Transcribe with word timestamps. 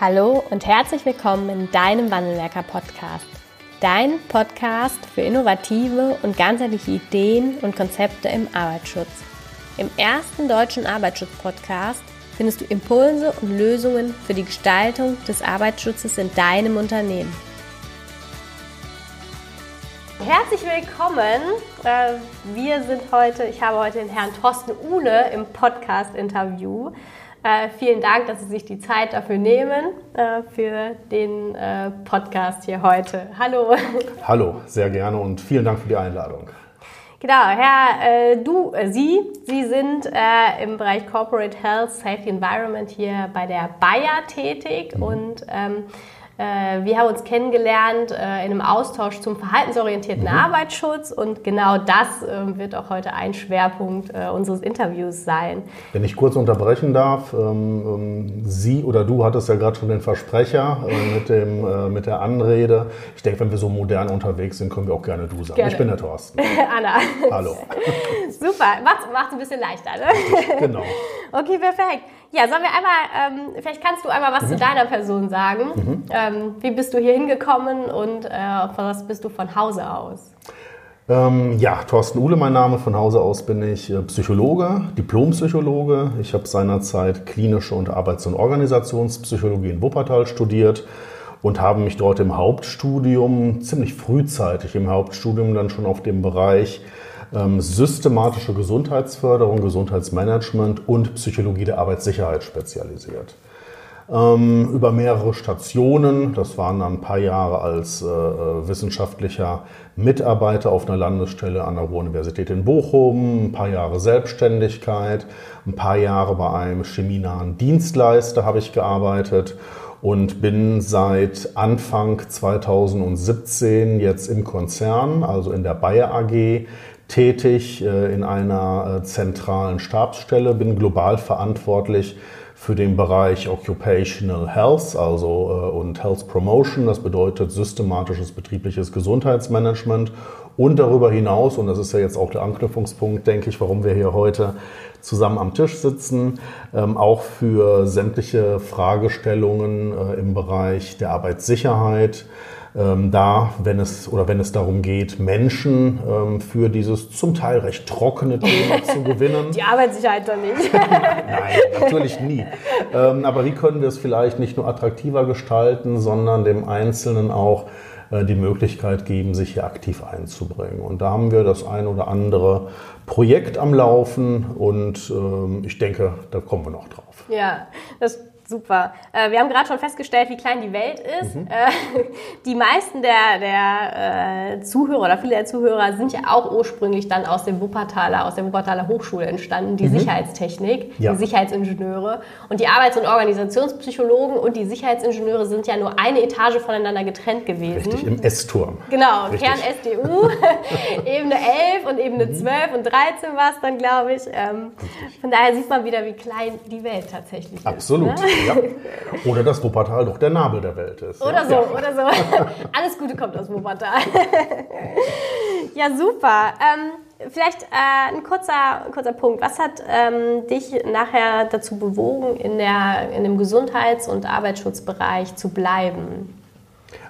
Hallo 0.00 0.42
und 0.50 0.66
herzlich 0.66 1.06
willkommen 1.06 1.48
in 1.48 1.70
deinem 1.70 2.10
Wandelwerker 2.10 2.64
Podcast. 2.64 3.26
Dein 3.80 4.18
Podcast 4.26 4.98
für 5.06 5.20
innovative 5.20 6.18
und 6.22 6.36
ganzheitliche 6.36 6.90
Ideen 6.90 7.58
und 7.58 7.76
Konzepte 7.76 8.28
im 8.28 8.48
Arbeitsschutz. 8.52 9.08
Im 9.76 9.88
ersten 9.96 10.48
deutschen 10.48 10.84
Arbeitsschutz-Podcast 10.84 12.02
findest 12.36 12.60
du 12.60 12.64
Impulse 12.64 13.32
und 13.40 13.56
Lösungen 13.56 14.12
für 14.26 14.34
die 14.34 14.42
Gestaltung 14.42 15.16
des 15.28 15.42
Arbeitsschutzes 15.42 16.18
in 16.18 16.34
deinem 16.34 16.76
Unternehmen. 16.76 17.32
Herzlich 20.18 20.62
willkommen. 20.62 21.40
Äh, 21.84 22.14
wir 22.52 22.82
sind 22.82 23.02
heute, 23.12 23.44
ich 23.44 23.62
habe 23.62 23.78
heute 23.78 23.98
den 23.98 24.08
Herrn 24.08 24.30
Thorsten 24.40 24.72
Uhle 24.90 25.30
im 25.30 25.46
Podcast-Interview. 25.46 26.90
Äh, 27.46 27.68
vielen 27.78 28.00
Dank, 28.00 28.26
dass 28.26 28.40
Sie 28.40 28.46
sich 28.46 28.64
die 28.64 28.78
Zeit 28.78 29.12
dafür 29.12 29.36
nehmen, 29.36 29.92
äh, 30.14 30.42
für 30.54 30.96
den 31.10 31.54
äh, 31.54 31.90
Podcast 32.06 32.64
hier 32.64 32.80
heute. 32.80 33.26
Hallo. 33.38 33.76
Hallo, 34.22 34.62
sehr 34.64 34.88
gerne 34.88 35.18
und 35.18 35.42
vielen 35.42 35.66
Dank 35.66 35.78
für 35.80 35.88
die 35.88 35.96
Einladung. 35.96 36.48
Genau, 37.20 37.48
Herr, 37.48 38.32
äh, 38.32 38.36
du, 38.42 38.72
äh, 38.72 38.90
Sie, 38.90 39.20
Sie 39.44 39.64
sind 39.64 40.10
im 40.62 40.78
Bereich 40.78 41.06
Corporate 41.06 41.54
Health, 41.62 41.90
Safety 41.90 42.30
Environment 42.30 42.88
hier 42.88 43.28
bei 43.34 43.44
der 43.44 43.68
Bayer 43.78 44.26
tätig 44.26 44.96
mhm. 44.96 45.02
und 45.02 45.46
ähm, 45.50 45.84
äh, 45.84 45.84
wir 46.36 46.98
haben 46.98 47.08
uns 47.08 47.22
kennengelernt 47.24 48.10
äh, 48.10 48.44
in 48.44 48.50
einem 48.50 48.60
Austausch 48.60 49.20
zum 49.20 49.36
verhaltensorientierten 49.36 50.24
mhm. 50.24 50.30
Arbeitsschutz 50.30 51.12
und 51.12 51.44
genau 51.44 51.78
das 51.78 52.08
ähm, 52.28 52.58
wird 52.58 52.74
auch 52.74 52.90
heute 52.90 53.12
ein 53.12 53.34
Schwerpunkt 53.34 54.10
äh, 54.12 54.28
unseres 54.28 54.60
Interviews 54.60 55.24
sein. 55.24 55.62
Wenn 55.92 56.02
ich 56.02 56.16
kurz 56.16 56.34
unterbrechen 56.34 56.92
darf, 56.92 57.32
ähm, 57.32 57.84
ähm, 57.86 58.42
Sie 58.46 58.82
oder 58.82 59.04
du 59.04 59.24
hattest 59.24 59.48
ja 59.48 59.54
gerade 59.54 59.78
schon 59.78 59.88
den 59.88 60.00
Versprecher 60.00 60.84
mit, 61.14 61.28
dem, 61.28 61.92
mit 61.92 62.06
der 62.06 62.20
Anrede. 62.20 62.90
Ich 63.16 63.22
denke, 63.22 63.40
wenn 63.40 63.50
wir 63.50 63.58
so 63.58 63.68
modern 63.68 64.10
unterwegs 64.10 64.58
sind, 64.58 64.70
können 64.70 64.86
wir 64.86 64.94
auch 64.94 65.02
gerne 65.02 65.28
du 65.28 65.44
sagen. 65.44 65.56
Gerne. 65.56 65.72
Ich 65.72 65.78
bin 65.78 65.88
der 65.88 65.96
Thorsten. 65.96 66.40
Anna. 66.76 66.96
Hallo. 67.30 67.56
Super, 68.30 68.80
macht 68.82 69.28
es 69.28 69.32
ein 69.32 69.38
bisschen 69.38 69.60
leichter, 69.60 69.90
ne? 69.98 70.58
Genau. 70.58 70.82
Okay, 71.32 71.58
perfekt. 71.58 72.04
Ja, 72.34 72.48
sollen 72.48 72.62
wir 72.62 72.70
einmal, 72.74 73.54
ähm, 73.54 73.62
vielleicht 73.62 73.80
kannst 73.80 74.04
du 74.04 74.08
einmal 74.08 74.32
was 74.32 74.42
mhm. 74.42 74.48
zu 74.48 74.56
deiner 74.56 74.86
Person 74.86 75.28
sagen. 75.28 75.66
Mhm. 75.74 76.02
Ähm, 76.10 76.54
wie 76.58 76.72
bist 76.72 76.92
du 76.92 76.98
hier 76.98 77.12
hingekommen 77.12 77.84
und 77.84 78.24
äh, 78.24 78.30
was 78.74 79.06
bist 79.06 79.24
du 79.24 79.28
von 79.28 79.54
Hause 79.54 79.88
aus? 79.88 80.32
Ähm, 81.08 81.58
ja, 81.58 81.84
Thorsten 81.84 82.18
Uhle, 82.18 82.34
mein 82.34 82.52
Name. 82.52 82.78
Von 82.78 82.96
Hause 82.96 83.20
aus 83.20 83.46
bin 83.46 83.62
ich 83.62 83.88
äh, 83.88 84.02
Psychologe, 84.02 84.80
Diplompsychologe. 84.98 86.12
Ich 86.20 86.34
habe 86.34 86.48
seinerzeit 86.48 87.24
klinische 87.24 87.76
und 87.76 87.88
Arbeits- 87.88 88.26
und 88.26 88.34
Organisationspsychologie 88.34 89.70
in 89.70 89.80
Wuppertal 89.80 90.26
studiert 90.26 90.84
und 91.40 91.60
habe 91.60 91.80
mich 91.80 91.98
dort 91.98 92.18
im 92.18 92.36
Hauptstudium 92.36 93.60
ziemlich 93.60 93.94
frühzeitig 93.94 94.74
im 94.74 94.90
Hauptstudium 94.90 95.54
dann 95.54 95.70
schon 95.70 95.86
auf 95.86 96.02
dem 96.02 96.20
Bereich 96.20 96.80
ähm, 97.34 97.60
systematische 97.60 98.54
Gesundheitsförderung, 98.54 99.60
Gesundheitsmanagement 99.60 100.88
und 100.88 101.14
Psychologie 101.14 101.64
der 101.64 101.78
Arbeitssicherheit 101.78 102.44
spezialisiert. 102.44 103.34
Ähm, 104.12 104.68
über 104.74 104.92
mehrere 104.92 105.32
Stationen, 105.32 106.34
das 106.34 106.58
waren 106.58 106.80
dann 106.80 106.94
ein 106.94 107.00
paar 107.00 107.18
Jahre 107.18 107.62
als 107.62 108.02
äh, 108.02 108.06
äh, 108.06 108.68
wissenschaftlicher 108.68 109.62
Mitarbeiter 109.96 110.70
auf 110.70 110.86
einer 110.86 110.98
Landesstelle 110.98 111.64
an 111.64 111.76
der 111.76 111.84
Ruhr-Universität 111.84 112.50
in 112.50 112.66
Bochum, 112.66 113.46
ein 113.46 113.52
paar 113.52 113.68
Jahre 113.68 114.00
Selbstständigkeit, 114.00 115.26
ein 115.66 115.74
paar 115.74 115.96
Jahre 115.96 116.34
bei 116.34 116.50
einem 116.50 116.84
chemienahen 116.84 117.56
Dienstleister 117.56 118.44
habe 118.44 118.58
ich 118.58 118.72
gearbeitet 118.72 119.56
und 120.02 120.42
bin 120.42 120.82
seit 120.82 121.56
Anfang 121.56 122.20
2017 122.28 124.00
jetzt 124.00 124.28
im 124.28 124.44
Konzern, 124.44 125.24
also 125.24 125.50
in 125.50 125.62
der 125.62 125.72
Bayer 125.72 126.12
AG, 126.12 126.66
tätig 127.08 127.84
äh, 127.84 128.12
in 128.12 128.24
einer 128.24 129.00
äh, 129.00 129.02
zentralen 129.04 129.78
Stabsstelle, 129.78 130.54
bin 130.54 130.78
global 130.78 131.18
verantwortlich 131.18 132.16
für 132.54 132.74
den 132.74 132.96
Bereich 132.96 133.48
Occupational 133.48 134.48
Health 134.48 134.96
also, 134.96 135.50
äh, 135.50 135.76
und 135.76 136.02
Health 136.02 136.28
Promotion. 136.28 136.86
Das 136.86 137.00
bedeutet 137.00 137.52
systematisches 137.52 138.32
betriebliches 138.32 138.92
Gesundheitsmanagement 138.92 140.12
und 140.56 140.78
darüber 140.78 141.10
hinaus, 141.10 141.58
und 141.58 141.66
das 141.66 141.78
ist 141.78 141.92
ja 141.92 141.98
jetzt 141.98 142.16
auch 142.16 142.30
der 142.30 142.42
Anknüpfungspunkt, 142.42 143.26
denke 143.26 143.50
ich, 143.50 143.60
warum 143.60 143.84
wir 143.84 143.92
hier 143.92 144.12
heute 144.12 144.54
zusammen 145.00 145.36
am 145.36 145.52
Tisch 145.52 145.76
sitzen, 145.76 146.38
ähm, 146.72 146.96
auch 146.96 147.22
für 147.22 147.86
sämtliche 147.86 148.60
Fragestellungen 148.60 149.92
im 150.16 150.32
Bereich 150.32 150.96
der 150.96 151.10
Arbeitssicherheit, 151.10 152.24
ähm, 152.76 153.10
da, 153.10 153.54
wenn 153.62 153.78
es 153.78 154.08
oder 154.12 154.26
wenn 154.26 154.40
es 154.40 154.52
darum 154.52 154.82
geht, 154.82 155.20
Menschen 155.20 156.00
ähm, 156.08 156.40
für 156.40 156.68
dieses 156.68 157.10
zum 157.10 157.34
Teil 157.34 157.58
recht 157.58 157.86
trockene 157.86 158.38
Thema 158.38 158.82
zu 158.82 159.02
gewinnen. 159.04 159.52
Die 159.54 159.62
Arbeitssicherheit 159.62 160.28
doch 160.28 160.36
nicht. 160.36 160.72
Nein, 160.72 161.58
natürlich 161.80 162.20
nie. 162.20 162.44
Ähm, 162.92 163.24
aber 163.24 163.44
wie 163.44 163.52
können 163.52 163.80
wir 163.80 163.88
es 163.88 163.98
vielleicht 163.98 164.38
nicht 164.38 164.56
nur 164.56 164.66
attraktiver 164.66 165.24
gestalten, 165.24 166.00
sondern 166.00 166.44
dem 166.44 166.68
Einzelnen 166.68 167.30
auch 167.30 167.66
äh, 168.10 168.24
die 168.24 168.34
Möglichkeit 168.34 169.06
geben, 169.06 169.34
sich 169.34 169.54
hier 169.54 169.64
aktiv 169.64 170.02
einzubringen. 170.02 170.80
Und 170.80 171.00
da 171.00 171.10
haben 171.10 171.30
wir 171.30 171.44
das 171.44 171.66
ein 171.66 171.86
oder 171.86 172.08
andere 172.08 172.68
Projekt 173.06 173.58
am 173.58 173.72
Laufen 173.72 174.46
und 174.56 175.10
ähm, 175.10 175.62
ich 175.64 175.78
denke, 175.78 176.14
da 176.30 176.40
kommen 176.40 176.64
wir 176.64 176.70
noch 176.70 176.88
drauf. 176.88 177.24
Ja, 177.28 177.68
das 178.00 178.18
Super. 178.46 178.92
Äh, 179.12 179.30
wir 179.30 179.40
haben 179.40 179.48
gerade 179.48 179.66
schon 179.66 179.78
festgestellt, 179.78 180.28
wie 180.28 180.36
klein 180.36 180.60
die 180.60 180.72
Welt 180.72 181.00
ist. 181.22 181.34
Mhm. 181.34 181.46
Äh, 181.46 182.02
die 182.44 182.54
meisten 182.54 183.00
der, 183.00 183.38
der 183.40 184.58
äh, 184.58 184.60
Zuhörer 184.60 185.00
oder 185.00 185.18
viele 185.18 185.34
der 185.34 185.46
Zuhörer 185.46 185.96
sind 185.96 186.12
ja 186.12 186.20
auch 186.28 186.50
ursprünglich 186.50 187.08
dann 187.08 187.24
aus 187.24 187.44
dem 187.44 187.60
Wuppertaler, 187.60 188.26
aus 188.26 188.34
der 188.34 188.44
Wuppertaler 188.44 188.86
Hochschule 188.86 189.26
entstanden, 189.26 189.78
die 189.78 189.88
mhm. 189.88 189.98
Sicherheitstechnik, 189.98 190.92
ja. 190.98 191.12
die 191.12 191.18
Sicherheitsingenieure. 191.18 192.20
Und 192.50 192.60
die 192.60 192.66
Arbeits- 192.66 192.98
und 192.98 193.06
Organisationspsychologen 193.06 194.36
und 194.36 194.56
die 194.56 194.66
Sicherheitsingenieure 194.66 195.46
sind 195.46 195.66
ja 195.66 195.78
nur 195.78 195.98
eine 195.98 196.22
Etage 196.22 196.58
voneinander 196.58 197.04
getrennt 197.04 197.46
gewesen. 197.46 197.92
Richtig, 197.92 198.06
im 198.06 198.22
S-Turm. 198.22 198.76
Genau, 198.90 199.26
Richtig. 199.30 199.48
Kern 199.48 199.58
SDU, 199.58 200.28
Ebene 201.06 201.34
11 201.34 201.86
und 201.88 201.98
Ebene 201.98 202.26
mhm. 202.26 202.34
12 202.34 202.74
und 202.74 202.82
13 202.82 203.36
war 203.36 203.50
es 203.50 203.60
dann, 203.62 203.78
glaube 203.78 204.14
ich. 204.14 204.22
Ähm, 204.26 204.72
von 205.22 205.30
daher 205.30 205.54
sieht 205.54 205.68
man 205.70 205.82
wieder, 205.84 206.04
wie 206.04 206.12
klein 206.12 206.58
die 206.70 206.84
Welt 206.84 207.06
tatsächlich 207.10 207.60
ist. 207.60 207.66
Absolut. 207.66 208.08
Ne? 208.08 208.33
Ja. 208.46 208.56
Oder 209.24 209.42
dass 209.42 209.62
Wuppertal 209.62 210.04
doch 210.04 210.18
der 210.18 210.30
Nabel 210.30 210.60
der 210.60 210.76
Welt 210.76 211.00
ist. 211.02 211.22
Oder 211.22 211.32
ja. 211.32 211.44
so, 211.44 211.54
ja. 211.54 211.62
oder 211.62 211.94
so. 211.94 212.00
Alles 212.72 212.98
Gute 212.98 213.16
kommt 213.16 213.36
aus 213.36 213.48
Wuppertal. 213.48 214.00
ja, 215.74 215.86
super. 215.96 216.54
Ähm, 216.60 217.30
vielleicht 217.30 217.62
äh, 217.62 218.14
ein 218.14 218.22
kurzer, 218.22 218.86
kurzer 218.92 219.12
Punkt. 219.12 219.40
Was 219.40 219.58
hat 219.58 219.82
ähm, 219.88 220.46
dich 220.48 220.72
nachher 220.84 221.46
dazu 221.46 221.78
bewogen, 221.78 222.36
in, 222.36 222.58
der, 222.58 223.10
in 223.14 223.24
dem 223.24 223.38
Gesundheits- 223.38 224.08
und 224.08 224.26
Arbeitsschutzbereich 224.26 225.36
zu 225.36 225.50
bleiben? 225.50 226.43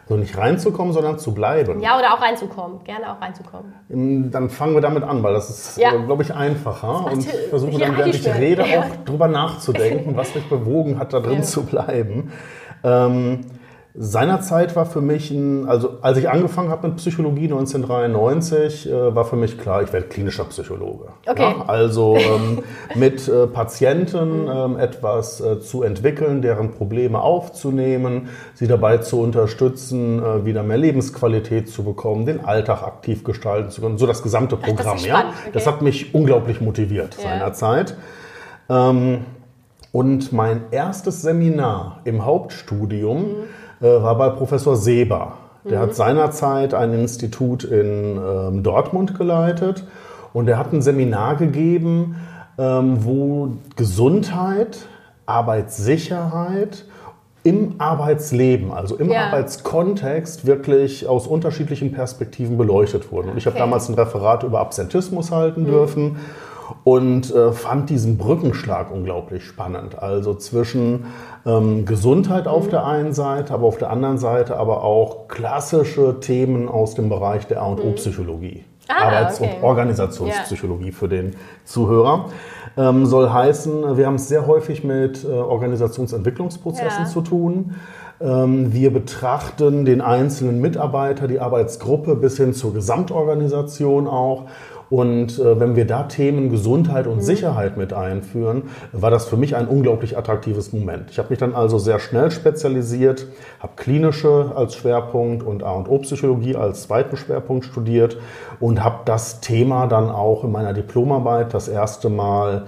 Also 0.05 0.17
nicht 0.17 0.37
reinzukommen, 0.37 0.93
sondern 0.93 1.19
zu 1.19 1.33
bleiben. 1.33 1.81
Ja, 1.81 1.99
oder 1.99 2.13
auch 2.15 2.21
reinzukommen. 2.21 2.85
Gerne 2.85 3.11
auch 3.11 3.21
reinzukommen. 3.23 3.73
Ähm, 3.91 4.31
dann 4.31 4.51
fangen 4.51 4.75
wir 4.75 4.83
damit 4.83 5.03
an, 5.03 5.23
weil 5.23 5.33
das 5.33 5.49
ist, 5.49 5.79
ja. 5.79 5.93
glaube 5.93 6.23
ich, 6.23 6.35
einfacher. 6.35 7.07
Und 7.07 7.21
ich 7.21 7.33
versuche 7.49 7.79
dann, 7.79 7.97
während 7.97 8.15
ich 8.15 8.27
rede, 8.27 8.65
auch 8.65 9.05
drüber 9.07 9.29
nachzudenken, 9.29 10.15
was 10.17 10.35
mich 10.35 10.45
bewogen 10.49 10.99
hat, 10.99 11.15
da 11.15 11.21
drin 11.21 11.39
ja. 11.39 11.43
zu 11.43 11.65
bleiben. 11.65 12.33
Ähm, 12.83 13.41
Seinerzeit 13.97 14.75
war 14.75 14.87
für 14.87 15.01
mich, 15.01 15.31
ein, 15.31 15.69
also 15.69 15.99
als 16.01 16.19
ich 16.19 16.29
angefangen 16.29 16.69
habe 16.69 16.89
mit 16.89 16.97
Psychologie 16.97 17.45
1993, 17.45 18.91
äh, 18.91 19.15
war 19.15 19.25
für 19.25 19.37
mich 19.37 19.57
klar, 19.57 19.85
ich 19.85 19.93
werde 19.93 20.09
klinischer 20.09 20.43
Psychologe. 20.47 21.11
Okay. 21.25 21.41
Ja, 21.41 21.65
also 21.69 22.17
ähm, 22.17 22.65
mit 22.97 23.29
äh, 23.29 23.47
Patienten 23.47 24.49
ähm, 24.53 24.79
etwas 24.81 25.41
äh, 25.41 25.61
zu 25.61 25.85
entwickeln, 25.85 26.43
deren 26.43 26.73
Probleme 26.73 27.21
aufzunehmen, 27.21 28.31
sie 28.55 28.67
dabei 28.67 28.99
zu 28.99 29.21
unterstützen, 29.21 30.21
äh, 30.21 30.45
wieder 30.45 30.65
mehr 30.65 30.79
Lebensqualität 30.79 31.69
zu 31.69 31.85
bekommen, 31.85 32.27
den 32.27 32.45
Alltag 32.45 32.83
aktiv 32.83 33.23
gestalten 33.23 33.71
zu 33.71 33.81
können, 33.81 33.97
so 33.97 34.09
das 34.09 34.25
gesamte 34.25 34.57
Programm. 34.57 34.97
Das, 34.97 35.07
ja, 35.07 35.19
okay. 35.19 35.51
das 35.53 35.69
hat 35.69 35.83
mich 35.83 36.13
unglaublich 36.13 36.61
motiviert 36.61 37.17
ja. 37.19 37.29
seinerzeit. 37.29 37.97
Ähm, 38.69 39.27
und 39.93 40.33
mein 40.33 40.63
erstes 40.73 41.23
Seminar 41.23 42.01
im 42.03 42.25
Hauptstudium 42.25 43.21
mhm 43.21 43.35
äh, 43.81 43.85
war 43.85 44.17
bei 44.17 44.31
Professor 44.31 44.77
Seber. 44.77 45.35
Der 45.65 45.79
mhm. 45.79 45.83
hat 45.83 45.95
seinerzeit 45.95 46.75
ein 46.75 46.93
Institut 46.93 47.65
in 47.65 48.19
ähm, 48.19 48.63
Dortmund 48.63 49.17
geleitet 49.17 49.85
und 50.33 50.49
er 50.49 50.59
hat 50.59 50.73
ein 50.73 50.83
Seminar 50.83 51.37
gegeben, 51.37 52.17
ähm, 52.59 53.05
wo 53.05 53.53
Gesundheit, 53.77 54.79
Arbeitssicherheit 55.27 56.85
im 57.45 57.75
Arbeitsleben, 57.79 58.73
also 58.73 58.97
im 58.97 59.11
ja. 59.11 59.27
Arbeitskontext, 59.27 60.47
wirklich 60.47 61.07
aus 61.07 61.27
unterschiedlichen 61.27 61.93
Perspektiven 61.93 62.57
beleuchtet 62.57 63.13
wurden. 63.13 63.31
Und 63.31 63.37
ich 63.37 63.47
okay. 63.47 63.59
habe 63.59 63.67
damals 63.67 63.89
ein 63.89 63.95
Referat 63.95 64.43
über 64.43 64.61
Absentismus 64.61 65.31
halten 65.31 65.63
mhm. 65.63 65.67
dürfen. 65.67 66.17
Und 66.83 67.35
äh, 67.35 67.53
fand 67.53 67.91
diesen 67.91 68.19
Brückenschlag 68.19 68.91
unglaublich 68.91 69.45
spannend. 69.45 69.99
Also 69.99 70.35
zwischen 70.35 71.07
ähm, 71.47 71.87
Gesundheit 71.87 72.47
auf 72.47 72.67
mhm. 72.67 72.71
der 72.71 72.87
einen 72.87 73.13
Seite, 73.13 73.55
aber 73.55 73.67
auf 73.67 73.79
der 73.79 73.91
anderen 73.91 74.19
Seite 74.19 74.57
aber 74.57 74.83
auch 74.83 75.29
klassische 75.29 76.21
Themen 76.21 76.69
aus 76.69 76.95
dem 76.95 77.09
Bereich 77.09 77.47
der 77.47 77.63
A&O-Psychologie. 77.63 78.65
Ah, 78.89 79.05
Arbeits- 79.07 79.41
okay. 79.41 79.57
und 79.57 79.65
Organisationspsychologie 79.65 80.89
yeah. 80.89 80.95
für 80.95 81.09
den 81.09 81.37
Zuhörer. 81.65 82.27
Ähm, 82.77 83.07
soll 83.07 83.31
heißen, 83.31 83.97
wir 83.97 84.07
haben 84.07 84.17
es 84.17 84.29
sehr 84.29 84.47
häufig 84.47 84.85
mit 84.85 85.25
äh, 85.25 85.29
Organisationsentwicklungsprozessen 85.29 87.05
ja. 87.05 87.09
zu 87.09 87.23
tun. 87.23 87.77
Ähm, 88.25 88.73
wir 88.73 88.93
betrachten 88.93 89.85
den 89.85 90.01
einzelnen 90.01 90.61
Mitarbeiter, 90.61 91.29
die 91.29 91.41
Arbeitsgruppe 91.41 92.17
bis 92.17 92.39
hin 92.39 92.55
zur 92.55 92.73
Gesamtorganisation 92.73 94.09
auch 94.09 94.47
und 94.91 95.39
äh, 95.39 95.59
wenn 95.59 95.77
wir 95.77 95.87
da 95.87 96.05
Themen 96.05 96.51
Gesundheit 96.51 97.07
und 97.07 97.17
mhm. 97.17 97.23
Sicherheit 97.23 97.77
mit 97.77 97.93
einführen, 97.93 98.65
war 98.93 99.11
das 99.11 99.27
für 99.27 99.37
mich 99.37 99.57
ein 99.57 99.67
unglaublich 99.67 100.17
attraktives 100.17 100.73
Moment. 100.73 101.11
Ich 101.11 101.19
habe 101.19 101.31
mich 101.31 101.39
dann 101.39 101.55
also 101.55 101.79
sehr 101.79 101.99
schnell 101.99 102.31
spezialisiert, 102.31 103.27
habe 103.61 103.73
klinische 103.77 104.53
als 104.55 104.75
Schwerpunkt 104.75 105.43
und 105.43 105.63
A&O-Psychologie 105.63 106.57
als 106.57 106.83
zweiten 106.83 107.17
Schwerpunkt 107.17 107.65
studiert 107.65 108.19
und 108.61 108.85
habe 108.85 109.01
das 109.05 109.41
Thema 109.41 109.87
dann 109.87 110.11
auch 110.11 110.45
in 110.45 110.53
meiner 110.53 110.73
Diplomarbeit 110.75 111.55
das 111.55 111.69
erste 111.69 112.09
Mal 112.09 112.67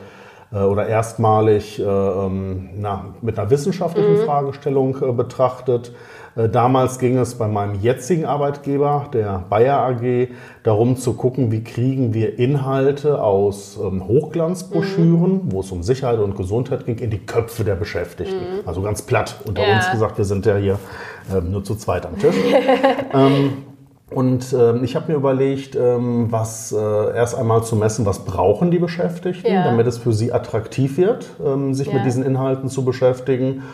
äh, 0.52 0.58
oder 0.58 0.86
erstmalig 0.86 1.78
äh, 1.78 1.82
ähm, 1.82 2.70
na, 2.76 3.14
mit 3.22 3.38
einer 3.38 3.50
wissenschaftlichen 3.50 4.20
mhm. 4.20 4.24
Fragestellung 4.24 4.96
äh, 5.02 5.12
betrachtet. 5.12 5.92
Äh, 6.36 6.48
damals 6.48 6.98
ging 6.98 7.16
es 7.18 7.36
bei 7.36 7.48
meinem 7.48 7.80
jetzigen 7.80 8.26
Arbeitgeber, 8.26 9.08
der 9.12 9.44
Bayer 9.48 9.78
AG, 9.80 10.28
darum 10.62 10.96
zu 10.96 11.14
gucken, 11.14 11.50
wie 11.50 11.64
kriegen 11.64 12.14
wir 12.14 12.38
Inhalte 12.38 13.22
aus 13.22 13.78
ähm, 13.82 14.06
Hochglanzbroschüren, 14.06 15.32
mhm. 15.32 15.52
wo 15.52 15.60
es 15.60 15.72
um 15.72 15.82
Sicherheit 15.82 16.18
und 16.20 16.36
Gesundheit 16.36 16.86
ging, 16.86 16.98
in 16.98 17.10
die 17.10 17.24
Köpfe 17.24 17.64
der 17.64 17.74
Beschäftigten. 17.74 18.36
Mhm. 18.36 18.68
Also 18.68 18.82
ganz 18.82 19.02
platt 19.02 19.36
unter 19.46 19.66
ja. 19.66 19.76
uns 19.76 19.90
gesagt, 19.90 20.18
wir 20.18 20.24
sind 20.24 20.46
ja 20.46 20.56
hier 20.56 20.78
ähm, 21.34 21.50
nur 21.50 21.64
zu 21.64 21.74
zweit 21.74 22.06
am 22.06 22.18
Tisch. 22.18 22.36
ähm, 23.14 23.65
und 24.10 24.52
äh, 24.52 24.76
ich 24.84 24.94
habe 24.94 25.10
mir 25.10 25.18
überlegt, 25.18 25.74
ähm, 25.74 26.30
was 26.30 26.72
äh, 26.72 26.76
erst 27.16 27.34
einmal 27.34 27.64
zu 27.64 27.74
messen, 27.74 28.06
was 28.06 28.24
brauchen 28.24 28.70
die 28.70 28.78
Beschäftigten, 28.78 29.52
ja. 29.52 29.64
damit 29.64 29.86
es 29.86 29.98
für 29.98 30.12
sie 30.12 30.32
attraktiv 30.32 30.96
wird, 30.96 31.26
ähm, 31.44 31.74
sich 31.74 31.88
ja. 31.88 31.94
mit 31.94 32.06
diesen 32.06 32.24
Inhalten 32.24 32.68
zu 32.68 32.84
beschäftigen 32.84 33.64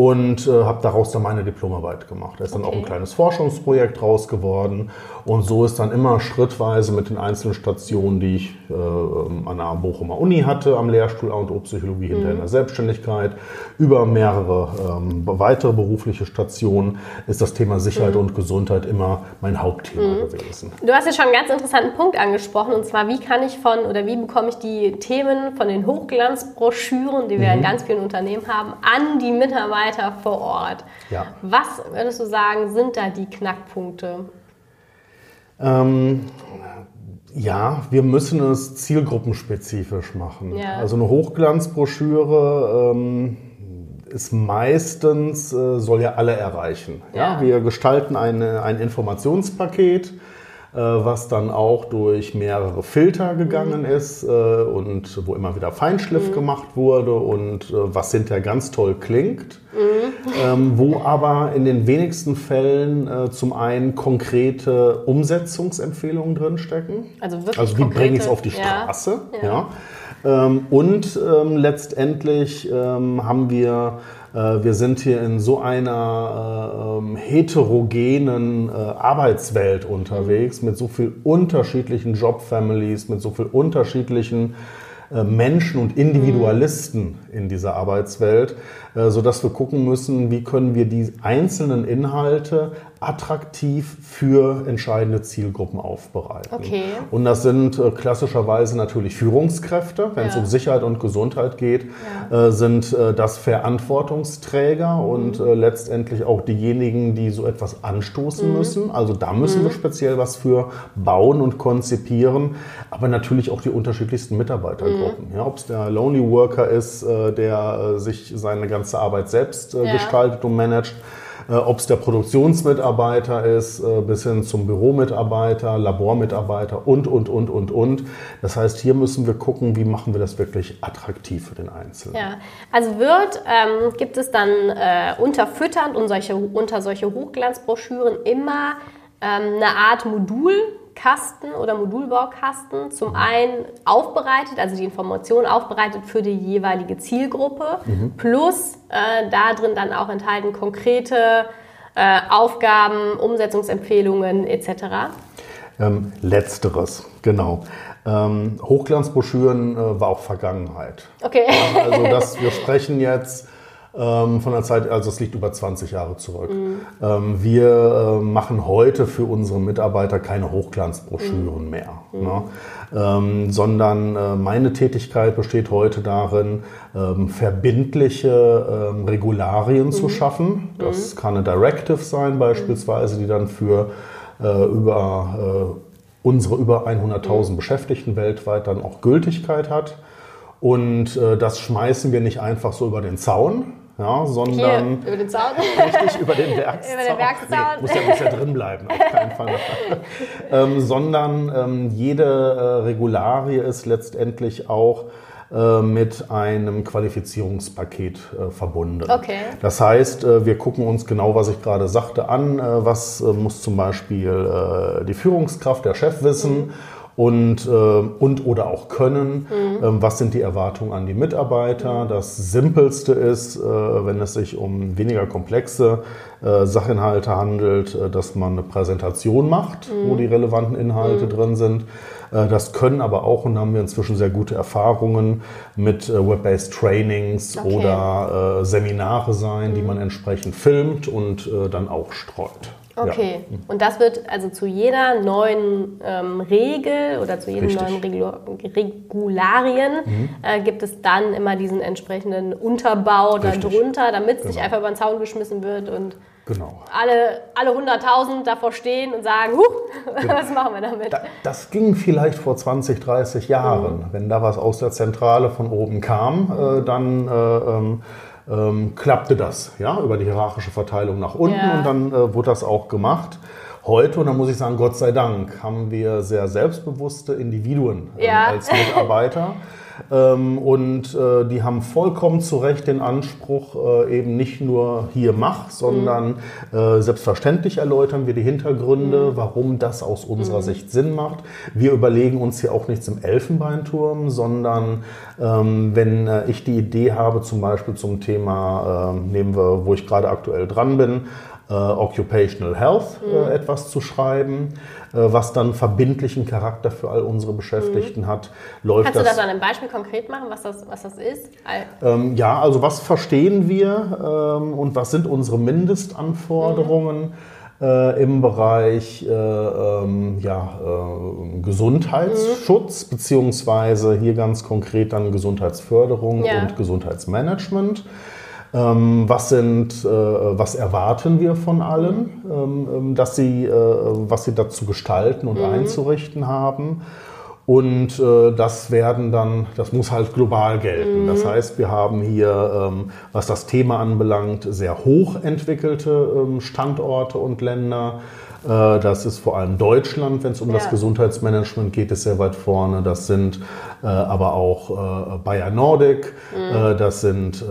und 0.00 0.46
äh, 0.46 0.64
habe 0.64 0.80
daraus 0.80 1.10
dann 1.10 1.22
meine 1.22 1.44
Diplomarbeit 1.44 2.08
gemacht. 2.08 2.36
Da 2.38 2.44
ist 2.44 2.54
okay. 2.54 2.62
dann 2.62 2.72
auch 2.72 2.74
ein 2.74 2.84
kleines 2.86 3.12
Forschungsprojekt 3.12 4.00
raus 4.00 4.28
geworden 4.28 4.88
und 5.26 5.42
so 5.42 5.66
ist 5.66 5.78
dann 5.78 5.92
immer 5.92 6.20
schrittweise 6.20 6.92
mit 6.92 7.10
den 7.10 7.18
einzelnen 7.18 7.52
Stationen, 7.52 8.18
die 8.18 8.36
ich 8.36 8.56
äh, 8.70 8.72
an 8.72 9.58
der 9.58 9.74
Bochumer 9.74 10.18
Uni 10.18 10.40
hatte, 10.40 10.78
am 10.78 10.88
Lehrstuhl 10.88 11.30
A 11.30 11.34
und 11.34 11.50
O 11.50 11.60
Psychologie 11.60 12.06
mhm. 12.06 12.14
hinter 12.14 12.30
in 12.30 12.36
der 12.38 12.48
Selbstständigkeit, 12.48 13.32
über 13.78 14.06
mehrere 14.06 14.70
ähm, 14.96 15.22
weitere 15.26 15.74
berufliche 15.74 16.24
Stationen 16.24 16.98
ist 17.26 17.42
das 17.42 17.52
Thema 17.52 17.78
Sicherheit 17.78 18.14
mhm. 18.14 18.20
und 18.20 18.34
Gesundheit 18.34 18.86
immer 18.86 19.26
mein 19.42 19.60
Hauptthema 19.62 20.24
mhm. 20.24 20.30
gewesen. 20.30 20.72
Du 20.82 20.94
hast 20.94 21.08
ja 21.08 21.12
schon 21.12 21.26
einen 21.26 21.34
ganz 21.34 21.50
interessanten 21.50 21.94
Punkt 21.94 22.18
angesprochen 22.18 22.72
und 22.72 22.86
zwar, 22.86 23.06
wie 23.08 23.18
kann 23.18 23.42
ich 23.42 23.58
von 23.58 23.80
oder 23.80 24.06
wie 24.06 24.16
bekomme 24.16 24.48
ich 24.48 24.56
die 24.56 24.92
Themen 24.92 25.56
von 25.56 25.68
den 25.68 25.84
Hochglanzbroschüren, 25.84 27.28
die 27.28 27.38
wir 27.38 27.52
in 27.52 27.58
mhm. 27.58 27.64
ganz 27.64 27.82
vielen 27.82 28.00
Unternehmen 28.00 28.48
haben, 28.48 28.72
an 28.80 29.18
die 29.18 29.30
Mitarbeiter 29.30 29.89
vor 30.22 30.40
Ort. 30.40 30.84
Ja. 31.10 31.26
Was 31.42 31.82
würdest 31.92 32.20
du 32.20 32.26
sagen, 32.26 32.72
sind 32.72 32.96
da 32.96 33.10
die 33.10 33.26
Knackpunkte? 33.26 34.26
Ähm, 35.58 36.26
ja, 37.34 37.82
wir 37.90 38.02
müssen 38.02 38.40
es 38.50 38.76
zielgruppenspezifisch 38.76 40.14
machen. 40.14 40.56
Ja. 40.56 40.76
Also 40.76 40.96
eine 40.96 41.08
Hochglanzbroschüre 41.08 42.92
ähm, 42.92 43.36
ist 44.06 44.32
meistens, 44.32 45.52
äh, 45.52 45.78
soll 45.78 46.02
ja 46.02 46.14
alle 46.14 46.32
erreichen. 46.32 47.02
Ja. 47.14 47.34
ja 47.34 47.40
wir 47.40 47.60
gestalten 47.60 48.16
eine, 48.16 48.62
ein 48.62 48.80
Informationspaket 48.80 50.12
was 50.78 51.28
dann 51.28 51.50
auch 51.50 51.86
durch 51.86 52.34
mehrere 52.34 52.82
Filter 52.82 53.34
gegangen 53.34 53.80
mhm. 53.80 53.86
ist 53.86 54.22
äh, 54.22 54.28
und 54.28 55.26
wo 55.26 55.34
immer 55.34 55.56
wieder 55.56 55.72
Feinschliff 55.72 56.28
mhm. 56.28 56.34
gemacht 56.34 56.68
wurde 56.76 57.14
und 57.14 57.70
äh, 57.70 57.94
was 57.94 58.12
hinterher 58.12 58.40
ganz 58.40 58.70
toll 58.70 58.94
klingt, 58.98 59.60
mhm. 59.72 60.32
ähm, 60.44 60.72
wo 60.76 61.00
aber 61.00 61.52
in 61.56 61.64
den 61.64 61.86
wenigsten 61.86 62.36
Fällen 62.36 63.30
zum 63.32 63.52
einen 63.52 63.94
konkrete 63.94 65.04
Umsetzungsempfehlungen 65.06 66.34
drinstecken. 66.34 67.06
Also, 67.20 67.38
wirklich 67.38 67.58
also 67.58 67.78
wie 67.78 67.84
bringe 67.84 68.16
ich 68.16 68.22
es 68.22 68.28
auf 68.28 68.42
die 68.42 68.50
Straße? 68.50 69.20
Ja. 69.42 69.48
ja. 69.48 69.68
Ähm, 70.24 70.66
und 70.70 71.18
ähm, 71.18 71.56
letztendlich 71.56 72.70
ähm, 72.70 73.24
haben 73.24 73.48
wir 73.50 73.98
äh, 73.98 74.19
wir 74.32 74.74
sind 74.74 75.00
hier 75.00 75.20
in 75.22 75.40
so 75.40 75.58
einer 75.58 76.72
äh, 76.72 76.98
ähm, 76.98 77.16
heterogenen 77.16 78.68
äh, 78.68 78.72
Arbeitswelt 78.72 79.84
unterwegs 79.84 80.62
mit 80.62 80.76
so 80.76 80.86
viel 80.86 81.12
unterschiedlichen 81.24 82.14
Jobfamilies, 82.14 83.08
mit 83.08 83.20
so 83.20 83.30
viel 83.30 83.46
unterschiedlichen 83.46 84.54
Menschen 85.24 85.80
und 85.80 85.98
Individualisten 85.98 87.18
in 87.32 87.48
dieser 87.48 87.74
Arbeitswelt, 87.74 88.54
sodass 88.94 89.42
wir 89.42 89.50
gucken 89.50 89.84
müssen, 89.84 90.30
wie 90.30 90.44
können 90.44 90.76
wir 90.76 90.84
die 90.84 91.12
einzelnen 91.20 91.84
Inhalte 91.84 92.70
attraktiv 93.00 93.96
für 94.02 94.66
entscheidende 94.66 95.22
Zielgruppen 95.22 95.80
aufbereiten. 95.80 96.54
Okay. 96.54 96.82
Und 97.10 97.24
das 97.24 97.42
sind 97.42 97.78
äh, 97.78 97.90
klassischerweise 97.92 98.76
natürlich 98.76 99.16
Führungskräfte. 99.16 100.10
Wenn 100.14 100.24
ja. 100.24 100.30
es 100.30 100.36
um 100.36 100.44
Sicherheit 100.44 100.82
und 100.82 101.00
Gesundheit 101.00 101.56
geht, 101.56 101.86
ja. 102.30 102.48
äh, 102.48 102.52
sind 102.52 102.92
äh, 102.92 103.14
das 103.14 103.38
Verantwortungsträger 103.38 104.96
mhm. 104.96 105.08
und 105.08 105.40
äh, 105.40 105.54
letztendlich 105.54 106.24
auch 106.24 106.42
diejenigen, 106.42 107.14
die 107.14 107.30
so 107.30 107.46
etwas 107.46 107.82
anstoßen 107.82 108.50
mhm. 108.50 108.58
müssen. 108.58 108.90
Also 108.90 109.14
da 109.14 109.32
müssen 109.32 109.62
mhm. 109.62 109.68
wir 109.68 109.72
speziell 109.72 110.18
was 110.18 110.36
für 110.36 110.70
bauen 110.94 111.40
und 111.40 111.56
konzipieren, 111.56 112.56
aber 112.90 113.08
natürlich 113.08 113.50
auch 113.50 113.62
die 113.62 113.70
unterschiedlichsten 113.70 114.36
Mitarbeitergruppen. 114.36 115.30
Mhm. 115.30 115.36
Ja, 115.36 115.46
Ob 115.46 115.56
es 115.56 115.64
der 115.64 115.88
Lonely 115.88 116.30
Worker 116.30 116.68
ist, 116.68 117.02
äh, 117.02 117.32
der 117.32 117.94
äh, 117.96 117.98
sich 117.98 118.34
seine 118.36 118.66
ganze 118.66 118.98
Arbeit 118.98 119.30
selbst 119.30 119.72
ja. 119.72 119.90
gestaltet 119.90 120.44
und 120.44 120.54
managt, 120.54 120.94
äh, 121.50 121.54
ob 121.54 121.78
es 121.78 121.86
der 121.86 121.96
Produktionsmitarbeiter 121.96 123.44
ist, 123.44 123.80
äh, 123.80 124.00
bis 124.02 124.22
hin 124.22 124.44
zum 124.44 124.66
Büromitarbeiter, 124.66 125.78
Labormitarbeiter 125.78 126.86
und, 126.86 127.08
und, 127.08 127.28
und, 127.28 127.50
und, 127.50 127.72
und. 127.72 128.04
Das 128.40 128.56
heißt, 128.56 128.78
hier 128.78 128.94
müssen 128.94 129.26
wir 129.26 129.34
gucken, 129.34 129.74
wie 129.74 129.84
machen 129.84 130.14
wir 130.14 130.20
das 130.20 130.38
wirklich 130.38 130.78
attraktiv 130.80 131.48
für 131.48 131.56
den 131.56 131.68
Einzelnen. 131.68 132.16
Ja, 132.16 132.38
also 132.70 132.98
wird, 132.98 133.42
ähm, 133.46 133.92
gibt 133.96 134.16
es 134.16 134.30
dann 134.30 134.48
äh, 134.48 135.14
unterfütternd 135.18 135.96
und 135.96 136.06
solche, 136.06 136.36
unter 136.36 136.82
solche 136.82 137.12
Hochglanzbroschüren 137.12 138.22
immer 138.24 138.76
ähm, 139.20 139.56
eine 139.56 139.76
Art 139.90 140.06
Modul, 140.06 140.54
Kasten 140.94 141.52
oder 141.52 141.74
Modulbaukasten 141.74 142.90
zum 142.90 143.14
einen 143.14 143.64
aufbereitet, 143.84 144.58
also 144.58 144.76
die 144.76 144.84
Informationen 144.84 145.46
aufbereitet 145.46 146.04
für 146.06 146.22
die 146.22 146.34
jeweilige 146.34 146.98
Zielgruppe, 146.98 147.80
mhm. 147.86 148.12
plus 148.16 148.74
äh, 148.88 149.30
da 149.30 149.54
drin 149.54 149.74
dann 149.74 149.92
auch 149.92 150.08
enthalten 150.08 150.52
konkrete 150.52 151.46
äh, 151.94 152.20
Aufgaben, 152.28 153.18
Umsetzungsempfehlungen 153.18 154.46
etc. 154.46 155.12
Ähm, 155.78 156.12
letzteres, 156.20 157.04
genau. 157.22 157.64
Ähm, 158.06 158.58
Hochglanzbroschüren 158.62 159.76
äh, 159.76 160.00
war 160.00 160.08
auch 160.08 160.20
Vergangenheit. 160.20 161.08
Okay. 161.22 161.46
also 161.74 162.04
das, 162.04 162.40
wir 162.40 162.50
sprechen 162.50 163.00
jetzt 163.00 163.48
ähm, 163.96 164.40
von 164.40 164.52
der 164.52 164.62
Zeit, 164.62 164.88
also 164.88 165.08
es 165.08 165.18
liegt 165.18 165.34
über 165.34 165.52
20 165.52 165.90
Jahre 165.90 166.16
zurück. 166.16 166.50
Mhm. 166.52 166.80
Ähm, 167.02 167.42
wir 167.42 168.20
äh, 168.20 168.24
machen 168.24 168.66
heute 168.66 169.06
für 169.06 169.24
unsere 169.24 169.58
Mitarbeiter 169.58 170.20
keine 170.20 170.52
Hochglanzbroschüren 170.52 171.64
mhm. 171.64 171.70
mehr, 171.70 171.92
mhm. 172.12 172.20
Ne? 172.20 172.42
Ähm, 172.94 173.50
sondern 173.50 174.16
äh, 174.16 174.36
meine 174.36 174.72
Tätigkeit 174.72 175.34
besteht 175.34 175.70
heute 175.70 176.02
darin, 176.02 176.62
ähm, 176.94 177.28
verbindliche 177.28 178.92
ähm, 178.92 179.06
Regularien 179.06 179.92
zu 179.92 180.04
mhm. 180.04 180.10
schaffen. 180.10 180.68
Das 180.78 181.14
mhm. 181.14 181.18
kann 181.18 181.36
eine 181.36 181.44
Directive 181.44 181.98
sein 181.98 182.38
beispielsweise, 182.38 183.18
die 183.18 183.26
dann 183.26 183.48
für 183.48 183.90
äh, 184.40 184.64
über 184.64 185.74
äh, 185.74 185.80
unsere 186.22 186.56
über 186.56 186.86
100.000 186.86 187.56
Beschäftigten 187.56 188.14
weltweit 188.14 188.66
dann 188.66 188.82
auch 188.82 189.00
Gültigkeit 189.00 189.70
hat. 189.70 189.96
Und 190.60 191.16
äh, 191.16 191.38
das 191.38 191.58
schmeißen 191.58 192.12
wir 192.12 192.20
nicht 192.20 192.40
einfach 192.40 192.72
so 192.72 192.86
über 192.86 193.00
den 193.00 193.16
Zaun, 193.16 193.72
ja, 194.00 194.26
sondern 194.26 194.54
Hier, 194.54 195.08
über 195.08 195.16
den 195.18 195.28
Zaun. 195.28 195.52
richtig 195.56 196.20
über 196.22 196.34
den 196.34 196.56
Werkszaun. 196.56 196.94
über 196.94 197.04
den 197.04 197.18
Werkszaun. 197.18 197.58
Nee, 197.76 197.82
muss, 197.82 197.94
ja, 197.94 198.00
muss 198.08 198.18
ja 198.18 198.28
drin 198.30 198.52
bleiben, 198.54 198.88
auf 198.90 199.12
keinen 199.12 199.30
Fall. 199.32 199.48
ähm, 200.50 200.80
sondern 200.80 201.52
ähm, 201.54 201.90
jede 201.90 202.24
äh, 202.24 202.84
Regularie 202.84 203.58
ist 203.58 203.84
letztendlich 203.84 204.70
auch 204.70 205.04
äh, 205.52 205.82
mit 205.82 206.30
einem 206.30 206.82
Qualifizierungspaket 206.82 208.18
äh, 208.18 208.50
verbunden. 208.50 209.10
Okay. 209.10 209.40
Das 209.60 209.82
heißt, 209.82 210.24
äh, 210.24 210.46
wir 210.46 210.56
gucken 210.56 210.86
uns 210.86 211.04
genau, 211.04 211.34
was 211.34 211.48
ich 211.48 211.60
gerade 211.60 211.86
sagte, 211.86 212.30
an. 212.30 212.58
Äh, 212.58 212.62
was 212.86 213.20
muss 213.20 213.60
zum 213.60 213.76
Beispiel 213.76 215.04
die 215.06 215.14
Führungskraft, 215.14 215.84
der 215.84 215.94
Chef 215.94 216.22
wissen? 216.22 216.68
Mhm 216.68 216.72
und, 217.20 217.66
äh, 217.66 217.70
und 217.70 218.46
oder 218.46 218.68
auch 218.68 218.88
können. 218.88 219.46
Mhm. 219.50 219.84
Ähm, 219.84 220.02
was 220.02 220.16
sind 220.16 220.32
die 220.32 220.40
Erwartungen 220.40 220.94
an 220.94 221.04
die 221.04 221.12
Mitarbeiter? 221.12 222.04
Mhm. 222.04 222.08
Das 222.08 222.50
Simpelste 222.50 223.12
ist, 223.12 223.56
äh, 223.56 223.60
wenn 223.60 224.18
es 224.22 224.32
sich 224.32 224.56
um 224.56 224.96
weniger 224.96 225.26
komplexe 225.26 226.02
äh, 226.42 226.64
Sachinhalte 226.64 227.36
handelt, 227.36 227.94
äh, 227.94 228.08
dass 228.08 228.36
man 228.36 228.52
eine 228.52 228.62
Präsentation 228.62 229.50
macht, 229.50 229.90
mhm. 229.90 230.08
wo 230.08 230.16
die 230.16 230.24
relevanten 230.24 230.76
Inhalte 230.76 231.26
mhm. 231.26 231.28
drin 231.28 231.56
sind. 231.56 231.84
Äh, 232.32 232.48
das 232.48 232.72
können 232.72 233.00
aber 233.00 233.24
auch, 233.24 233.44
und 233.44 233.54
da 233.54 233.60
haben 233.60 233.74
wir 233.74 233.80
inzwischen 233.80 234.16
sehr 234.16 234.30
gute 234.30 234.54
Erfahrungen 234.54 235.42
mit 235.76 236.08
äh, 236.08 236.28
Web-based 236.28 236.72
Trainings 236.72 237.56
okay. 237.56 237.76
oder 237.76 238.64
Seminare 238.64 239.34
sein, 239.34 239.74
die 239.74 239.80
mhm. 239.80 239.86
man 239.86 240.00
entsprechend 240.00 240.54
filmt 240.54 241.08
und 241.08 241.50
dann 241.70 241.88
auch 241.88 242.12
streut. 242.12 242.70
Okay, 242.96 243.44
ja. 243.48 243.58
und 243.68 243.80
das 243.80 244.00
wird 244.00 244.28
also 244.28 244.48
zu 244.48 244.66
jeder 244.66 245.20
neuen 245.20 246.00
ähm, 246.04 246.40
Regel 246.40 247.18
oder 247.22 247.38
zu 247.40 247.50
jedem 247.50 247.68
Richtig. 247.68 247.88
neuen 247.88 248.02
Regul 248.02 248.32
Regularien 248.74 249.92
mhm. 250.04 250.28
äh, 250.42 250.60
gibt 250.60 250.82
es 250.82 251.00
dann 251.00 251.32
immer 251.34 251.56
diesen 251.56 251.80
entsprechenden 251.80 252.52
Unterbau 252.52 253.38
darunter, 253.38 254.12
damit 254.12 254.38
es 254.38 254.42
genau. 254.42 254.54
nicht 254.54 254.62
einfach 254.62 254.78
über 254.78 254.88
den 254.88 254.96
Zaun 254.96 255.18
geschmissen 255.18 255.62
wird 255.62 255.88
und 255.88 256.16
genau. 256.52 256.82
alle, 256.92 257.42
alle 257.54 257.70
100.000 257.70 258.44
davor 258.44 258.72
stehen 258.72 259.12
und 259.14 259.22
sagen, 259.22 259.54
Huch, 259.56 259.74
genau. 260.20 260.34
was 260.34 260.50
machen 260.50 260.74
wir 260.74 260.80
damit? 260.80 261.12
Da, 261.12 261.22
das 261.42 261.70
ging 261.70 261.94
vielleicht 261.94 262.38
vor 262.38 262.56
20, 262.56 263.00
30 263.00 263.48
Jahren. 263.48 263.98
Mhm. 263.98 264.04
Wenn 264.12 264.28
da 264.28 264.42
was 264.42 264.58
aus 264.58 264.78
der 264.78 264.90
Zentrale 264.90 265.50
von 265.50 265.70
oben 265.70 266.00
kam, 266.00 266.52
äh, 266.52 266.82
dann... 266.82 267.28
Äh, 267.28 267.30
ähm, 267.30 268.02
ähm, 268.50 268.94
klappte 268.96 269.36
das, 269.36 269.72
ja, 269.78 270.00
über 270.00 270.16
die 270.16 270.24
hierarchische 270.24 270.72
Verteilung 270.72 271.20
nach 271.20 271.36
unten 271.36 271.56
ja. 271.56 271.78
und 271.78 271.86
dann 271.86 272.08
äh, 272.08 272.34
wurde 272.34 272.50
das 272.50 272.64
auch 272.64 272.88
gemacht. 272.88 273.38
Heute, 273.86 274.20
und 274.20 274.26
da 274.26 274.34
muss 274.34 274.50
ich 274.50 274.58
sagen, 274.58 274.76
Gott 274.76 274.96
sei 274.96 275.10
Dank, 275.10 275.62
haben 275.62 275.90
wir 275.90 276.20
sehr 276.20 276.48
selbstbewusste 276.48 277.32
Individuen 277.32 278.08
äh, 278.18 278.26
ja. 278.26 278.46
als 278.48 278.70
Mitarbeiter. 278.70 279.54
Ähm, 280.10 280.58
und 280.58 281.14
äh, 281.14 281.46
die 281.46 281.62
haben 281.62 281.82
vollkommen 281.82 282.40
zu 282.40 282.58
Recht 282.58 282.86
den 282.86 283.00
Anspruch, 283.00 283.74
äh, 284.06 284.18
eben 284.18 284.36
nicht 284.36 284.60
nur 284.60 285.08
hier 285.12 285.32
mach, 285.32 285.70
sondern 285.70 286.36
mhm. 286.72 286.78
äh, 286.78 287.02
selbstverständlich 287.02 287.78
erläutern 287.78 288.26
wir 288.26 288.34
die 288.34 288.42
Hintergründe, 288.42 289.30
mhm. 289.30 289.36
warum 289.36 289.78
das 289.78 290.02
aus 290.02 290.24
unserer 290.24 290.58
mhm. 290.58 290.62
Sicht 290.62 290.90
Sinn 290.90 291.14
macht. 291.14 291.44
Wir 291.74 291.92
überlegen 291.92 292.40
uns 292.40 292.60
hier 292.60 292.72
auch 292.72 292.88
nichts 292.88 293.08
im 293.08 293.22
Elfenbeinturm, 293.22 294.30
sondern 294.30 295.04
ähm, 295.40 295.94
wenn 295.94 296.26
äh, 296.26 296.44
ich 296.46 296.64
die 296.64 296.76
Idee 296.78 297.12
habe, 297.12 297.42
zum 297.42 297.60
Beispiel 297.60 297.94
zum 297.94 298.20
Thema, 298.20 299.12
ähm, 299.14 299.30
nehmen 299.30 299.56
wir, 299.56 299.84
wo 299.84 299.94
ich 299.94 300.06
gerade 300.06 300.28
aktuell 300.28 300.66
dran 300.66 300.96
bin, 300.96 301.22
äh, 301.70 301.72
Occupational 301.72 302.76
Health 302.78 303.20
äh, 303.22 303.46
mhm. 303.46 303.52
etwas 303.52 303.90
zu 303.90 304.00
schreiben, 304.00 304.74
äh, 305.12 305.18
was 305.18 305.52
dann 305.52 305.72
verbindlichen 305.72 306.44
Charakter 306.44 306.90
für 306.90 307.10
all 307.10 307.22
unsere 307.22 307.52
Beschäftigten 307.52 308.22
mhm. 308.22 308.26
hat. 308.26 308.50
Läuft 308.82 309.04
Kannst 309.04 309.20
das, 309.20 309.22
du 309.22 309.36
das 309.36 309.38
an 309.38 309.50
einem 309.50 309.60
Beispiel 309.60 309.88
konkret 309.88 310.28
machen, 310.28 310.46
was 310.48 310.62
das, 310.62 310.84
was 310.88 311.02
das 311.02 311.14
ist? 311.18 311.50
Ähm, 312.02 312.36
ja, 312.36 312.60
also 312.60 312.82
was 312.82 313.00
verstehen 313.00 313.68
wir 313.68 314.58
ähm, 314.60 314.76
und 314.76 314.96
was 314.96 315.12
sind 315.12 315.26
unsere 315.26 315.58
Mindestanforderungen? 315.58 317.20
Mhm. 317.20 317.32
Äh, 317.82 318.22
im 318.22 318.42
Bereich 318.42 319.26
äh, 319.26 319.32
ähm, 319.32 320.38
ja, 320.40 320.80
äh, 320.84 321.62
Gesundheitsschutz, 321.62 323.06
mhm. 323.06 323.10
beziehungsweise 323.16 324.18
hier 324.18 324.34
ganz 324.34 324.64
konkret 324.64 325.14
dann 325.14 325.32
Gesundheitsförderung 325.32 326.44
ja. 326.44 326.60
und 326.60 326.76
Gesundheitsmanagement. 326.76 328.04
Ähm, 328.72 329.24
was 329.28 329.48
sind, 329.48 330.04
äh, 330.04 330.08
was 330.08 330.76
erwarten 330.76 331.40
wir 331.40 331.56
von 331.56 331.82
allen, 331.82 332.42
ähm, 332.48 332.88
ähm, 332.94 333.14
dass 333.16 333.34
sie, 333.34 333.64
äh, 333.64 333.72
was 333.72 334.44
sie 334.44 334.54
dazu 334.54 334.86
gestalten 334.86 335.48
und 335.48 335.58
mhm. 335.58 335.64
einzurichten 335.64 336.46
haben. 336.46 337.02
Und 337.66 338.18
äh, 338.18 338.52
das 338.52 338.90
werden 338.90 339.32
dann, 339.32 339.66
das 339.76 339.92
muss 339.92 340.10
halt 340.10 340.34
global 340.34 340.78
gelten. 340.78 341.22
Mhm. 341.22 341.26
Das 341.28 341.44
heißt, 341.44 341.78
wir 341.78 341.90
haben 341.90 342.22
hier, 342.22 342.90
ähm, 342.90 343.10
was 343.32 343.46
das 343.46 343.66
Thema 343.66 343.98
anbelangt, 343.98 344.66
sehr 344.68 345.04
hoch 345.04 345.36
entwickelte 345.42 346.32
ähm, 346.36 346.60
Standorte 346.60 347.38
und 347.38 347.60
Länder. 347.60 348.20
Äh, 348.64 349.00
das 349.00 349.26
ist 349.26 349.38
vor 349.38 349.58
allem 349.58 349.78
Deutschland, 349.78 350.44
wenn 350.44 350.52
es 350.52 350.60
um 350.60 350.68
ja. 350.68 350.74
das 350.74 350.90
Gesundheitsmanagement 350.90 351.92
geht, 351.92 352.10
ist 352.10 352.22
sehr 352.22 352.38
weit 352.38 352.54
vorne. 352.54 353.02
Das 353.02 353.26
sind 353.26 353.60
äh, 354.02 354.06
aber 354.06 354.54
auch 354.54 355.34
äh, 355.34 355.38
Bayer 355.38 355.70
Nordic, 355.70 356.34
mhm. 356.54 356.96
das 356.96 357.20
sind 357.20 357.64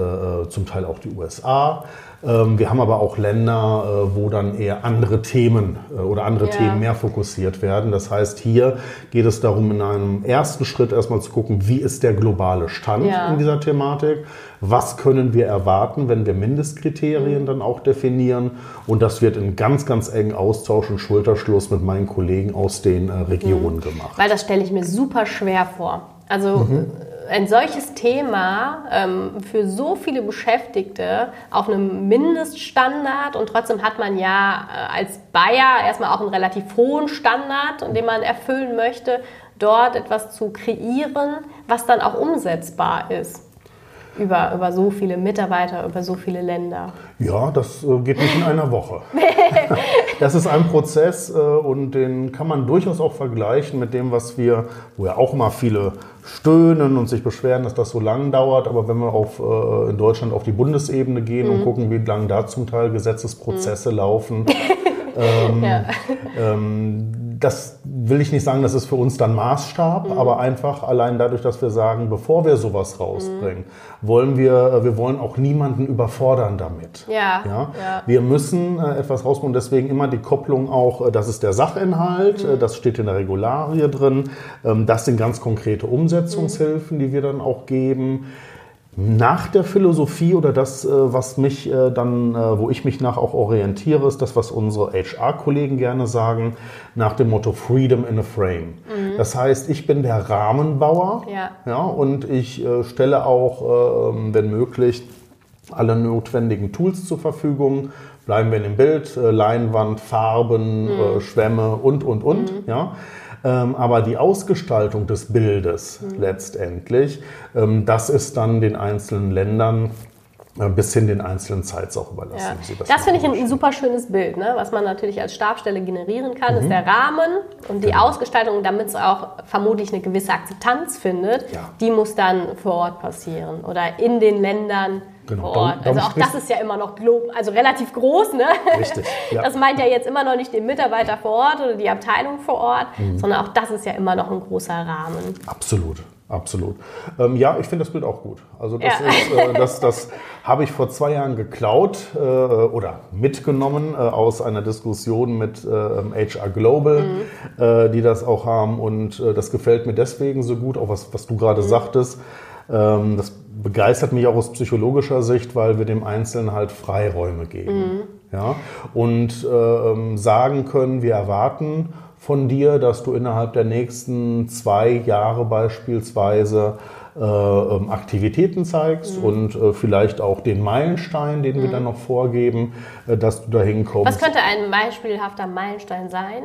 zum 0.50 0.66
Teil 0.66 0.86
auch 0.86 1.00
die 1.00 1.10
USA. 1.16 1.84
Ähm, 2.24 2.60
wir 2.60 2.70
haben 2.70 2.80
aber 2.80 3.00
auch 3.00 3.18
Länder, 3.18 4.10
wo 4.16 4.30
dann 4.30 4.58
eher 4.58 4.86
andere 4.86 5.22
Themen 5.22 5.78
oder 5.90 6.26
andere 6.26 6.46
ja. 6.48 6.52
Themen 6.52 6.80
mehr 6.80 6.96
fokussiert 6.96 7.62
werden. 7.62 7.92
Das 7.92 8.12
heißt, 8.12 8.40
hier 8.40 8.78
geht 9.12 9.26
es 9.26 9.42
darum, 9.42 9.72
in 9.72 9.82
einem 9.82 10.24
ersten 10.24 10.66
Schritt 10.66 10.92
erstmal 10.92 11.22
zu 11.22 11.32
gucken, 11.32 11.68
wie 11.68 11.78
ist 11.78 12.04
der 12.04 12.14
globale 12.14 12.70
Stand 12.70 13.06
ja. 13.06 13.32
in 13.32 13.38
dieser 13.38 13.60
Thematik 13.60 14.26
was 14.62 14.98
können 14.98 15.34
wir 15.34 15.46
erwarten, 15.46 16.10
wenn 16.10 16.26
wir 16.26 16.34
Mindestkriterien 16.34 17.46
dann 17.46 17.62
auch 17.62 17.80
definieren. 17.80 18.52
Und 18.88 19.02
das 19.02 19.22
wird 19.22 19.38
in 19.38 19.56
ganz, 19.56 19.86
ganz 19.86 20.10
engen 20.10 20.34
Austausch 20.34 20.90
und 20.90 21.00
Schulterschluss 21.00 21.70
mit 21.72 21.82
meinen 21.82 22.08
Kollegen 22.08 22.54
aus 22.54 22.82
den 22.82 23.10
äh, 23.10 23.14
Regionen 23.14 23.78
mhm. 23.78 23.82
gemacht. 23.82 24.18
Weil 24.18 24.30
das 24.30 24.42
stelle 24.42 24.64
ich 24.64 24.72
mir 24.72 24.84
super 24.84 25.26
schwer 25.26 25.68
vor. 25.78 26.10
Also 26.28 26.58
mhm. 26.60 26.88
Ein 27.30 27.48
solches 27.48 27.94
Thema 27.94 28.86
ähm, 28.92 29.42
für 29.42 29.68
so 29.68 29.96
viele 29.96 30.24
Beschäftigte 30.24 31.28
auf 31.52 31.68
einem 31.68 32.08
Mindeststandard 32.08 33.36
und 33.36 33.50
trotzdem 33.50 33.84
hat 33.84 34.00
man 34.00 34.18
ja 34.18 34.68
äh, 34.68 35.00
als 35.00 35.20
Bayer 35.32 35.86
erstmal 35.86 36.16
auch 36.16 36.22
einen 36.22 36.30
relativ 36.30 36.64
hohen 36.76 37.08
Standard, 37.08 37.96
den 37.96 38.06
man 38.06 38.24
erfüllen 38.24 38.76
möchte, 38.76 39.20
dort 39.60 39.96
etwas 39.96 40.36
zu 40.36 40.50
kreieren, 40.50 41.46
was 41.68 41.86
dann 41.86 42.02
auch 42.02 42.20
umsetzbar 42.20 43.12
ist 43.12 43.44
über, 44.18 44.54
über 44.54 44.72
so 44.72 44.90
viele 44.90 45.18
Mitarbeiter, 45.18 45.86
über 45.86 46.04
so 46.04 46.16
viele 46.16 46.42
Länder? 46.42 46.94
Ja, 47.20 47.52
das 47.52 47.84
äh, 47.84 48.00
geht 48.00 48.20
nicht 48.20 48.36
in 48.36 48.44
einer 48.44 48.72
Woche. 48.72 49.02
das 50.20 50.36
ist 50.36 50.48
ein 50.48 50.66
Prozess 50.68 51.30
äh, 51.30 51.38
und 51.38 51.92
den 51.92 52.32
kann 52.32 52.48
man 52.48 52.68
durchaus 52.68 53.00
auch 53.00 53.14
vergleichen 53.14 53.80
mit 53.80 53.94
dem, 53.94 54.12
was 54.12 54.38
wir, 54.38 54.66
wo 54.98 55.06
ja 55.06 55.16
auch 55.16 55.34
mal 55.34 55.52
viele 55.52 55.94
stöhnen 56.36 56.98
und 56.98 57.08
sich 57.08 57.24
beschweren, 57.24 57.64
dass 57.64 57.74
das 57.74 57.90
so 57.90 58.00
lang 58.00 58.32
dauert. 58.32 58.68
Aber 58.68 58.88
wenn 58.88 58.98
wir 58.98 59.14
auf, 59.14 59.40
äh, 59.40 59.90
in 59.90 59.98
Deutschland 59.98 60.34
auf 60.34 60.44
die 60.44 60.52
Bundesebene 60.52 61.22
gehen 61.22 61.48
mhm. 61.48 61.54
und 61.54 61.64
gucken, 61.64 61.90
wie 61.92 61.98
lang 61.98 62.28
da 62.28 62.48
zum 62.48 62.68
Teil 62.68 62.92
Gesetzesprozesse 62.92 63.92
mhm. 63.92 63.98
laufen, 63.98 64.46
ähm, 65.18 65.64
ja. 65.64 65.86
ähm, 66.38 67.12
das 67.40 67.80
will 67.86 68.20
ich 68.20 68.32
nicht 68.32 68.44
sagen, 68.44 68.62
das 68.64 68.74
ist 68.74 68.86
für 68.86 68.96
uns 68.96 69.18
dann 69.18 69.34
Maßstab, 69.34 70.10
mhm. 70.10 70.18
aber 70.18 70.40
einfach 70.40 70.84
allein 70.84 71.18
dadurch, 71.18 71.42
dass 71.42 71.62
wir 71.62 71.70
sagen, 71.70 72.10
bevor 72.10 72.44
wir 72.44 72.58
sowas 72.58 73.00
rausbringen, 73.00 73.66
mhm. 73.66 74.08
wollen 74.08 74.38
wir, 74.38 74.74
äh, 74.74 74.84
wir 74.84 74.98
wollen 74.98 75.20
auch 75.20 75.38
niemanden 75.38 75.88
überfordern 75.88 76.58
damit. 76.58 77.06
Ja. 77.08 77.44
ja? 77.46 77.72
ja. 77.80 78.04
Wir 78.06 78.22
müssen 78.22 78.80
äh, 78.80 79.00
etwas 79.00 79.24
rausbringen, 79.24 79.54
deswegen 79.54 79.90
immer 79.90 80.08
die 80.08 80.18
Kopplung 80.18 80.70
auch, 80.70 81.08
äh, 81.08 81.12
das 81.12 81.30
ist 81.30 81.44
der 81.44 81.54
Sachinhalt, 81.54 82.44
mhm. 82.44 82.60
das 82.60 82.76
steht 82.76 83.00
in 83.00 83.06
der 83.06 83.16
Regularie 83.16 83.90
drin, 83.90 84.32
ähm, 84.66 84.86
das 84.86 85.06
sind 85.06 85.18
ganz 85.18 85.40
konkrete 85.40 85.88
Umsetzungshilfen, 85.88 86.98
mhm. 86.98 87.02
die 87.02 87.14
wir 87.14 87.22
dann 87.22 87.40
auch 87.40 87.66
geben 87.66 88.26
nach 88.96 89.48
der 89.48 89.64
Philosophie 89.64 90.34
oder 90.34 90.52
das, 90.52 90.84
äh, 90.84 90.90
was 90.92 91.38
mich 91.38 91.72
äh, 91.72 91.92
dann, 91.92 92.36
äh, 92.36 92.58
wo 92.58 92.70
ich 92.70 92.86
mich 92.86 93.00
nach 93.00 93.18
auch 93.18 93.34
orientiere, 93.34 94.08
ist 94.08 94.22
das, 94.22 94.36
was 94.36 94.52
unsere 94.52 94.92
HR-Kollegen 94.92 95.78
gerne 95.78 96.08
sagen, 96.08 96.58
nach 96.96 97.14
dem 97.14 97.30
Motto 97.30 97.54
Freedom 97.54 98.06
in 98.06 98.20
a 98.20 98.24
Frame. 98.24 98.74
Mhm. 98.88 99.18
Das 99.18 99.36
heißt, 99.36 99.70
ich 99.70 99.88
bin 99.88 100.04
der 100.04 100.30
Rahmenbauer 100.30 101.24
ja. 101.32 101.52
Ja, 101.66 101.84
und 101.84 102.30
ich 102.30 102.66
stelle 102.84 103.26
auch, 103.26 104.14
ähm, 104.14 104.34
wenn 104.34 104.50
möglich, 104.50 105.04
alle 105.72 105.96
notwendigen 105.96 106.72
Tools 106.72 107.06
zur 107.06 107.20
Verfügung. 107.20 107.92
Bleiben 108.26 108.50
wir 108.50 108.58
in 108.58 108.64
dem 108.64 108.76
Bild, 108.76 109.16
Leinwand, 109.16 110.00
Farben, 110.00 110.86
mhm. 110.86 111.22
Schwämme 111.22 111.76
und, 111.76 112.04
und, 112.04 112.24
und. 112.24 112.52
Mhm. 112.52 112.64
Ja. 112.68 112.96
Ähm, 113.44 113.76
aber 113.76 114.02
die 114.02 114.18
Ausgestaltung 114.18 115.08
des 115.08 115.32
Bildes 115.32 116.02
mhm. 116.02 116.20
letztendlich, 116.20 117.22
ähm, 117.56 117.86
das 117.86 118.10
ist 118.10 118.36
dann 118.36 118.60
den 118.60 118.76
einzelnen 118.76 119.32
Ländern 119.32 119.92
äh, 120.60 120.68
bis 120.68 120.94
hin 120.94 121.08
den 121.08 121.22
einzelnen 121.22 121.64
Sites 121.64 121.96
auch 121.96 122.12
überlassen. 122.12 122.58
Ja. 122.68 122.76
das, 122.80 122.88
das 122.88 123.04
finde 123.04 123.20
ich 123.20 123.26
ein, 123.26 123.48
super 123.48 123.72
schönes 123.72 124.12
Bild. 124.12 124.36
Ne? 124.36 124.52
Was 124.56 124.72
man 124.72 124.84
natürlich 124.84 125.22
als 125.22 125.34
Stabstelle 125.34 125.80
generieren 125.82 126.36
kann, 126.36 126.56
mhm. 126.56 126.62
ist 126.62 126.70
der 126.70 126.86
Rahmen 126.86 127.40
und 127.70 127.84
die 127.84 127.92
genau. 127.92 128.10
Ausgestaltung, 128.10 128.62
damit 128.62 128.88
es 128.88 128.96
auch 128.96 129.30
vermutlich 129.46 129.94
eine 129.94 130.02
gewisse 130.02 130.34
Akzeptanz 130.34 130.98
findet, 130.98 131.52
ja. 131.54 131.70
die 131.80 131.92
muss 131.92 132.16
dann 132.16 132.58
vor 132.58 132.74
Ort 132.74 133.00
passieren 133.00 133.62
oder 133.62 134.00
in 134.00 134.20
den 134.20 134.42
Ländern 134.42 135.02
Genau. 135.30 135.54
Vor 135.54 135.62
Ort. 135.62 135.86
Also 135.86 136.00
auch 136.02 136.14
das 136.14 136.34
ist 136.36 136.50
ja 136.50 136.58
immer 136.58 136.76
noch 136.76 136.96
also 137.36 137.52
relativ 137.52 137.94
groß. 137.94 138.34
Ne? 138.34 138.46
Richtig. 138.80 139.06
Ja. 139.32 139.44
Das 139.44 139.56
meint 139.56 139.80
ja 139.80 139.86
jetzt 139.86 140.08
immer 140.08 140.24
noch 140.24 140.36
nicht 140.36 140.52
den 140.54 140.66
Mitarbeiter 140.66 141.18
vor 141.18 141.32
Ort 141.32 141.60
oder 141.60 141.76
die 141.76 141.88
Abteilung 141.88 142.40
vor 142.40 142.56
Ort, 142.56 142.88
mhm. 142.98 143.20
sondern 143.20 143.46
auch 143.46 143.50
das 143.50 143.70
ist 143.70 143.86
ja 143.86 143.92
immer 143.92 144.16
noch 144.16 144.32
ein 144.32 144.40
großer 144.40 144.74
Rahmen. 144.74 145.36
Absolut. 145.46 145.98
Absolut. 146.30 146.76
Ähm, 147.18 147.36
ja, 147.36 147.58
ich 147.60 147.66
finde 147.66 147.84
das 147.84 147.92
Bild 147.92 148.04
auch 148.04 148.22
gut. 148.22 148.38
Also 148.60 148.78
das, 148.78 148.94
ja. 149.00 149.08
ist, 149.08 149.32
äh, 149.32 149.54
das, 149.54 149.80
das 149.80 150.10
habe 150.44 150.64
ich 150.64 150.72
vor 150.72 150.88
zwei 150.90 151.14
Jahren 151.14 151.36
geklaut 151.36 151.98
äh, 152.16 152.20
oder 152.20 153.00
mitgenommen 153.12 153.96
äh, 153.96 153.98
aus 153.98 154.40
einer 154.40 154.62
Diskussion 154.62 155.40
mit 155.40 155.64
HR 155.64 156.14
äh, 156.16 156.50
Global, 156.54 157.02
mhm. 157.02 157.64
Äh, 157.64 157.90
die 157.90 158.04
das 158.04 158.24
auch 158.24 158.46
haben. 158.46 158.80
Und 158.80 159.20
äh, 159.20 159.34
das 159.34 159.50
gefällt 159.50 159.88
mir 159.88 159.94
deswegen 159.94 160.44
so 160.44 160.56
gut, 160.56 160.78
auch 160.78 160.90
was, 160.90 161.12
was 161.14 161.26
du 161.26 161.36
gerade 161.36 161.64
mhm. 161.64 161.68
sagtest. 161.68 162.20
Ähm, 162.70 163.18
das 163.18 163.34
begeistert 163.62 164.14
mich 164.14 164.28
auch 164.28 164.36
aus 164.36 164.52
psychologischer 164.54 165.22
Sicht, 165.22 165.56
weil 165.56 165.78
wir 165.78 165.86
dem 165.86 166.04
Einzelnen 166.04 166.52
halt 166.52 166.72
Freiräume 166.72 167.46
geben. 167.46 167.78
Mhm. 167.78 168.02
Ja? 168.32 168.56
Und 168.94 169.46
ähm, 169.52 170.18
sagen 170.18 170.66
können, 170.66 171.02
wir 171.02 171.14
erwarten 171.14 171.90
von 172.18 172.48
dir, 172.50 172.80
dass 172.80 173.04
du 173.04 173.14
innerhalb 173.14 173.54
der 173.54 173.64
nächsten 173.64 174.50
zwei 174.50 174.90
Jahre 174.90 175.46
beispielsweise 175.46 176.78
äh, 177.20 177.22
ähm, 177.22 177.90
Aktivitäten 177.90 178.66
zeigst 178.66 179.18
mhm. 179.18 179.24
und 179.24 179.56
äh, 179.56 179.74
vielleicht 179.74 180.22
auch 180.22 180.42
den 180.42 180.62
Meilenstein, 180.62 181.44
den 181.44 181.58
mhm. 181.58 181.62
wir 181.64 181.70
dann 181.70 181.84
noch 181.86 181.98
vorgeben, 181.98 182.74
äh, 183.08 183.18
dass 183.18 183.46
du 183.46 183.52
dahin 183.52 183.84
kommst. 183.84 184.08
Was 184.08 184.22
könnte 184.22 184.40
ein 184.40 184.70
beispielhafter 184.70 185.48
Meilenstein 185.48 186.10
sein? 186.10 186.44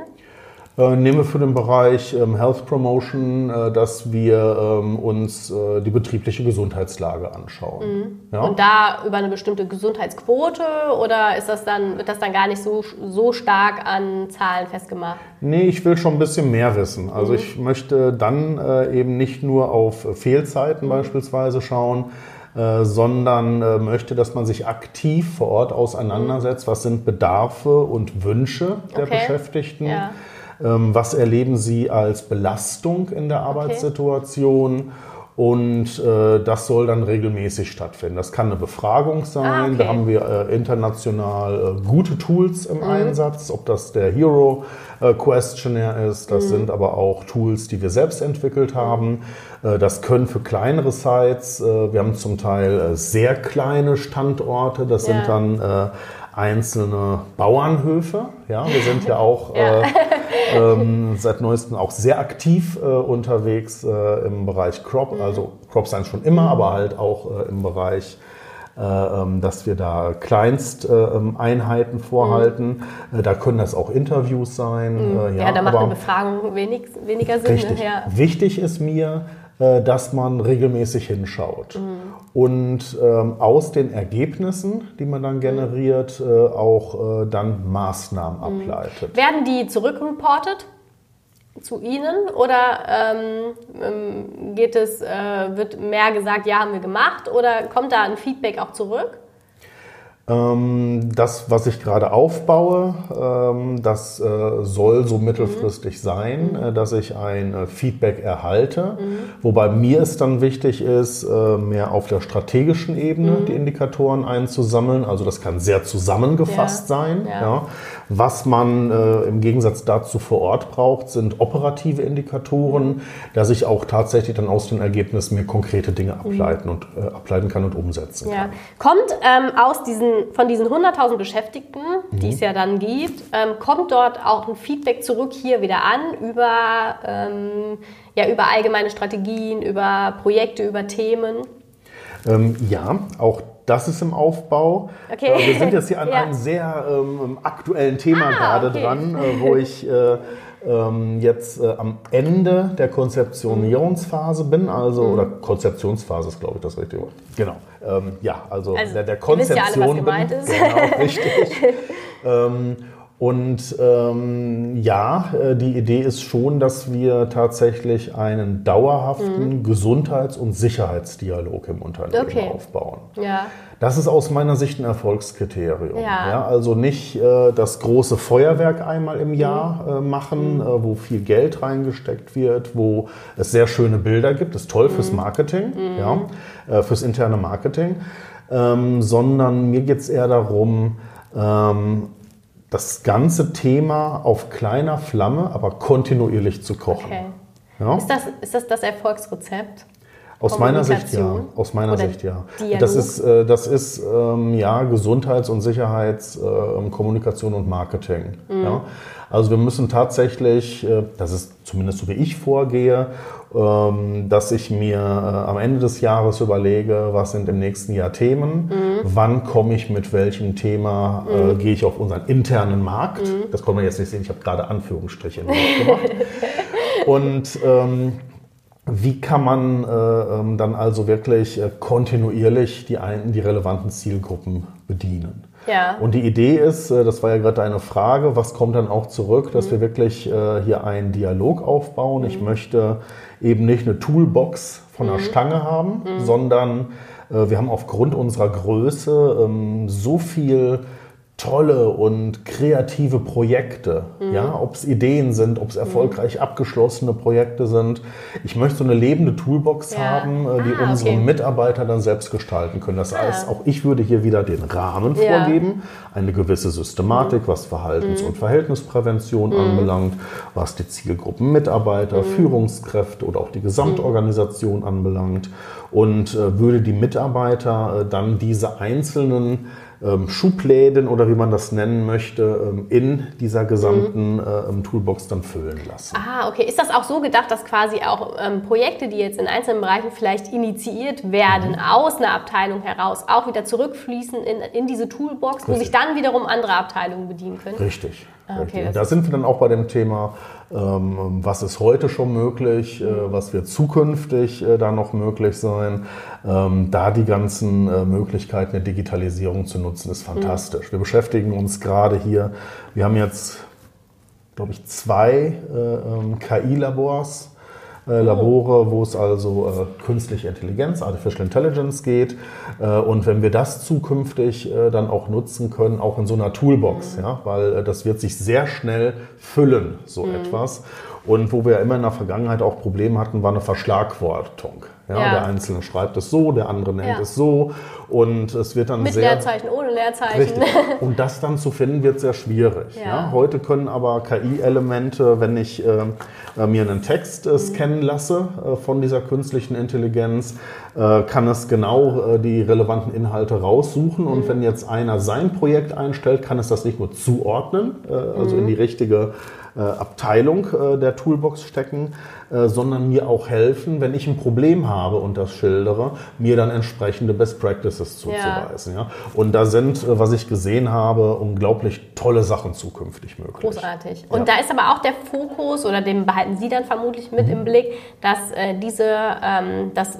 Äh, 0.76 0.96
nehmen 0.96 1.18
wir 1.18 1.24
für 1.24 1.38
den 1.38 1.54
Bereich 1.54 2.14
ähm, 2.14 2.36
Health 2.36 2.66
Promotion, 2.66 3.48
äh, 3.48 3.70
dass 3.70 4.10
wir 4.10 4.80
ähm, 4.82 4.98
uns 4.98 5.48
äh, 5.48 5.80
die 5.80 5.90
betriebliche 5.90 6.42
Gesundheitslage 6.42 7.32
anschauen. 7.32 7.86
Mhm. 7.86 8.20
Ja? 8.32 8.40
Und 8.40 8.58
da 8.58 9.04
über 9.06 9.18
eine 9.18 9.28
bestimmte 9.28 9.68
Gesundheitsquote 9.68 10.62
oder 11.00 11.36
ist 11.38 11.48
das 11.48 11.64
dann, 11.64 11.96
wird 11.96 12.08
das 12.08 12.18
dann 12.18 12.32
gar 12.32 12.48
nicht 12.48 12.60
so, 12.60 12.82
so 13.06 13.32
stark 13.32 13.86
an 13.86 14.30
Zahlen 14.30 14.66
festgemacht? 14.66 15.20
Nee, 15.40 15.62
ich 15.62 15.84
will 15.84 15.96
schon 15.96 16.14
ein 16.14 16.18
bisschen 16.18 16.50
mehr 16.50 16.74
wissen. 16.74 17.08
Also 17.08 17.34
mhm. 17.34 17.38
ich 17.38 17.56
möchte 17.56 18.12
dann 18.12 18.58
äh, 18.58 18.98
eben 18.98 19.16
nicht 19.16 19.44
nur 19.44 19.70
auf 19.70 20.04
Fehlzeiten 20.18 20.88
mhm. 20.88 20.90
beispielsweise 20.90 21.60
schauen, 21.60 22.06
äh, 22.56 22.84
sondern 22.84 23.62
äh, 23.62 23.78
möchte, 23.78 24.16
dass 24.16 24.34
man 24.34 24.44
sich 24.44 24.66
aktiv 24.66 25.36
vor 25.38 25.48
Ort 25.48 25.72
auseinandersetzt, 25.72 26.66
was 26.66 26.82
sind 26.82 27.04
Bedarfe 27.04 27.78
und 27.78 28.24
Wünsche 28.24 28.78
der 28.96 29.04
okay. 29.04 29.18
Beschäftigten. 29.20 29.86
Ja 29.86 30.10
was 30.60 31.14
erleben 31.14 31.56
Sie 31.56 31.90
als 31.90 32.22
Belastung 32.22 33.08
in 33.10 33.28
der 33.28 33.40
Arbeitssituation? 33.40 34.74
Okay. 34.74 34.90
Und 35.36 35.98
äh, 35.98 36.38
das 36.44 36.68
soll 36.68 36.86
dann 36.86 37.02
regelmäßig 37.02 37.68
stattfinden. 37.68 38.14
Das 38.14 38.30
kann 38.30 38.46
eine 38.46 38.56
Befragung 38.56 39.24
sein. 39.24 39.44
Ah, 39.44 39.66
okay. 39.66 39.74
Da 39.78 39.86
haben 39.88 40.06
wir 40.06 40.22
äh, 40.48 40.54
international 40.54 41.78
äh, 41.78 41.80
gute 41.84 42.16
Tools 42.18 42.66
im 42.66 42.78
mhm. 42.78 42.84
Einsatz, 42.84 43.50
ob 43.50 43.66
das 43.66 43.90
der 43.90 44.12
Hero 44.12 44.64
äh, 45.00 45.12
Questionnaire 45.12 46.06
ist. 46.06 46.30
Das 46.30 46.44
mhm. 46.44 46.48
sind 46.48 46.70
aber 46.70 46.96
auch 46.96 47.24
Tools, 47.24 47.66
die 47.66 47.82
wir 47.82 47.90
selbst 47.90 48.22
entwickelt 48.22 48.76
haben. 48.76 49.22
Äh, 49.64 49.78
das 49.78 50.02
können 50.02 50.28
für 50.28 50.38
kleinere 50.38 50.92
Sites, 50.92 51.60
äh, 51.60 51.92
wir 51.92 51.98
haben 51.98 52.14
zum 52.14 52.38
Teil 52.38 52.94
sehr 52.94 53.34
kleine 53.34 53.96
Standorte. 53.96 54.86
Das 54.86 55.08
ja. 55.08 55.14
sind 55.14 55.28
dann 55.28 55.90
einzelne 56.32 57.20
Bauernhöfe. 57.36 58.26
Ja, 58.48 58.66
wir 58.66 58.82
sind 58.82 59.04
ja 59.04 59.16
auch 59.18 59.54
ja. 59.56 59.82
Äh, 61.14 61.16
ähm, 61.16 61.18
seit 61.18 61.40
neuestem 61.40 61.76
auch 61.76 61.90
sehr 61.90 62.18
aktiv 62.18 62.78
äh, 62.82 62.86
unterwegs 62.86 63.84
äh, 63.84 64.26
im 64.26 64.46
Bereich 64.46 64.82
Crop. 64.82 65.14
Mhm. 65.14 65.22
Also 65.22 65.52
Crop 65.70 65.86
Science 65.86 66.08
schon 66.08 66.22
immer, 66.22 66.50
aber 66.50 66.72
halt 66.72 66.98
auch 66.98 67.30
äh, 67.30 67.48
im 67.48 67.62
Bereich 67.62 68.18
äh, 68.76 68.80
ähm, 68.82 69.40
dass 69.40 69.66
wir 69.66 69.76
da 69.76 70.14
Kleinsteinheiten 70.18 72.00
vorhalten. 72.00 72.82
Mhm. 73.12 73.22
Da 73.22 73.34
können 73.34 73.58
das 73.58 73.72
auch 73.72 73.88
Interviews 73.88 74.56
sein. 74.56 75.12
Mhm. 75.12 75.16
Ja, 75.16 75.46
ja, 75.46 75.52
da 75.52 75.62
macht 75.62 75.76
eine 75.76 75.90
Befragung 75.90 76.56
wenig, 76.56 76.82
weniger 77.06 77.38
Sinn. 77.38 77.52
Richtig. 77.52 77.78
Ja. 77.78 78.02
Wichtig 78.08 78.58
ist 78.58 78.80
mir, 78.80 79.26
äh, 79.60 79.80
dass 79.82 80.12
man 80.12 80.40
regelmäßig 80.40 81.06
hinschaut 81.06 81.76
mhm. 81.76 82.14
und 82.32 82.98
ähm, 83.00 83.36
aus 83.38 83.70
den 83.70 83.92
Ergebnissen, 83.92 84.88
die 84.98 85.06
man 85.06 85.22
dann 85.22 85.38
generiert, 85.38 86.20
äh, 86.20 86.24
auch 86.24 87.22
äh, 87.22 87.26
dann 87.26 87.70
Maßnahmen 87.70 88.38
mhm. 88.38 88.70
ableitet. 88.70 89.16
Werden 89.16 89.44
die 89.44 89.68
zurückreportet? 89.68 90.66
Zu 91.60 91.80
Ihnen 91.80 92.28
oder 92.28 92.84
ähm, 92.88 93.54
ähm 93.80 94.54
geht 94.54 94.76
es, 94.76 95.00
äh, 95.00 95.56
wird 95.56 95.78
mehr 95.78 96.12
gesagt, 96.12 96.46
ja, 96.46 96.60
haben 96.60 96.72
wir 96.72 96.80
gemacht 96.80 97.28
oder 97.28 97.64
kommt 97.64 97.92
da 97.92 98.02
ein 98.02 98.16
Feedback 98.16 98.58
auch 98.58 98.72
zurück? 98.72 99.18
Ähm, 100.26 101.10
das, 101.14 101.50
was 101.50 101.66
ich 101.66 101.82
gerade 101.82 102.10
aufbaue, 102.10 102.94
ähm, 103.14 103.82
das 103.82 104.20
äh, 104.20 104.62
soll 104.62 105.06
so 105.06 105.18
mittelfristig 105.18 106.00
sein, 106.00 106.52
mhm. 106.52 106.64
Äh, 106.64 106.72
dass 106.72 106.92
ich 106.92 107.14
ein 107.14 107.52
äh, 107.52 107.66
Feedback 107.66 108.24
erhalte. 108.24 108.96
Mhm. 108.98 109.18
Wobei 109.42 109.68
mir 109.68 110.00
es 110.00 110.16
dann 110.16 110.40
wichtig 110.40 110.80
ist, 110.80 111.24
mehr 111.24 111.92
auf 111.92 112.06
der 112.06 112.20
strategischen 112.20 112.96
Ebene 112.96 113.32
mhm. 113.32 113.44
die 113.46 113.52
Indikatoren 113.52 114.24
einzusammeln. 114.24 115.04
Also 115.04 115.24
das 115.24 115.40
kann 115.42 115.60
sehr 115.60 115.84
zusammengefasst 115.84 116.88
ja. 116.88 116.96
sein. 116.96 117.26
Ja. 117.28 117.40
ja. 117.40 117.66
Was 118.08 118.46
man 118.46 118.90
im 119.28 119.40
Gegensatz 119.40 119.84
dazu 119.84 120.18
vor 120.18 120.40
Ort 120.40 120.70
braucht, 120.70 121.08
sind 121.08 121.40
operative 121.40 122.02
Indikatoren, 122.02 123.00
dass 123.32 123.50
ich 123.50 123.64
auch 123.64 123.84
tatsächlich 123.86 124.36
dann 124.36 124.48
aus 124.48 124.68
den 124.68 124.80
Ergebnissen 124.80 125.36
mir 125.36 125.44
konkrete 125.44 125.92
Dinge 125.92 126.14
mhm. 126.14 126.32
ableiten 126.32 126.68
und 126.68 126.86
ableiten 127.14 127.48
kann 127.48 127.64
und 127.64 127.74
umsetzen 127.74 128.30
kann. 128.30 128.50
Kommt 128.78 129.18
ähm, 129.22 129.52
aus 129.58 129.82
diesen 129.84 130.13
von 130.32 130.48
diesen 130.48 130.66
100.000 130.66 131.16
Beschäftigten, 131.16 131.80
mhm. 132.10 132.18
die 132.18 132.30
es 132.30 132.40
ja 132.40 132.52
dann 132.52 132.78
gibt, 132.78 133.22
ähm, 133.32 133.58
kommt 133.58 133.92
dort 133.92 134.24
auch 134.24 134.48
ein 134.48 134.56
Feedback 134.56 135.02
zurück 135.04 135.32
hier 135.32 135.60
wieder 135.60 135.84
an 135.84 136.14
über, 136.20 136.98
ähm, 137.06 137.78
ja, 138.14 138.28
über 138.28 138.50
allgemeine 138.50 138.90
Strategien, 138.90 139.62
über 139.62 140.14
Projekte, 140.22 140.66
über 140.66 140.86
Themen? 140.86 141.36
Ähm, 142.26 142.56
ja, 142.68 142.98
auch 143.18 143.42
das 143.66 143.88
ist 143.88 144.02
im 144.02 144.12
Aufbau. 144.12 144.90
Okay. 145.10 145.26
Äh, 145.26 145.46
wir 145.46 145.58
sind 145.58 145.72
jetzt 145.72 145.88
hier 145.88 146.00
an 146.00 146.08
ja. 146.12 146.22
einem 146.22 146.34
sehr 146.34 146.86
ähm, 146.88 147.38
aktuellen 147.42 147.98
Thema 147.98 148.26
ah, 148.26 148.30
gerade 148.30 148.68
okay. 148.68 148.82
dran, 148.82 149.16
äh, 149.16 149.40
wo 149.40 149.56
ich 149.56 149.88
äh, 149.88 150.18
ähm, 150.66 151.20
jetzt 151.20 151.60
äh, 151.60 151.74
am 151.76 151.98
Ende 152.10 152.70
der 152.78 152.88
Konzeptionierungsphase 152.88 154.44
bin, 154.44 154.68
also 154.68 155.02
mhm. 155.04 155.12
oder 155.12 155.26
Konzeptionsphase 155.26 156.28
ist, 156.28 156.40
glaube 156.40 156.56
ich, 156.56 156.62
das 156.62 156.78
richtige 156.78 157.02
Wort. 157.02 157.12
Genau. 157.36 157.56
Ähm, 157.86 158.12
ja, 158.22 158.42
also, 158.50 158.74
also 158.74 158.94
der, 158.94 159.02
der 159.02 159.16
Konzeption 159.16 159.58
ja 159.58 159.72
alle, 159.74 159.88
was 159.88 159.96
gemeint 159.96 160.30
bin. 160.30 160.38
Ist. 160.38 160.48
Genau, 160.48 161.02
richtig. 161.02 161.62
ähm, 162.24 162.76
und 163.18 163.76
ähm, 163.78 164.76
ja, 164.82 165.32
äh, 165.40 165.54
die 165.54 165.78
Idee 165.78 166.00
ist 166.00 166.22
schon, 166.22 166.58
dass 166.58 166.92
wir 166.92 167.28
tatsächlich 167.28 168.16
einen 168.16 168.64
dauerhaften 168.64 169.58
mhm. 169.58 169.62
Gesundheits- 169.62 170.36
und 170.36 170.52
Sicherheitsdialog 170.52 171.68
im 171.68 171.80
Unternehmen 171.80 172.24
okay. 172.26 172.50
aufbauen. 172.52 172.98
Ja. 173.14 173.46
Das 173.78 173.98
ist 173.98 174.08
aus 174.08 174.30
meiner 174.30 174.56
Sicht 174.56 174.80
ein 174.80 174.84
Erfolgskriterium. 174.84 175.96
Ja. 175.96 176.28
ja 176.28 176.44
also 176.44 176.74
nicht 176.74 177.14
äh, 177.14 177.52
das 177.52 177.78
große 177.78 178.16
Feuerwerk 178.16 178.84
einmal 178.84 179.20
im 179.20 179.32
Jahr 179.32 179.84
mhm. 179.84 180.06
äh, 180.06 180.08
machen, 180.08 180.54
mhm. 180.56 180.60
äh, 180.62 180.82
wo 180.82 180.94
viel 180.96 181.20
Geld 181.20 181.62
reingesteckt 181.62 182.34
wird, 182.34 182.74
wo 182.74 183.08
es 183.36 183.52
sehr 183.52 183.68
schöne 183.68 183.98
Bilder 183.98 184.34
gibt. 184.34 184.56
Das 184.56 184.62
ist 184.62 184.70
toll 184.72 184.88
fürs 184.88 185.10
mhm. 185.10 185.16
Marketing, 185.16 185.68
mhm. 185.68 185.98
ja, 185.98 186.20
äh, 186.68 186.82
fürs 186.82 187.02
interne 187.02 187.36
Marketing. 187.36 187.96
Ähm, 188.50 189.02
sondern 189.02 189.70
mir 189.70 189.82
geht 189.82 190.00
es 190.00 190.08
eher 190.08 190.26
darum, 190.26 190.96
ähm, 191.34 192.08
das 192.74 193.04
ganze 193.04 193.52
Thema 193.52 194.24
auf 194.24 194.50
kleiner 194.50 194.98
Flamme, 194.98 195.52
aber 195.54 195.78
kontinuierlich 195.78 196.64
zu 196.64 196.76
kochen. 196.76 197.04
Okay. 197.06 197.26
Ja? 197.78 197.96
Ist, 197.96 198.08
das, 198.08 198.22
ist 198.40 198.52
das 198.52 198.66
das 198.66 198.82
Erfolgsrezept? 198.82 199.86
Aus 200.44 200.58
meiner 200.58 200.84
Sicht 200.84 201.12
ja. 201.12 201.40
Aus 201.56 201.72
meiner 201.72 201.96
Sicht 201.96 202.22
ja. 202.22 202.44
Dialog? 202.60 202.78
Das 202.78 202.94
ist, 202.94 203.18
äh, 203.18 203.46
das 203.46 203.66
ist 203.66 203.98
ähm, 203.98 204.54
ja 204.54 204.82
Gesundheits- 204.82 205.48
und 205.48 205.62
Sicherheitskommunikation 205.62 207.52
ähm, 207.52 207.60
und 207.60 207.68
Marketing. 207.68 208.34
Mhm. 208.48 208.62
Ja? 208.62 208.80
Also 209.30 209.50
wir 209.50 209.56
müssen 209.56 209.88
tatsächlich, 209.88 210.84
äh, 210.84 211.02
das 211.16 211.32
ist 211.32 211.66
zumindest 211.66 211.98
so 211.98 212.08
wie 212.08 212.12
ich 212.12 212.36
vorgehe, 212.36 213.06
ähm, 213.54 214.28
dass 214.28 214.52
ich 214.52 214.70
mir 214.70 214.98
äh, 214.98 215.00
am 215.00 215.56
Ende 215.56 215.80
des 215.80 216.02
Jahres 216.02 216.40
überlege, 216.40 217.08
was 217.12 217.32
sind 217.32 217.48
im 217.48 217.58
nächsten 217.58 217.94
Jahr 217.94 218.12
Themen, 218.12 218.66
mhm. 218.66 219.00
wann 219.02 219.44
komme 219.44 219.74
ich 219.74 219.88
mit 219.88 220.12
welchem 220.12 220.56
Thema, 220.56 221.26
äh, 221.30 221.54
mhm. 221.54 221.58
gehe 221.58 221.72
ich 221.72 221.86
auf 221.86 221.98
unseren 221.98 222.26
internen 222.26 222.82
Markt. 222.82 223.22
Mhm. 223.22 223.50
Das 223.50 223.64
kann 223.64 223.74
man 223.74 223.84
jetzt 223.84 223.98
nicht 223.98 224.10
sehen, 224.10 224.22
ich 224.22 224.28
habe 224.28 224.40
gerade 224.40 224.68
Anführungsstriche 224.68 225.40
gemacht. 225.40 225.58
Und 227.06 227.58
ähm, 227.64 228.12
wie 228.86 229.20
kann 229.20 229.42
man 229.42 229.84
äh, 229.84 229.88
ähm, 229.88 230.58
dann 230.58 230.74
also 230.74 231.06
wirklich 231.06 231.60
äh, 231.60 231.70
kontinuierlich 231.78 232.84
die, 232.84 232.98
ein, 232.98 233.32
die 233.32 233.40
relevanten 233.40 233.90
Zielgruppen 233.90 234.66
bedienen? 234.86 235.44
Ja. 235.66 235.96
Und 235.98 236.14
die 236.14 236.20
Idee 236.20 236.56
ist, 236.56 236.90
äh, 236.90 237.04
das 237.04 237.22
war 237.22 237.30
ja 237.30 237.38
gerade 237.38 237.62
eine 237.62 237.80
Frage, 237.80 238.36
was 238.36 238.52
kommt 238.52 238.76
dann 238.76 238.88
auch 238.88 239.06
zurück, 239.06 239.52
dass 239.52 239.66
mhm. 239.66 239.70
wir 239.70 239.80
wirklich 239.80 240.30
äh, 240.30 240.62
hier 240.62 240.84
einen 240.84 241.12
Dialog 241.12 241.66
aufbauen. 241.66 242.22
Mhm. 242.22 242.28
Ich 242.28 242.40
möchte 242.40 242.98
eben 243.40 243.64
nicht 243.64 243.86
eine 243.86 243.98
Toolbox 243.98 244.82
von 244.92 245.06
der 245.06 245.16
mhm. 245.16 245.22
Stange 245.22 245.62
haben, 245.62 246.02
mhm. 246.04 246.20
sondern 246.20 246.86
äh, 247.30 247.48
wir 247.48 247.56
haben 247.56 247.70
aufgrund 247.70 248.14
unserer 248.14 248.50
Größe 248.50 249.44
ähm, 249.44 249.88
so 249.88 250.18
viel 250.18 250.80
tolle 251.36 251.88
und 251.88 252.44
kreative 252.44 253.18
Projekte, 253.18 254.04
mhm. 254.20 254.32
ja, 254.32 254.54
ob 254.54 254.76
es 254.76 254.84
Ideen 254.84 255.32
sind, 255.32 255.60
ob 255.60 255.70
es 255.70 255.76
erfolgreich 255.76 256.36
mhm. 256.36 256.42
abgeschlossene 256.42 257.12
Projekte 257.12 257.66
sind. 257.66 258.02
Ich 258.44 258.54
möchte 258.54 258.78
so 258.78 258.84
eine 258.84 258.94
lebende 258.94 259.34
Toolbox 259.34 259.94
ja. 259.94 259.98
haben, 259.98 260.46
äh, 260.46 260.62
die 260.62 260.72
ah, 260.80 260.90
unsere 260.90 261.10
okay. 261.10 261.18
Mitarbeiter 261.18 261.84
dann 261.84 262.00
selbst 262.00 262.30
gestalten 262.30 262.78
können. 262.78 262.98
Das 262.98 263.18
heißt, 263.18 263.48
auch 263.48 263.62
ich 263.64 263.84
würde 263.84 264.04
hier 264.04 264.22
wieder 264.22 264.44
den 264.44 264.62
Rahmen 264.62 265.16
ja. 265.16 265.40
vorgeben, 265.40 265.82
eine 266.14 266.32
gewisse 266.32 266.70
Systematik, 266.70 267.42
mhm. 267.42 267.48
was 267.48 267.66
Verhaltens- 267.66 268.22
mhm. 268.22 268.28
und 268.28 268.36
Verhältnisprävention 268.36 269.50
mhm. 269.50 269.56
anbelangt, 269.56 270.14
was 270.54 270.76
die 270.76 270.86
Zielgruppen 270.86 271.50
Mitarbeiter, 271.50 272.18
mhm. 272.18 272.24
Führungskräfte 272.36 273.24
oder 273.24 273.40
auch 273.40 273.50
die 273.50 273.60
Gesamtorganisation 273.60 274.84
anbelangt 274.84 275.50
und 275.90 276.34
äh, 276.34 276.58
würde 276.58 276.80
die 276.80 276.92
Mitarbeiter 276.92 278.00
äh, 278.00 278.04
dann 278.08 278.38
diese 278.38 278.80
einzelnen 278.80 279.66
Schubläden 280.28 281.08
oder 281.08 281.28
wie 281.28 281.34
man 281.34 281.50
das 281.50 281.72
nennen 281.72 282.04
möchte, 282.04 282.42
ähm, 282.42 282.86
in 282.90 283.26
dieser 283.40 283.64
gesamten 283.64 284.34
mhm. 284.34 284.80
äh, 284.80 284.82
Toolbox 284.82 285.28
dann 285.28 285.42
füllen 285.42 285.80
lassen. 285.86 286.16
Ah, 286.16 286.48
okay. 286.48 286.64
Ist 286.64 286.78
das 286.78 286.90
auch 286.90 287.04
so 287.04 287.20
gedacht, 287.20 287.50
dass 287.50 287.64
quasi 287.64 288.00
auch 288.02 288.36
ähm, 288.38 288.62
Projekte, 288.62 289.08
die 289.08 289.16
jetzt 289.16 289.38
in 289.38 289.46
einzelnen 289.46 289.80
Bereichen 289.80 290.10
vielleicht 290.12 290.52
initiiert 290.52 291.30
werden, 291.30 291.72
mhm. 291.72 291.78
aus 291.78 292.16
einer 292.16 292.32
Abteilung 292.32 292.82
heraus, 292.82 293.24
auch 293.28 293.46
wieder 293.46 293.64
zurückfließen 293.64 294.42
in, 294.42 294.60
in 294.72 294.86
diese 294.86 295.08
Toolbox, 295.08 295.62
Richtig. 295.62 295.74
wo 295.74 295.78
sich 295.78 295.90
dann 295.90 296.16
wiederum 296.16 296.46
andere 296.46 296.74
Abteilungen 296.74 297.28
bedienen 297.28 297.58
können? 297.58 297.76
Richtig. 297.76 298.26
Ah, 298.46 298.60
okay, 298.60 298.90
da 298.92 299.06
sind 299.06 299.24
wir 299.24 299.30
dann 299.30 299.44
auch 299.44 299.58
bei 299.58 299.68
dem 299.68 299.88
Thema, 299.88 300.34
ähm, 300.70 301.38
was 301.40 301.62
ist 301.62 301.80
heute 301.80 302.10
schon 302.10 302.34
möglich, 302.34 303.00
äh, 303.00 303.32
was 303.32 303.54
wird 303.54 303.68
zukünftig 303.68 304.62
äh, 304.62 304.76
da 304.76 304.92
noch 304.92 305.14
möglich 305.14 305.56
sein. 305.56 306.04
Ähm, 306.44 306.90
da 306.90 307.10
die 307.10 307.24
ganzen 307.24 307.88
äh, 307.88 308.04
Möglichkeiten 308.04 308.72
der 308.72 308.80
Digitalisierung 308.80 309.64
zu 309.64 309.78
nutzen, 309.78 310.10
ist 310.10 310.24
fantastisch. 310.24 310.92
Wir 310.92 310.98
beschäftigen 310.98 311.52
uns 311.52 311.80
gerade 311.80 312.18
hier, 312.18 312.50
wir 312.94 313.06
haben 313.06 313.16
jetzt, 313.16 313.58
glaube 314.56 314.72
ich, 314.72 314.84
zwei 314.84 315.54
ähm, 315.74 316.38
KI-Labors 316.38 317.53
äh, 318.08 318.20
Labore, 318.20 318.90
wo 318.90 319.02
es 319.02 319.16
also 319.16 319.68
äh, 319.68 320.02
künstliche 320.04 320.48
Intelligenz, 320.48 321.02
Artificial 321.02 321.46
Intelligence 321.46 322.02
geht. 322.02 322.36
Äh, 322.78 322.98
und 322.98 323.26
wenn 323.26 323.42
wir 323.42 323.50
das 323.50 323.84
zukünftig 323.84 324.72
äh, 324.72 324.90
dann 324.90 325.08
auch 325.08 325.28
nutzen 325.28 325.70
können, 325.70 326.00
auch 326.00 326.18
in 326.18 326.26
so 326.26 326.34
einer 326.34 326.52
Toolbox, 326.52 327.16
mhm. 327.16 327.22
ja, 327.22 327.40
weil 327.44 327.76
äh, 327.76 327.84
das 327.84 328.04
wird 328.04 328.20
sich 328.20 328.36
sehr 328.36 328.66
schnell 328.66 329.14
füllen, 329.38 329.98
so 330.04 330.26
mhm. 330.26 330.34
etwas. 330.34 330.84
Und 331.26 331.52
wo 331.52 331.64
wir 331.64 331.80
immer 331.80 331.96
in 331.96 332.02
der 332.02 332.10
Vergangenheit 332.10 332.60
auch 332.60 332.80
Probleme 332.80 333.18
hatten, 333.18 333.42
war 333.42 333.50
eine 333.50 333.60
Verschlagwortung. 333.60 334.84
Ja, 335.08 335.18
ja. 335.18 335.30
Der 335.32 335.46
Einzelne 335.46 335.82
schreibt 335.82 336.16
es 336.16 336.30
so, 336.30 336.52
der 336.52 336.68
andere 336.68 336.94
nennt 336.94 337.08
ja. 337.08 337.20
es 337.20 337.34
so. 337.34 337.72
Und 338.08 338.54
es 338.54 338.74
wird 338.74 338.90
dann 338.90 339.02
Mit 339.02 339.12
sehr. 339.12 339.22
Leerzeichen, 339.34 339.68
ohne 339.68 339.90
Leerzeichen. 339.90 340.40
Richtig. 340.40 340.64
Und 341.00 341.18
das 341.18 341.40
dann 341.40 341.58
zu 341.58 341.70
finden, 341.70 342.02
wird 342.02 342.20
sehr 342.20 342.32
schwierig. 342.32 342.96
Ja. 343.02 343.30
Heute 343.32 343.58
können 343.58 343.88
aber 343.88 344.22
KI-Elemente, 344.22 345.40
wenn 345.40 345.56
ich 345.56 345.84
äh, 345.84 346.04
äh, 346.56 346.66
mir 346.66 346.82
einen 346.82 347.02
Text 347.02 347.46
äh, 347.46 347.52
mhm. 347.52 347.58
scannen 347.58 348.02
lasse 348.02 348.48
äh, 348.64 348.76
von 348.76 349.00
dieser 349.00 349.20
künstlichen 349.20 349.74
Intelligenz, 349.74 350.56
äh, 350.94 351.22
kann 351.22 351.48
es 351.48 351.68
genau 351.68 352.34
äh, 352.34 352.38
die 352.38 352.62
relevanten 352.62 353.12
Inhalte 353.14 353.60
raussuchen. 353.60 354.26
Und 354.26 354.44
mhm. 354.44 354.48
wenn 354.48 354.62
jetzt 354.62 354.88
einer 354.88 355.18
sein 355.18 355.52
Projekt 355.52 355.96
einstellt, 355.96 356.42
kann 356.42 356.58
es 356.58 356.68
das 356.68 356.84
nicht 356.84 356.98
nur 356.98 357.12
zuordnen, 357.12 357.96
also 358.08 358.54
mhm. 358.54 358.62
in 358.62 358.66
die 358.68 358.74
richtige 358.74 359.34
Abteilung 359.76 360.68
der 361.00 361.16
Toolbox 361.16 361.62
stecken, 361.62 362.12
äh, 362.50 362.68
sondern 362.68 363.08
mir 363.08 363.28
auch 363.28 363.48
helfen, 363.48 364.00
wenn 364.00 364.14
ich 364.14 364.26
ein 364.26 364.36
Problem 364.36 364.88
habe 364.88 365.16
und 365.16 365.36
das 365.36 365.52
schildere, 365.52 366.12
mir 366.38 366.56
dann 366.56 366.70
entsprechende 366.70 367.32
Best 367.34 367.60
Practices 367.60 368.18
zuzuweisen. 368.18 368.94
Ja. 368.94 369.02
ja. 369.02 369.10
Und 369.34 369.52
da 369.52 369.66
sind, 369.66 370.02
äh, 370.02 370.18
was 370.18 370.32
ich 370.32 370.48
gesehen 370.48 370.90
habe, 370.90 371.36
unglaublich 371.36 372.00
tolle 372.14 372.42
Sachen 372.42 372.74
zukünftig 372.74 373.38
möglich. 373.38 373.60
Großartig. 373.60 374.26
Und 374.28 374.40
ja. 374.40 374.54
da 374.54 374.60
ist 374.60 374.70
aber 374.70 374.92
auch 374.92 375.00
der 375.00 375.12
Fokus, 375.12 375.86
oder 375.86 376.00
den 376.00 376.26
behalten 376.26 376.56
Sie 376.56 376.68
dann 376.68 376.84
vermutlich 376.84 377.32
mit 377.32 377.46
mhm. 377.46 377.52
im 377.52 377.64
Blick, 377.64 377.92
dass 378.20 378.50
äh, 378.52 378.74
diese, 378.78 379.04
ähm, 379.04 379.92
dass 379.94 380.18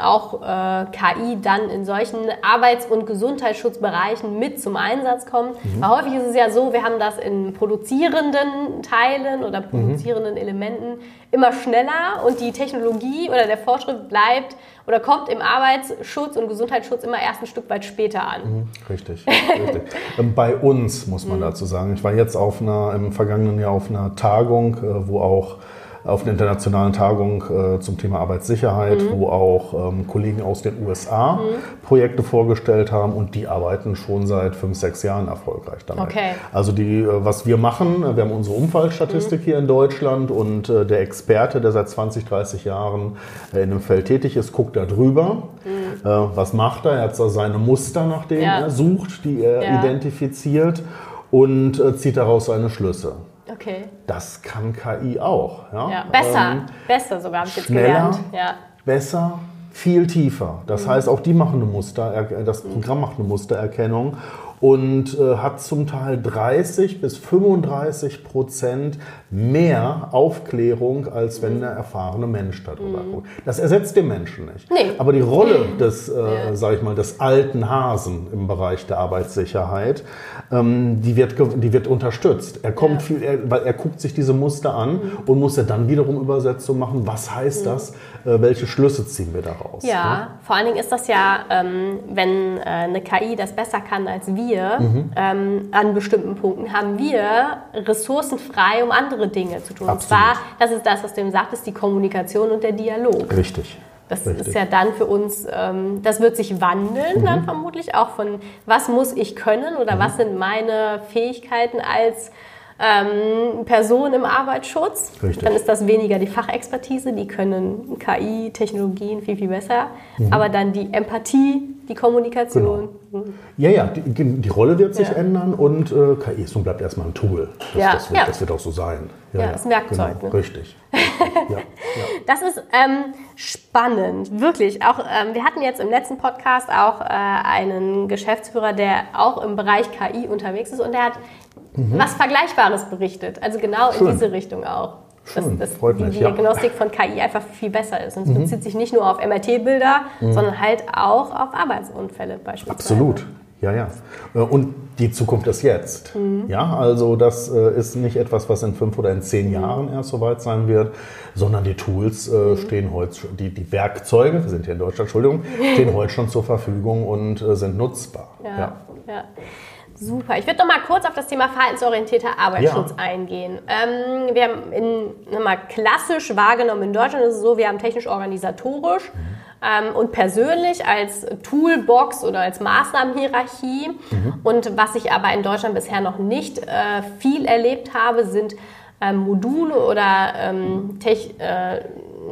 auch 0.00 0.42
äh, 0.42 0.86
KI 0.92 1.38
dann 1.42 1.68
in 1.68 1.84
solchen 1.84 2.20
Arbeits- 2.42 2.86
und 2.86 3.06
Gesundheitsschutzbereichen 3.06 4.38
mit 4.38 4.60
zum 4.60 4.76
Einsatz 4.76 5.26
kommt. 5.26 5.62
Mhm. 5.64 5.80
Weil 5.80 5.90
häufig 5.90 6.14
ist 6.14 6.26
es 6.28 6.36
ja 6.36 6.50
so, 6.50 6.72
wir 6.72 6.82
haben 6.82 6.98
das 6.98 7.18
in 7.18 7.52
produzierenden 7.52 8.82
Teilen 8.82 9.44
oder 9.44 9.60
produzierenden 9.60 10.34
mhm. 10.34 10.40
Elementen 10.40 11.00
immer 11.30 11.52
schneller 11.62 12.24
und 12.26 12.40
die 12.40 12.52
Technologie 12.52 13.28
oder 13.28 13.46
der 13.46 13.58
Fortschritt 13.58 14.08
bleibt 14.08 14.56
oder 14.86 15.00
kommt 15.00 15.28
im 15.28 15.40
Arbeitsschutz 15.40 16.36
und 16.36 16.48
Gesundheitsschutz 16.48 17.04
immer 17.04 17.20
erst 17.20 17.40
ein 17.40 17.46
Stück 17.46 17.70
weit 17.70 17.84
später 17.84 18.26
an. 18.26 18.42
Mhm, 18.44 18.68
richtig. 18.90 19.26
richtig. 19.26 19.82
Ähm, 20.18 20.34
bei 20.34 20.56
uns 20.56 21.06
muss 21.06 21.26
man 21.26 21.38
mhm. 21.38 21.42
dazu 21.42 21.64
sagen. 21.64 21.94
Ich 21.94 22.04
war 22.04 22.12
jetzt 22.12 22.36
auf 22.36 22.60
einer, 22.60 22.92
im 22.94 23.12
vergangenen 23.12 23.58
Jahr 23.58 23.70
auf 23.70 23.88
einer 23.88 24.14
Tagung, 24.14 24.76
äh, 24.76 25.08
wo 25.08 25.20
auch 25.20 25.56
auf 26.04 26.22
einer 26.22 26.32
internationalen 26.32 26.92
Tagung 26.92 27.44
äh, 27.44 27.80
zum 27.80 27.96
Thema 27.96 28.18
Arbeitssicherheit, 28.18 29.00
mhm. 29.00 29.10
wo 29.12 29.28
auch 29.28 29.90
ähm, 29.92 30.06
Kollegen 30.08 30.42
aus 30.42 30.62
den 30.62 30.84
USA 30.84 31.34
mhm. 31.34 31.84
Projekte 31.86 32.24
vorgestellt 32.24 32.90
haben 32.90 33.12
und 33.12 33.36
die 33.36 33.46
arbeiten 33.46 33.94
schon 33.94 34.26
seit 34.26 34.56
fünf, 34.56 34.76
sechs 34.76 35.04
Jahren 35.04 35.28
erfolgreich 35.28 35.84
damit. 35.86 36.02
Okay. 36.02 36.32
Also 36.52 36.72
die, 36.72 37.00
äh, 37.00 37.24
was 37.24 37.46
wir 37.46 37.56
machen, 37.56 38.02
äh, 38.02 38.16
wir 38.16 38.24
haben 38.24 38.32
unsere 38.32 38.56
Unfallstatistik 38.56 39.40
mhm. 39.40 39.44
hier 39.44 39.58
in 39.58 39.68
Deutschland 39.68 40.32
und 40.32 40.68
äh, 40.68 40.84
der 40.84 41.00
Experte, 41.00 41.60
der 41.60 41.70
seit 41.70 41.88
20, 41.88 42.24
30 42.24 42.64
Jahren 42.64 43.16
äh, 43.54 43.62
in 43.62 43.70
dem 43.70 43.80
Feld 43.80 44.06
tätig 44.06 44.36
ist, 44.36 44.52
guckt 44.52 44.74
da 44.74 44.86
drüber. 44.86 45.50
Mhm. 45.64 46.04
Äh, 46.04 46.36
was 46.36 46.52
macht 46.52 46.84
er? 46.84 46.92
Er 46.92 47.02
hat 47.02 47.16
so 47.16 47.28
seine 47.28 47.58
Muster, 47.58 48.06
nach 48.06 48.24
denen 48.24 48.42
ja. 48.42 48.60
er 48.60 48.70
sucht, 48.70 49.24
die 49.24 49.44
er 49.44 49.62
ja. 49.62 49.78
identifiziert 49.78 50.82
und 51.30 51.80
zieht 51.96 52.18
daraus 52.18 52.46
seine 52.46 52.68
Schlüsse. 52.68 53.14
Okay. 53.52 53.84
Das 54.06 54.40
kann 54.40 54.72
KI 54.72 55.18
auch. 55.20 55.72
Ja, 55.72 55.90
ja 55.90 56.04
besser, 56.10 56.52
ähm, 56.52 56.66
besser 56.86 57.20
sogar, 57.20 57.40
habe 57.40 57.48
ich 57.48 57.56
jetzt 57.56 57.66
gelernt. 57.66 58.18
Ja. 58.32 58.54
Besser, 58.84 59.38
viel 59.72 60.06
tiefer. 60.06 60.62
Das 60.66 60.86
mhm. 60.86 60.90
heißt, 60.90 61.08
auch 61.08 61.20
die 61.20 61.34
machen 61.34 61.60
eine 61.60 61.70
Muster, 61.70 62.28
das 62.44 62.62
Programm 62.62 63.00
macht 63.00 63.18
eine 63.18 63.28
Mustererkennung 63.28 64.16
und 64.62 65.18
äh, 65.18 65.38
hat 65.38 65.60
zum 65.60 65.88
Teil 65.88 66.22
30 66.22 67.00
bis 67.00 67.16
35 67.16 68.22
Prozent 68.22 68.96
mehr 69.28 70.10
Aufklärung, 70.12 71.08
als 71.08 71.42
wenn 71.42 71.60
der 71.60 71.70
erfahrene 71.70 72.28
Mensch 72.28 72.62
darüber 72.62 73.02
mhm. 73.02 73.12
guckt. 73.12 73.26
Das 73.44 73.58
ersetzt 73.58 73.96
den 73.96 74.06
Menschen 74.06 74.46
nicht. 74.46 74.70
Nee. 74.70 74.92
Aber 74.98 75.12
die 75.12 75.20
Rolle 75.20 75.66
des, 75.80 76.08
äh, 76.08 76.14
ja. 76.14 76.54
sag 76.54 76.74
ich 76.74 76.82
mal, 76.82 76.94
des 76.94 77.18
alten 77.18 77.68
Hasen 77.68 78.28
im 78.32 78.46
Bereich 78.46 78.86
der 78.86 78.98
Arbeitssicherheit, 78.98 80.04
ähm, 80.52 81.02
die, 81.02 81.16
wird, 81.16 81.34
die 81.56 81.72
wird 81.72 81.88
unterstützt. 81.88 82.60
Er 82.62 82.70
kommt 82.70 82.94
ja. 82.94 83.00
viel, 83.00 83.22
er, 83.24 83.50
weil 83.50 83.62
er 83.62 83.72
guckt 83.72 84.00
sich 84.00 84.14
diese 84.14 84.32
Muster 84.32 84.74
an 84.74 84.92
mhm. 84.92 85.00
und 85.26 85.40
muss 85.40 85.56
ja 85.56 85.64
dann 85.64 85.88
wiederum 85.88 86.20
Übersetzung 86.20 86.78
machen. 86.78 87.04
Was 87.04 87.34
heißt 87.34 87.62
mhm. 87.62 87.70
das? 87.70 87.94
Äh, 88.24 88.40
welche 88.40 88.66
Schlüsse 88.66 89.06
ziehen 89.06 89.34
wir 89.34 89.42
daraus? 89.42 89.84
Ja, 89.84 90.14
ne? 90.14 90.26
vor 90.42 90.56
allen 90.56 90.66
Dingen 90.66 90.78
ist 90.78 90.92
das 90.92 91.08
ja, 91.08 91.40
ähm, 91.50 92.00
wenn 92.08 92.58
äh, 92.58 92.62
eine 92.62 93.00
KI 93.00 93.36
das 93.36 93.52
besser 93.52 93.80
kann 93.80 94.06
als 94.06 94.26
wir, 94.28 94.52
wir 94.52 94.80
mhm. 94.80 95.10
ähm, 95.16 95.68
an 95.72 95.94
bestimmten 95.94 96.36
Punkten 96.36 96.72
haben 96.72 96.98
wir 96.98 97.58
Ressourcen 97.74 98.38
frei, 98.38 98.84
um 98.84 98.90
andere 98.90 99.28
Dinge 99.28 99.62
zu 99.62 99.74
tun. 99.74 99.88
Absolut. 99.88 99.92
Und 99.92 100.00
zwar, 100.02 100.36
das 100.58 100.70
ist 100.70 100.86
das, 100.86 101.02
was 101.02 101.14
du 101.14 101.20
eben 101.20 101.30
sagtest, 101.30 101.66
die 101.66 101.72
Kommunikation 101.72 102.50
und 102.50 102.62
der 102.62 102.72
Dialog. 102.72 103.34
Richtig. 103.36 103.78
Das 104.08 104.26
Richtig. 104.26 104.48
ist 104.48 104.54
ja 104.54 104.66
dann 104.66 104.92
für 104.92 105.06
uns, 105.06 105.46
ähm, 105.50 106.02
das 106.02 106.20
wird 106.20 106.36
sich 106.36 106.60
wandeln 106.60 107.20
mhm. 107.20 107.24
dann 107.24 107.44
vermutlich 107.44 107.94
auch 107.94 108.10
von, 108.10 108.40
was 108.66 108.88
muss 108.88 109.12
ich 109.12 109.34
können 109.36 109.76
oder 109.76 109.96
mhm. 109.96 110.00
was 110.00 110.16
sind 110.16 110.38
meine 110.38 111.00
Fähigkeiten 111.08 111.78
als 111.80 112.30
ähm, 112.78 113.64
Person 113.64 114.12
im 114.14 114.24
Arbeitsschutz. 114.24 115.12
Richtig. 115.22 115.44
Dann 115.44 115.54
ist 115.54 115.68
das 115.68 115.86
weniger 115.86 116.18
die 116.18 116.26
Fachexpertise, 116.26 117.12
die 117.12 117.26
können 117.26 117.98
KI, 117.98 118.50
Technologien 118.52 119.22
viel, 119.22 119.36
viel 119.36 119.48
besser. 119.48 119.88
Mhm. 120.18 120.32
Aber 120.32 120.48
dann 120.48 120.72
die 120.72 120.92
Empathie, 120.92 121.62
die 121.88 121.94
Kommunikation. 121.94 122.88
Genau. 123.10 123.24
Ja, 123.58 123.70
ja, 123.70 123.86
die, 123.86 124.00
die, 124.40 124.48
Rolle 124.48 124.78
wird 124.78 124.94
sich 124.94 125.08
ja. 125.08 125.14
ändern 125.14 125.52
und 125.52 125.92
äh, 125.92 126.16
KI 126.16 126.42
ist 126.42 126.56
und 126.56 126.62
bleibt 126.62 126.80
erstmal 126.80 127.08
ein 127.08 127.14
Tool. 127.14 127.50
Das, 127.58 127.74
ja. 127.74 127.92
das, 127.92 128.10
wird, 128.10 128.20
ja. 128.20 128.26
das 128.26 128.40
wird 128.40 128.50
auch 128.50 128.58
so 128.58 128.70
sein. 128.70 129.10
Ja, 129.34 129.40
ja. 129.40 129.50
ist 129.50 129.66
ein 129.66 129.70
Werkzeug. 129.70 130.20
Genau. 130.20 130.32
Ne? 130.32 130.38
Richtig. 130.38 130.76
Das 132.26 132.40
ist 132.40 132.62
ähm, 132.72 133.14
spannend, 133.34 134.40
wirklich. 134.40 134.82
Auch 134.82 135.00
ähm, 135.00 135.34
wir 135.34 135.44
hatten 135.44 135.60
jetzt 135.60 135.80
im 135.80 135.90
letzten 135.90 136.18
Podcast 136.18 136.68
auch 136.68 137.00
äh, 137.00 137.04
einen 137.08 138.08
Geschäftsführer, 138.08 138.72
der 138.72 139.04
auch 139.12 139.42
im 139.42 139.56
Bereich 139.56 139.86
KI 139.90 140.28
unterwegs 140.28 140.70
ist 140.70 140.80
und 140.80 140.92
der 140.92 141.04
hat 141.04 141.12
mhm. 141.74 141.98
was 141.98 142.14
Vergleichbares 142.14 142.84
berichtet. 142.86 143.42
Also 143.42 143.58
genau 143.58 143.92
Schön. 143.92 144.06
in 144.06 144.12
diese 144.14 144.32
Richtung 144.32 144.64
auch. 144.64 144.98
Schön, 145.24 145.58
dass, 145.58 145.70
dass 145.70 145.78
freut 145.78 145.98
die 145.98 146.04
mich, 146.04 146.18
Diagnostik 146.18 146.72
ja. 146.72 146.76
von 146.76 146.90
KI 146.90 147.20
einfach 147.20 147.42
viel 147.42 147.70
besser 147.70 148.04
ist. 148.04 148.16
Und 148.16 148.24
es 148.24 148.28
mhm. 148.30 148.40
bezieht 148.42 148.62
sich 148.64 148.74
nicht 148.74 148.92
nur 148.92 149.08
auf 149.08 149.24
MRT-Bilder, 149.24 150.02
mhm. 150.20 150.32
sondern 150.32 150.60
halt 150.60 150.84
auch 150.92 151.30
auf 151.30 151.54
Arbeitsunfälle 151.54 152.38
beispielsweise. 152.42 152.94
Absolut. 152.94 153.26
Ja, 153.62 153.72
ja. 153.72 153.88
Äh, 154.34 154.40
und 154.40 154.74
die 154.98 155.12
Zukunft 155.12 155.46
ist 155.46 155.62
jetzt. 155.62 156.14
Mhm. 156.16 156.44
Ja, 156.48 156.76
also 156.76 157.14
das 157.16 157.48
äh, 157.48 157.78
ist 157.78 157.94
nicht 157.94 158.16
etwas, 158.16 158.48
was 158.48 158.64
in 158.64 158.74
fünf 158.74 158.98
oder 158.98 159.12
in 159.12 159.22
zehn 159.22 159.46
mhm. 159.46 159.54
Jahren 159.54 159.92
erst 159.92 160.10
soweit 160.10 160.42
sein 160.42 160.66
wird, 160.66 160.94
sondern 161.34 161.62
die 161.62 161.74
Tools 161.74 162.28
äh, 162.28 162.34
mhm. 162.34 162.56
stehen 162.58 162.92
heute, 162.92 163.28
die, 163.38 163.54
die 163.54 163.70
Werkzeuge, 163.70 164.42
wir 164.42 164.50
sind 164.50 164.64
hier 164.64 164.74
in 164.74 164.80
Deutschland, 164.80 165.06
Entschuldigung, 165.08 165.42
stehen 165.74 165.94
heute 165.94 166.12
schon 166.12 166.28
zur 166.28 166.42
Verfügung 166.42 167.06
und 167.06 167.38
sind 167.56 167.78
nutzbar. 167.78 168.30
Ja, 168.42 168.58
ja. 168.58 168.76
ja. 169.06 169.24
Super. 170.02 170.36
Ich 170.36 170.46
würde 170.48 170.58
noch 170.58 170.66
mal 170.66 170.80
kurz 170.84 171.04
auf 171.04 171.14
das 171.14 171.28
Thema 171.28 171.48
verhaltensorientierter 171.48 172.36
Arbeitsschutz 172.36 172.90
Ja. 172.90 172.96
eingehen. 172.96 173.60
Ähm, 173.68 174.34
wir 174.34 174.42
haben 174.42 174.72
in, 174.72 175.42
mal 175.44 175.56
klassisch 175.68 176.34
wahrgenommen 176.34 176.82
in 176.82 176.92
Deutschland 176.92 177.24
ist 177.24 177.36
es 177.36 177.40
so, 177.40 177.56
wir 177.56 177.68
haben 177.68 177.78
technisch-organisatorisch 177.78 179.04
ähm, 179.62 179.94
und 179.94 180.10
persönlich 180.10 180.84
als 180.84 181.24
Toolbox 181.44 182.24
oder 182.24 182.40
als 182.40 182.58
Maßnahmenhierarchie. 182.58 183.90
Und 184.42 184.76
was 184.76 184.96
ich 184.96 185.12
aber 185.12 185.32
in 185.34 185.44
Deutschland 185.44 185.76
bisher 185.76 186.00
noch 186.00 186.18
nicht 186.18 186.58
äh, 186.58 187.02
viel 187.20 187.44
erlebt 187.46 187.94
habe, 187.94 188.24
sind 188.26 188.56
ähm, 189.00 189.18
Module 189.18 189.74
oder 189.86 190.32
ähm, 190.36 190.98
Tech, 191.00 191.34
äh, 191.38 191.80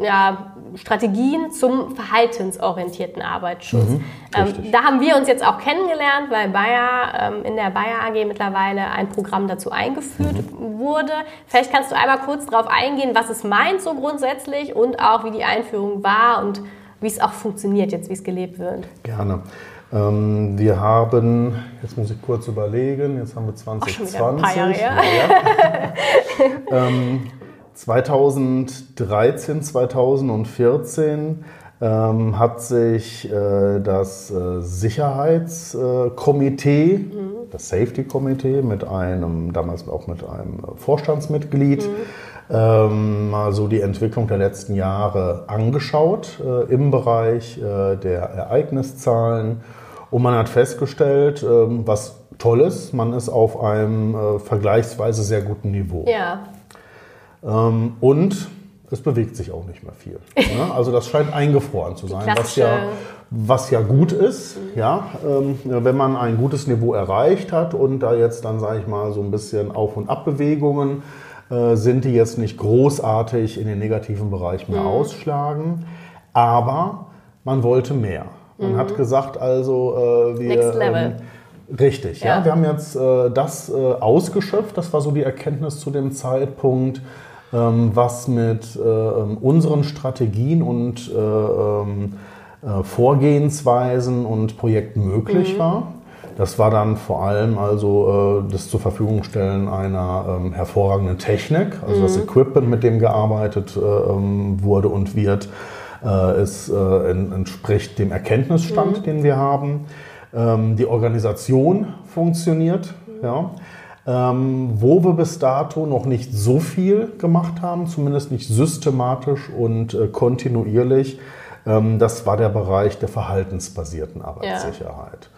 ja, 0.03 0.50
Strategien 0.77 1.51
zum 1.51 1.95
verhaltensorientierten 1.95 3.23
Arbeitsschutz. 3.23 3.89
ähm, 4.35 4.43
richtig. 4.45 4.71
da 4.71 4.83
haben 4.83 5.01
wir 5.01 5.17
uns 5.17 5.29
jetzt 5.29 5.47
auch 5.47 5.59
kennengelernt, 5.59 6.31
weil 6.31 6.49
Bayer 6.49 7.33
ähm, 7.33 7.45
in 7.45 7.57
der 7.57 7.71
Bayer 7.71 8.03
AG 8.07 8.27
mittlerweile 8.27 8.91
ein 8.91 9.09
Programm 9.09 9.49
dazu 9.49 9.71
eingeführt 9.71 10.37
wurde. 10.53 11.13
Vielleicht 11.47 11.73
kannst 11.73 11.91
du 11.91 11.97
einmal 11.97 12.19
kurz 12.21 12.47
darauf 12.47 12.67
eingehen, 12.69 13.11
was 13.15 13.31
es 13.31 13.45
meint 13.45 13.81
so 13.81 13.95
grundsätzlich 13.95 14.75
und 14.75 15.01
auch 15.01 15.25
wie 15.25 15.31
die 15.31 15.45
Einführung 15.45 16.03
war 16.03 16.45
und 16.45 16.63
wie 17.01 17.07
es 17.07 17.21
auch 17.21 17.33
funktioniert 17.33 17.93
jetzt, 17.93 18.09
wie 18.09 18.15
es 18.15 18.25
gelebt 18.25 18.59
wird. 18.59 18.87
Gerne. 19.03 19.43
Ähm, 19.93 20.57
wir 20.57 20.79
haben, 20.79 21.65
jetzt 21.83 21.99
muss 21.99 22.11
ich 22.11 22.23
kurz 22.23 22.47
überlegen, 22.47 23.19
jetzt 23.19 23.35
haben 23.35 23.47
wir 23.47 23.57
schon 23.57 24.07
2020. 24.07 24.15
wieder 24.15 24.29
ein 24.29 24.37
paar 24.37 24.57
Jahre 24.57 24.75
ja. 26.71 26.87
ähm, 26.87 27.31
2013, 27.81 29.63
2014 29.63 31.45
ähm, 31.81 32.39
hat 32.39 32.61
sich 32.61 33.33
äh, 33.33 33.81
das 33.81 34.31
äh, 34.31 34.61
Sicherheitskomitee, 34.61 36.99
Mhm. 36.99 37.31
das 37.51 37.71
Safety-Komitee, 37.71 38.61
mit 38.61 38.87
einem, 38.87 39.55
damals 39.55 39.89
auch 39.89 40.07
mit 40.07 40.23
einem 40.23 40.59
Vorstandsmitglied, 40.77 41.89
Mhm. 41.89 41.95
ähm, 42.55 43.31
mal 43.31 43.53
so 43.53 43.67
die 43.67 43.81
Entwicklung 43.81 44.29
der 44.29 44.37
letzten 44.37 44.75
Jahre 44.75 45.45
angeschaut 45.47 46.39
äh, 46.45 46.65
im 46.71 46.91
Bereich 46.91 47.57
äh, 47.57 47.97
der 47.97 48.25
Ereigniszahlen. 48.25 49.63
Und 50.11 50.21
man 50.23 50.35
hat 50.35 50.51
festgestellt, 50.51 51.43
ähm, 51.43 51.85
was 51.87 52.17
toll 52.37 52.61
ist, 52.61 52.93
man 52.93 53.15
ist 53.15 53.31
auf 53.31 53.59
einem 53.63 54.15
äh, 54.15 54.39
vergleichsweise 54.39 55.23
sehr 55.23 55.41
guten 55.41 55.71
Niveau. 55.71 56.05
Ja, 56.07 56.41
Ähm, 57.43 57.95
und 58.01 58.49
es 58.91 59.01
bewegt 59.01 59.37
sich 59.37 59.53
auch 59.53 59.67
nicht 59.67 59.83
mehr 59.83 59.93
viel. 59.93 60.19
Ne? 60.37 60.73
Also 60.75 60.93
das 60.93 61.09
scheint 61.09 61.33
eingefroren 61.33 61.97
zu 61.97 62.07
sein, 62.07 62.35
was 62.37 62.57
ja, 62.57 62.89
was 63.31 63.71
ja 63.71 63.81
gut 63.81 64.13
ist, 64.13 64.57
ja, 64.75 65.09
ähm, 65.25 65.59
wenn 65.65 65.97
man 65.97 66.17
ein 66.17 66.37
gutes 66.37 66.67
Niveau 66.67 66.95
erreicht 66.95 67.53
hat 67.53 67.75
und 67.75 68.01
da 68.01 68.15
jetzt 68.15 68.45
dann, 68.45 68.59
sage 68.59 68.81
ich 68.81 68.87
mal, 68.87 69.13
so 69.13 69.23
ein 69.23 69.31
bisschen 69.31 69.71
Auf- 69.71 69.97
und 69.97 70.09
Abbewegungen 70.09 71.03
äh, 71.51 71.77
sind, 71.77 72.05
die 72.05 72.13
jetzt 72.13 72.39
nicht 72.39 72.59
großartig 72.59 73.61
in 73.61 73.67
den 73.67 73.79
negativen 73.79 74.31
Bereich 74.31 74.69
mehr 74.69 74.85
ausschlagen, 74.85 75.87
aber 76.33 77.07
man 77.45 77.63
wollte 77.63 77.95
mehr. 77.95 78.27
Man 78.59 78.77
hat 78.77 78.95
gesagt, 78.97 79.39
also 79.39 80.35
äh, 80.37 80.39
wir... 80.39 80.49
Next 80.49 80.75
level. 80.75 81.17
Ähm, 81.19 81.77
Richtig, 81.79 82.21
ja. 82.21 82.39
Ja. 82.39 82.45
Wir 82.45 82.53
haben 82.53 82.65
jetzt 82.65 82.97
äh, 82.97 83.31
das 83.31 83.71
äh, 83.71 83.75
ausgeschöpft. 83.75 84.77
Das 84.77 84.93
war 84.93 85.01
so 85.01 85.13
die 85.13 85.23
Erkenntnis 85.23 85.79
zu 85.79 85.91
dem 85.91 86.13
Zeitpunkt, 86.13 86.99
ähm, 86.99 87.05
was 87.53 88.29
mit 88.29 88.77
äh, 88.77 88.89
ähm, 88.89 89.39
unseren 89.41 89.85
Strategien 89.85 90.63
und 90.63 91.11
äh, 91.11 91.19
ähm, 91.19 92.13
äh, 92.63 92.83
Vorgehensweisen 92.85 94.25
und 94.27 94.57
Projekten 94.59 95.07
möglich 95.07 95.59
war. 95.59 95.93
Das 96.37 96.59
war 96.59 96.71
dann 96.71 96.97
vor 96.97 97.23
allem 97.25 97.59
also 97.59 98.45
äh, 98.49 98.53
das 98.53 98.71
zur 98.71 98.81
Verfügung 98.81 99.25
stellen 99.25 99.69
einer 99.69 100.25
ähm, 100.41 100.53
hervorragenden 100.53 101.19
Technik, 101.19 101.77
also 101.87 102.03
das 102.03 102.17
Equipment, 102.17 102.69
mit 102.71 102.83
dem 102.83 102.99
gearbeitet 102.99 103.77
äh, 103.77 103.81
ähm, 103.81 104.63
wurde 104.63 104.89
und 104.89 105.15
wird, 105.17 105.49
äh, 106.05 106.09
es 106.41 106.69
äh, 106.71 107.11
en- 107.11 107.33
entspricht 107.33 107.99
dem 107.99 108.11
Erkenntnisstand, 108.13 109.05
den 109.07 109.23
wir 109.23 109.37
haben. 109.37 109.87
Ähm, 110.33 110.77
die 110.77 110.87
Organisation 110.87 111.89
funktioniert, 112.15 112.95
ja. 113.23 113.51
Ähm, 114.07 114.71
wo 114.77 115.05
wir 115.05 115.13
bis 115.13 115.39
dato 115.39 115.85
noch 115.85 116.07
nicht 116.07 116.33
so 116.33 116.59
viel 116.59 117.13
gemacht 117.19 117.61
haben, 117.61 117.87
zumindest 117.87 118.33
nicht 118.33 118.49
systematisch 118.49 119.51
und 119.51 119.93
äh, 119.93 120.07
kontinuierlich, 120.07 121.19
ähm, 121.67 121.99
das 121.99 122.25
war 122.25 122.39
der 122.39 122.49
Bereich 122.49 122.99
der 122.99 123.09
verhaltensbasierten 123.09 124.23
Arbeitssicherheit. 124.23 125.29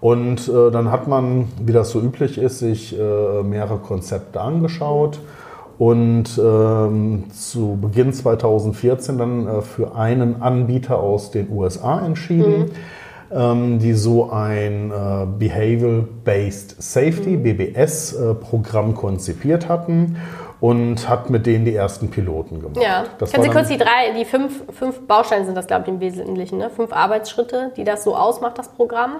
Und 0.00 0.48
äh, 0.48 0.70
dann 0.70 0.90
hat 0.90 1.06
man, 1.06 1.48
wie 1.60 1.72
das 1.72 1.90
so 1.90 2.00
üblich 2.00 2.36
ist, 2.36 2.58
sich 2.58 2.98
äh, 2.98 3.42
mehrere 3.44 3.78
Konzepte 3.78 4.40
angeschaut 4.40 5.20
und 5.78 6.40
ähm, 6.42 7.24
zu 7.32 7.78
Beginn 7.80 8.12
2014 8.12 9.16
dann 9.16 9.46
äh, 9.46 9.62
für 9.62 9.94
einen 9.94 10.42
Anbieter 10.42 10.98
aus 10.98 11.30
den 11.30 11.50
USA 11.50 12.04
entschieden, 12.04 12.64
ähm, 12.64 12.70
die 13.34 13.94
so 13.94 14.30
ein 14.30 14.90
äh, 14.90 15.26
Behavioral-Based 15.38 16.82
Safety, 16.82 17.38
BBS-Programm 17.38 18.94
konzipiert 18.94 19.70
hatten 19.70 20.18
und 20.62 21.08
hat 21.08 21.28
mit 21.28 21.44
denen 21.44 21.64
die 21.64 21.74
ersten 21.74 22.08
Piloten 22.08 22.60
gemacht. 22.60 22.80
ja. 22.80 23.04
Das 23.18 23.32
Können 23.32 23.42
Sie 23.42 23.50
kurz 23.50 23.68
die 23.68 23.78
drei, 23.78 24.12
die 24.16 24.24
fünf, 24.24 24.62
fünf 24.72 25.00
Bausteine 25.08 25.44
sind 25.44 25.56
das, 25.56 25.66
glaube 25.66 25.82
ich, 25.86 25.88
im 25.88 26.00
Wesentlichen, 26.00 26.58
ne? 26.58 26.70
Fünf 26.70 26.92
Arbeitsschritte, 26.92 27.72
die 27.76 27.82
das 27.82 28.04
so 28.04 28.14
ausmacht, 28.14 28.58
das 28.58 28.68
Programm. 28.68 29.16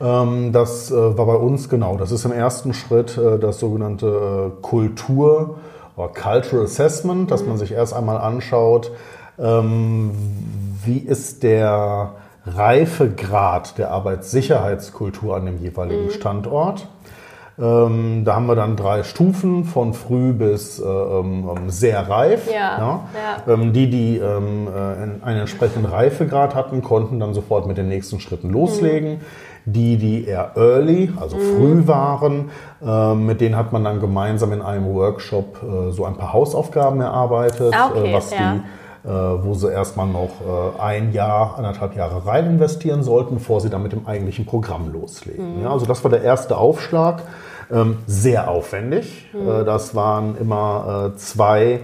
Ähm, 0.00 0.52
das 0.52 0.92
äh, 0.92 0.94
war 1.18 1.26
bei 1.26 1.34
uns 1.34 1.68
genau. 1.68 1.96
Das 1.96 2.12
ist 2.12 2.24
im 2.24 2.32
ersten 2.32 2.74
Schritt 2.74 3.18
äh, 3.18 3.40
das 3.40 3.58
sogenannte 3.58 4.52
äh, 4.56 4.62
Kultur- 4.62 5.56
oder 5.96 6.08
Cultural 6.08 6.64
Assessment, 6.64 7.30
dass 7.30 7.44
man 7.44 7.58
sich 7.58 7.72
erst 7.72 7.92
einmal 7.92 8.18
anschaut, 8.18 8.92
ähm, 9.38 10.12
wie 10.84 10.98
ist 10.98 11.42
der 11.42 12.12
Reifegrad 12.46 13.78
der 13.78 13.90
Arbeitssicherheitskultur 13.90 15.36
an 15.36 15.46
dem 15.46 15.58
jeweiligen 15.58 16.10
Standort. 16.10 16.86
Ähm, 17.56 18.22
da 18.24 18.34
haben 18.34 18.46
wir 18.46 18.56
dann 18.56 18.74
drei 18.74 19.04
Stufen 19.04 19.64
von 19.64 19.94
früh 19.94 20.32
bis 20.32 20.80
äh, 20.80 20.84
ähm, 20.84 21.48
sehr 21.68 22.08
reif. 22.08 22.52
Ja, 22.52 22.78
Ähm, 23.46 23.72
die, 23.72 23.88
die 23.88 24.16
ähm, 24.18 24.66
äh, 24.66 25.24
einen 25.24 25.38
entsprechenden 25.40 25.86
Reifegrad 25.86 26.56
hatten, 26.56 26.82
konnten 26.82 27.20
dann 27.20 27.32
sofort 27.32 27.66
mit 27.68 27.78
den 27.78 27.88
nächsten 27.88 28.18
Schritten 28.18 28.50
loslegen. 28.50 29.20
Die, 29.66 29.96
die 29.96 30.26
eher 30.26 30.50
early, 30.56 31.10
also 31.18 31.38
früh 31.38 31.86
waren, 31.86 32.50
äh, 32.84 33.14
mit 33.14 33.40
denen 33.40 33.56
hat 33.56 33.72
man 33.72 33.82
dann 33.84 33.98
gemeinsam 33.98 34.52
in 34.52 34.60
einem 34.60 34.92
Workshop 34.92 35.62
äh, 35.62 35.90
so 35.90 36.04
ein 36.04 36.16
paar 36.16 36.34
Hausaufgaben 36.34 37.00
erarbeitet, 37.00 37.72
Ah, 37.74 37.88
okay, 37.90 38.10
äh, 38.10 38.14
was 38.14 38.30
ja. 38.30 38.56
die, 38.56 38.60
wo 39.10 39.54
sie 39.54 39.70
erstmal 39.70 40.06
noch 40.06 40.40
äh, 40.40 40.80
ein 40.80 41.12
Jahr, 41.12 41.56
anderthalb 41.58 41.94
Jahre 41.94 42.26
rein 42.26 42.46
investieren 42.46 43.02
sollten, 43.02 43.34
bevor 43.34 43.60
sie 43.60 43.68
dann 43.70 43.82
mit 43.82 43.92
dem 43.92 44.06
eigentlichen 44.06 44.46
Programm 44.46 44.92
loslegen. 44.92 45.62
Ja, 45.62 45.70
also 45.70 45.86
das 45.86 46.02
war 46.04 46.10
der 46.10 46.22
erste 46.22 46.56
Aufschlag. 46.56 47.22
Ähm, 47.72 47.98
sehr 48.06 48.50
aufwendig. 48.50 49.26
Äh, 49.34 49.64
das 49.64 49.94
waren 49.94 50.36
immer 50.38 51.12
äh, 51.14 51.16
zwei 51.16 51.80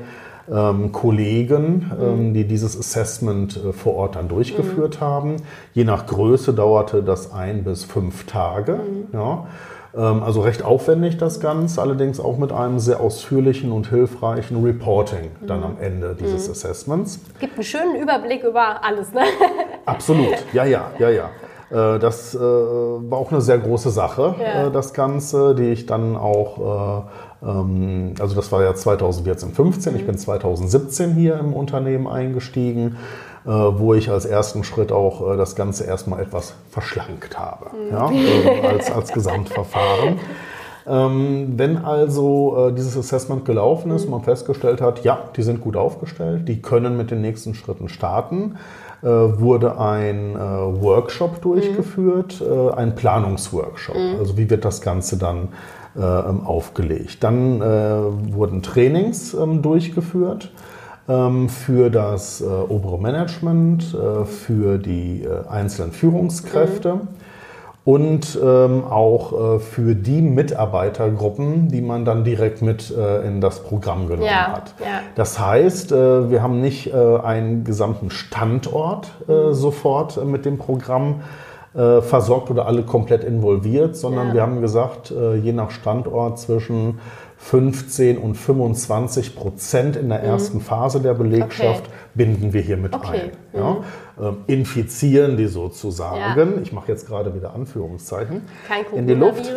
ähm, 0.50 0.92
Kollegen, 0.92 1.90
ähm, 2.00 2.34
die 2.34 2.44
dieses 2.44 2.78
Assessment 2.78 3.56
äh, 3.56 3.72
vor 3.72 3.94
Ort 3.94 4.16
dann 4.16 4.28
durchgeführt 4.28 5.00
haben. 5.00 5.36
Je 5.72 5.84
nach 5.84 6.06
Größe 6.06 6.52
dauerte 6.52 7.02
das 7.02 7.32
ein 7.32 7.64
bis 7.64 7.84
fünf 7.84 8.26
Tage. 8.26 8.80
Ja. 9.12 9.46
Ähm, 9.96 10.22
also 10.22 10.40
recht 10.42 10.62
aufwendig 10.64 11.16
das 11.18 11.40
Ganze, 11.40 11.80
allerdings 11.82 12.20
auch 12.20 12.38
mit 12.38 12.52
einem 12.52 12.78
sehr 12.78 13.00
ausführlichen 13.00 13.72
und 13.72 13.88
hilfreichen 13.88 14.62
Reporting 14.62 15.30
dann 15.46 15.62
am 15.64 15.76
Ende 15.80 16.16
dieses 16.18 16.48
Assessments. 16.48 17.18
Gibt 17.40 17.54
einen 17.54 17.64
schönen 17.64 17.96
Überblick 17.96 18.44
über 18.44 18.82
alles, 18.84 19.12
ne? 19.12 19.22
Absolut, 19.86 20.34
ja, 20.52 20.64
ja, 20.64 20.90
ja, 20.98 21.10
ja. 21.10 21.30
Äh, 21.70 21.98
Das 21.98 22.34
äh, 22.34 22.38
war 22.40 23.18
auch 23.18 23.32
eine 23.32 23.40
sehr 23.40 23.58
große 23.58 23.90
Sache, 23.90 24.34
Ja. 24.40 24.66
äh, 24.66 24.70
das 24.70 24.92
Ganze, 24.94 25.54
die 25.54 25.70
ich 25.70 25.86
dann 25.86 26.16
auch, 26.16 27.04
äh, 27.42 27.48
ähm, 27.48 28.14
also 28.20 28.34
das 28.36 28.50
war 28.52 28.62
ja 28.62 28.74
2014, 28.74 29.52
15, 29.52 29.96
ich 29.96 30.06
bin 30.06 30.16
2017 30.16 31.14
hier 31.14 31.38
im 31.38 31.52
Unternehmen 31.52 32.06
eingestiegen, 32.06 32.96
wo 33.44 33.94
ich 33.94 34.10
als 34.10 34.26
ersten 34.26 34.64
Schritt 34.64 34.92
auch 34.92 35.32
äh, 35.32 35.36
das 35.36 35.56
Ganze 35.56 35.84
erstmal 35.84 36.20
etwas 36.20 36.54
verschlankt 36.70 37.38
habe, 37.38 37.70
ja, 37.90 38.10
äh, 38.10 38.66
als, 38.66 38.90
als 38.90 39.12
Gesamtverfahren. 39.12 40.18
Ähm, 40.86 41.54
wenn 41.56 41.78
also 41.78 42.68
äh, 42.68 42.72
dieses 42.72 42.96
Assessment 42.96 43.44
gelaufen 43.44 43.90
ist 43.92 44.04
und 44.04 44.10
man 44.10 44.22
festgestellt 44.22 44.80
hat, 44.80 45.04
ja, 45.04 45.18
die 45.36 45.42
sind 45.42 45.60
gut 45.60 45.76
aufgestellt, 45.76 46.48
die 46.48 46.60
können 46.60 46.96
mit 46.96 47.10
den 47.10 47.20
nächsten 47.20 47.54
Schritten 47.54 47.88
starten, 47.88 48.56
äh, 49.02 49.06
wurde 49.06 49.78
ein 49.78 50.34
äh, 50.34 50.38
Workshop 50.38 51.40
durchgeführt, 51.42 52.42
äh, 52.42 52.72
ein 52.74 52.94
Planungsworkshop. 52.94 53.96
Also 54.18 54.36
wie 54.36 54.50
wird 54.50 54.64
das 54.64 54.80
Ganze 54.80 55.16
dann 55.16 55.48
äh, 55.96 56.00
aufgelegt? 56.00 57.22
Dann 57.22 57.60
äh, 57.60 58.34
wurden 58.34 58.62
Trainings 58.62 59.34
ähm, 59.34 59.62
durchgeführt 59.62 60.50
für 61.06 61.90
das 61.90 62.40
äh, 62.40 62.44
obere 62.44 62.98
Management, 62.98 63.94
äh, 63.94 64.24
für 64.24 64.78
die 64.78 65.24
äh, 65.24 65.48
einzelnen 65.48 65.90
Führungskräfte. 65.92 67.00
und 67.84 68.38
ähm, 68.40 68.84
auch 68.84 69.56
äh, 69.56 69.58
für 69.58 69.94
die 69.96 70.20
Mitarbeitergruppen, 70.20 71.68
die 71.68 71.80
man 71.80 72.04
dann 72.04 72.24
direkt 72.24 72.60
mit 72.62 72.94
äh, 72.96 73.26
in 73.26 73.40
das 73.40 73.60
Programm 73.64 74.06
genommen 74.06 74.26
Ja, 74.28 74.52
hat. 74.52 74.74
ja. 74.78 75.00
Das 75.16 75.40
heißt, 75.40 75.90
äh, 75.90 76.30
wir 76.30 76.42
haben 76.42 76.60
nicht 76.60 76.94
einen 76.94 77.64
gesamten 77.64 78.10
Standort 78.10 79.10
äh, 79.28 79.52
sofort 79.52 80.22
mit 80.24 80.44
dem 80.44 80.58
Programm 80.58 81.22
versorgt 81.72 82.50
oder 82.50 82.66
alle 82.66 82.82
komplett 82.82 83.22
involviert, 83.22 83.94
sondern 83.96 84.28
Ja. 84.28 84.34
wir 84.34 84.42
haben 84.42 84.60
gesagt, 84.60 85.10
je 85.40 85.52
nach 85.52 85.70
Standort 85.70 86.40
zwischen 86.40 86.98
15 87.42 88.18
und 88.18 88.34
25 88.34 89.34
Prozent 89.34 89.96
in 89.96 90.10
der 90.10 90.22
ersten 90.22 90.60
Phase 90.60 91.00
der 91.00 91.14
Belegschaft 91.14 91.84
Mhm. 91.84 91.86
Okay. 91.86 91.94
binden 92.14 92.52
wir 92.52 92.60
hier 92.60 92.76
mit 92.76 92.94
Okay. 92.94 93.30
Mhm. 93.52 93.58
ein. 93.58 93.62
Ja? 93.62 94.28
Ähm, 94.28 94.36
infizieren 94.46 95.38
die 95.38 95.46
sozusagen. 95.46 96.60
Ich 96.62 96.72
mache 96.72 96.88
jetzt 96.92 97.06
gerade 97.06 97.34
wieder 97.34 97.54
Anführungszeichen 97.54 98.42
Kein 98.68 98.84
in 98.94 99.06
die 99.06 99.14
Luft. 99.14 99.50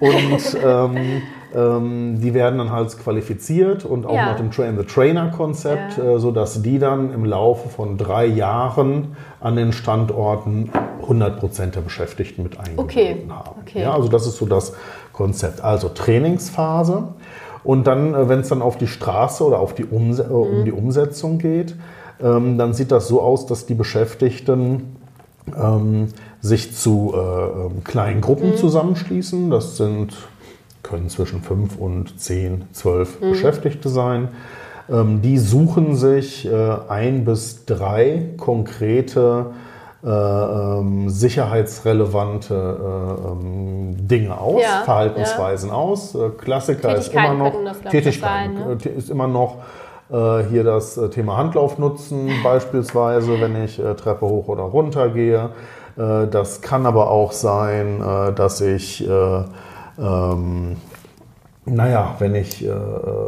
Und 0.00 0.58
ähm, 0.64 1.22
ähm, 1.54 2.20
die 2.20 2.34
werden 2.34 2.58
dann 2.58 2.70
halt 2.70 2.96
qualifiziert 2.98 3.86
und 3.86 4.04
auch 4.04 4.14
Ja. 4.14 4.26
nach 4.26 4.36
dem 4.36 4.50
Train-the-Trainer-Konzept, 4.50 5.96
Ja. 5.96 6.04
äh, 6.04 6.18
sodass 6.18 6.60
die 6.62 6.78
dann 6.78 7.12
im 7.14 7.24
Laufe 7.24 7.70
von 7.70 7.96
drei 7.96 8.26
Jahren 8.26 9.16
an 9.40 9.56
den 9.56 9.72
Standorten 9.72 10.70
100 11.00 11.40
Prozent 11.40 11.74
der 11.76 11.80
Beschäftigten 11.80 12.42
mit 12.42 12.58
eingebunden 12.58 12.80
Okay. 12.90 13.16
haben. 13.30 13.60
Okay. 13.62 13.80
Ja, 13.82 13.94
also 13.94 14.08
das 14.08 14.26
ist 14.26 14.36
so 14.36 14.44
das 14.46 14.74
Konzept. 15.22 15.60
Also 15.62 15.88
Trainingsphase. 15.88 17.04
Und 17.62 17.86
dann, 17.86 18.12
äh, 18.12 18.28
wenn 18.28 18.40
es 18.40 18.48
dann 18.48 18.60
auf 18.60 18.76
die 18.76 18.88
Straße 18.88 19.44
oder 19.44 19.60
auf 19.60 19.72
die 19.72 19.84
Umse 19.84 20.24
äh, 20.24 20.32
um 20.32 20.64
die 20.64 20.72
Umsetzung 20.72 21.38
geht, 21.38 21.76
ähm, 22.20 22.58
dann 22.58 22.74
sieht 22.74 22.90
das 22.90 23.06
so 23.06 23.22
aus, 23.22 23.46
dass 23.46 23.66
die 23.66 23.74
Beschäftigten 23.74 24.96
ähm, 25.56 26.08
sich 26.40 26.74
zu 26.74 27.14
äh, 27.14 27.18
ähm, 27.18 27.84
kleinen 27.84 28.20
Gruppen 28.20 28.56
zusammenschließen. 28.56 29.48
Das 29.50 29.76
sind, 29.76 30.16
können 30.82 31.08
zwischen 31.08 31.40
fünf 31.42 31.76
und 31.78 32.18
zehn, 32.18 32.64
zwölf 32.72 33.20
Beschäftigte 33.20 33.88
sein. 33.90 34.28
Ähm, 34.90 35.22
die 35.22 35.38
suchen 35.38 35.94
sich 35.94 36.46
äh, 36.46 36.76
ein 36.88 37.24
bis 37.24 37.64
drei 37.64 38.30
konkrete 38.38 39.52
ähm, 40.04 41.08
sicherheitsrelevante 41.08 42.54
äh, 42.54 43.28
ähm, 43.30 44.08
Dinge 44.08 44.36
aus, 44.38 44.62
Ja, 44.62 44.82
Verhaltensweisen 44.84 45.70
aus. 45.70 46.14
Äh, 46.14 46.30
Klassiker 46.30 46.96
ist 46.96 47.12
immer 47.12 47.34
noch 47.34 47.52
Tätigkeiten 47.88 48.56
sein, 48.56 48.68
ne? 48.68 48.78
äh, 48.84 48.88
ist 48.98 49.10
immer 49.10 49.28
noch 49.28 49.58
äh, 50.10 50.42
hier 50.50 50.64
das 50.64 50.96
äh, 50.96 51.08
Thema 51.08 51.36
Handlauf 51.36 51.78
nutzen, 51.78 52.30
beispielsweise, 52.42 53.40
wenn 53.40 53.62
ich 53.64 53.78
äh, 53.78 53.94
Treppe 53.94 54.26
hoch 54.26 54.48
oder 54.48 54.64
runter 54.64 55.08
gehe. 55.08 55.50
Äh, 55.96 56.26
das 56.26 56.60
kann 56.62 56.84
aber 56.86 57.10
auch 57.10 57.32
sein, 57.32 58.00
äh, 58.02 58.32
dass 58.32 58.60
ich 58.60 59.08
äh, 59.08 59.42
ähm, 59.98 60.76
naja, 61.64 62.16
wenn 62.18 62.34
ich, 62.34 62.64
äh, 62.64 62.68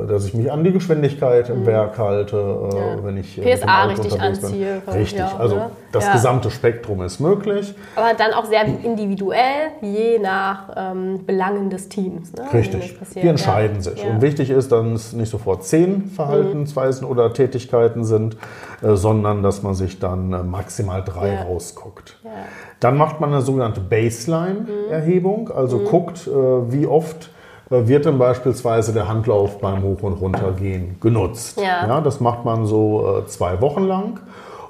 dass 0.09 0.27
ich 0.27 0.35
mich 0.35 0.51
an 0.51 0.64
die 0.64 0.73
Geschwindigkeit 0.73 1.49
im 1.51 1.64
Werk 1.66 1.97
halte, 1.99 2.37
äh, 2.37 2.77
Ja. 2.77 3.05
wenn 3.05 3.16
ich 3.16 3.38
äh, 3.38 3.55
PSA 3.57 3.85
richtig 3.85 4.12
unterwegs 4.12 4.38
bin. 4.40 4.47
anziehe, 4.49 4.83
Richtig, 4.92 5.18
ja, 5.20 5.37
also 5.38 5.55
ne? 5.57 5.70
das 5.92 6.07
Ja. 6.07 6.12
gesamte 6.14 6.51
Spektrum 6.51 7.03
ist 7.03 7.20
möglich. 7.20 7.75
Aber 7.94 8.12
dann 8.18 8.33
auch 8.33 8.44
sehr 8.47 8.64
individuell, 8.64 9.70
je 9.83 10.18
nach 10.18 10.68
ähm, 10.77 11.25
Belangen 11.25 11.70
des 11.70 11.88
Teams. 11.88 12.33
Ne? 12.33 12.42
Richtig. 12.53 12.97
Die 13.14 13.29
entscheiden 13.29 13.81
sich. 13.83 14.05
Und 14.05 14.20
wichtig 14.20 14.51
ist, 14.51 14.73
dass 14.73 14.85
es 14.85 15.12
nicht 15.12 15.31
sofort 15.31 15.62
zehn 15.64 16.07
Verhaltensweisen 16.09 17.07
oder 17.07 17.33
Tätigkeiten 17.33 18.03
sind, 18.05 18.37
äh, 18.83 18.97
sondern 18.97 19.44
dass 19.44 19.62
man 19.62 19.75
sich 19.75 20.01
dann 20.01 20.33
äh, 20.33 20.42
maximal 20.42 21.05
drei 21.05 21.40
rausguckt. 21.40 22.18
Dann 22.81 22.97
macht 22.97 23.20
man 23.20 23.33
eine 23.33 23.42
sogenannte 23.42 23.81
Baseline-Erhebung, 23.81 25.51
also 25.55 25.79
Mhm. 25.79 25.85
guckt, 25.85 26.27
wie 26.27 26.87
oft 26.88 27.31
wird 27.70 28.05
denn 28.05 28.18
beispielsweise 28.18 28.92
der 28.92 29.09
Handlauf 29.09 29.59
beim 29.59 29.83
Hoch- 29.83 30.03
und 30.03 30.14
Runtergehen 30.14 30.96
genutzt. 31.00 31.61
Ja. 31.61 32.00
das 32.00 32.20
macht 32.20 32.44
man 32.44 32.66
so 32.66 33.20
äh, 33.22 33.27
zwei 33.27 33.61
Wochen 33.61 33.85
lang 33.85 34.20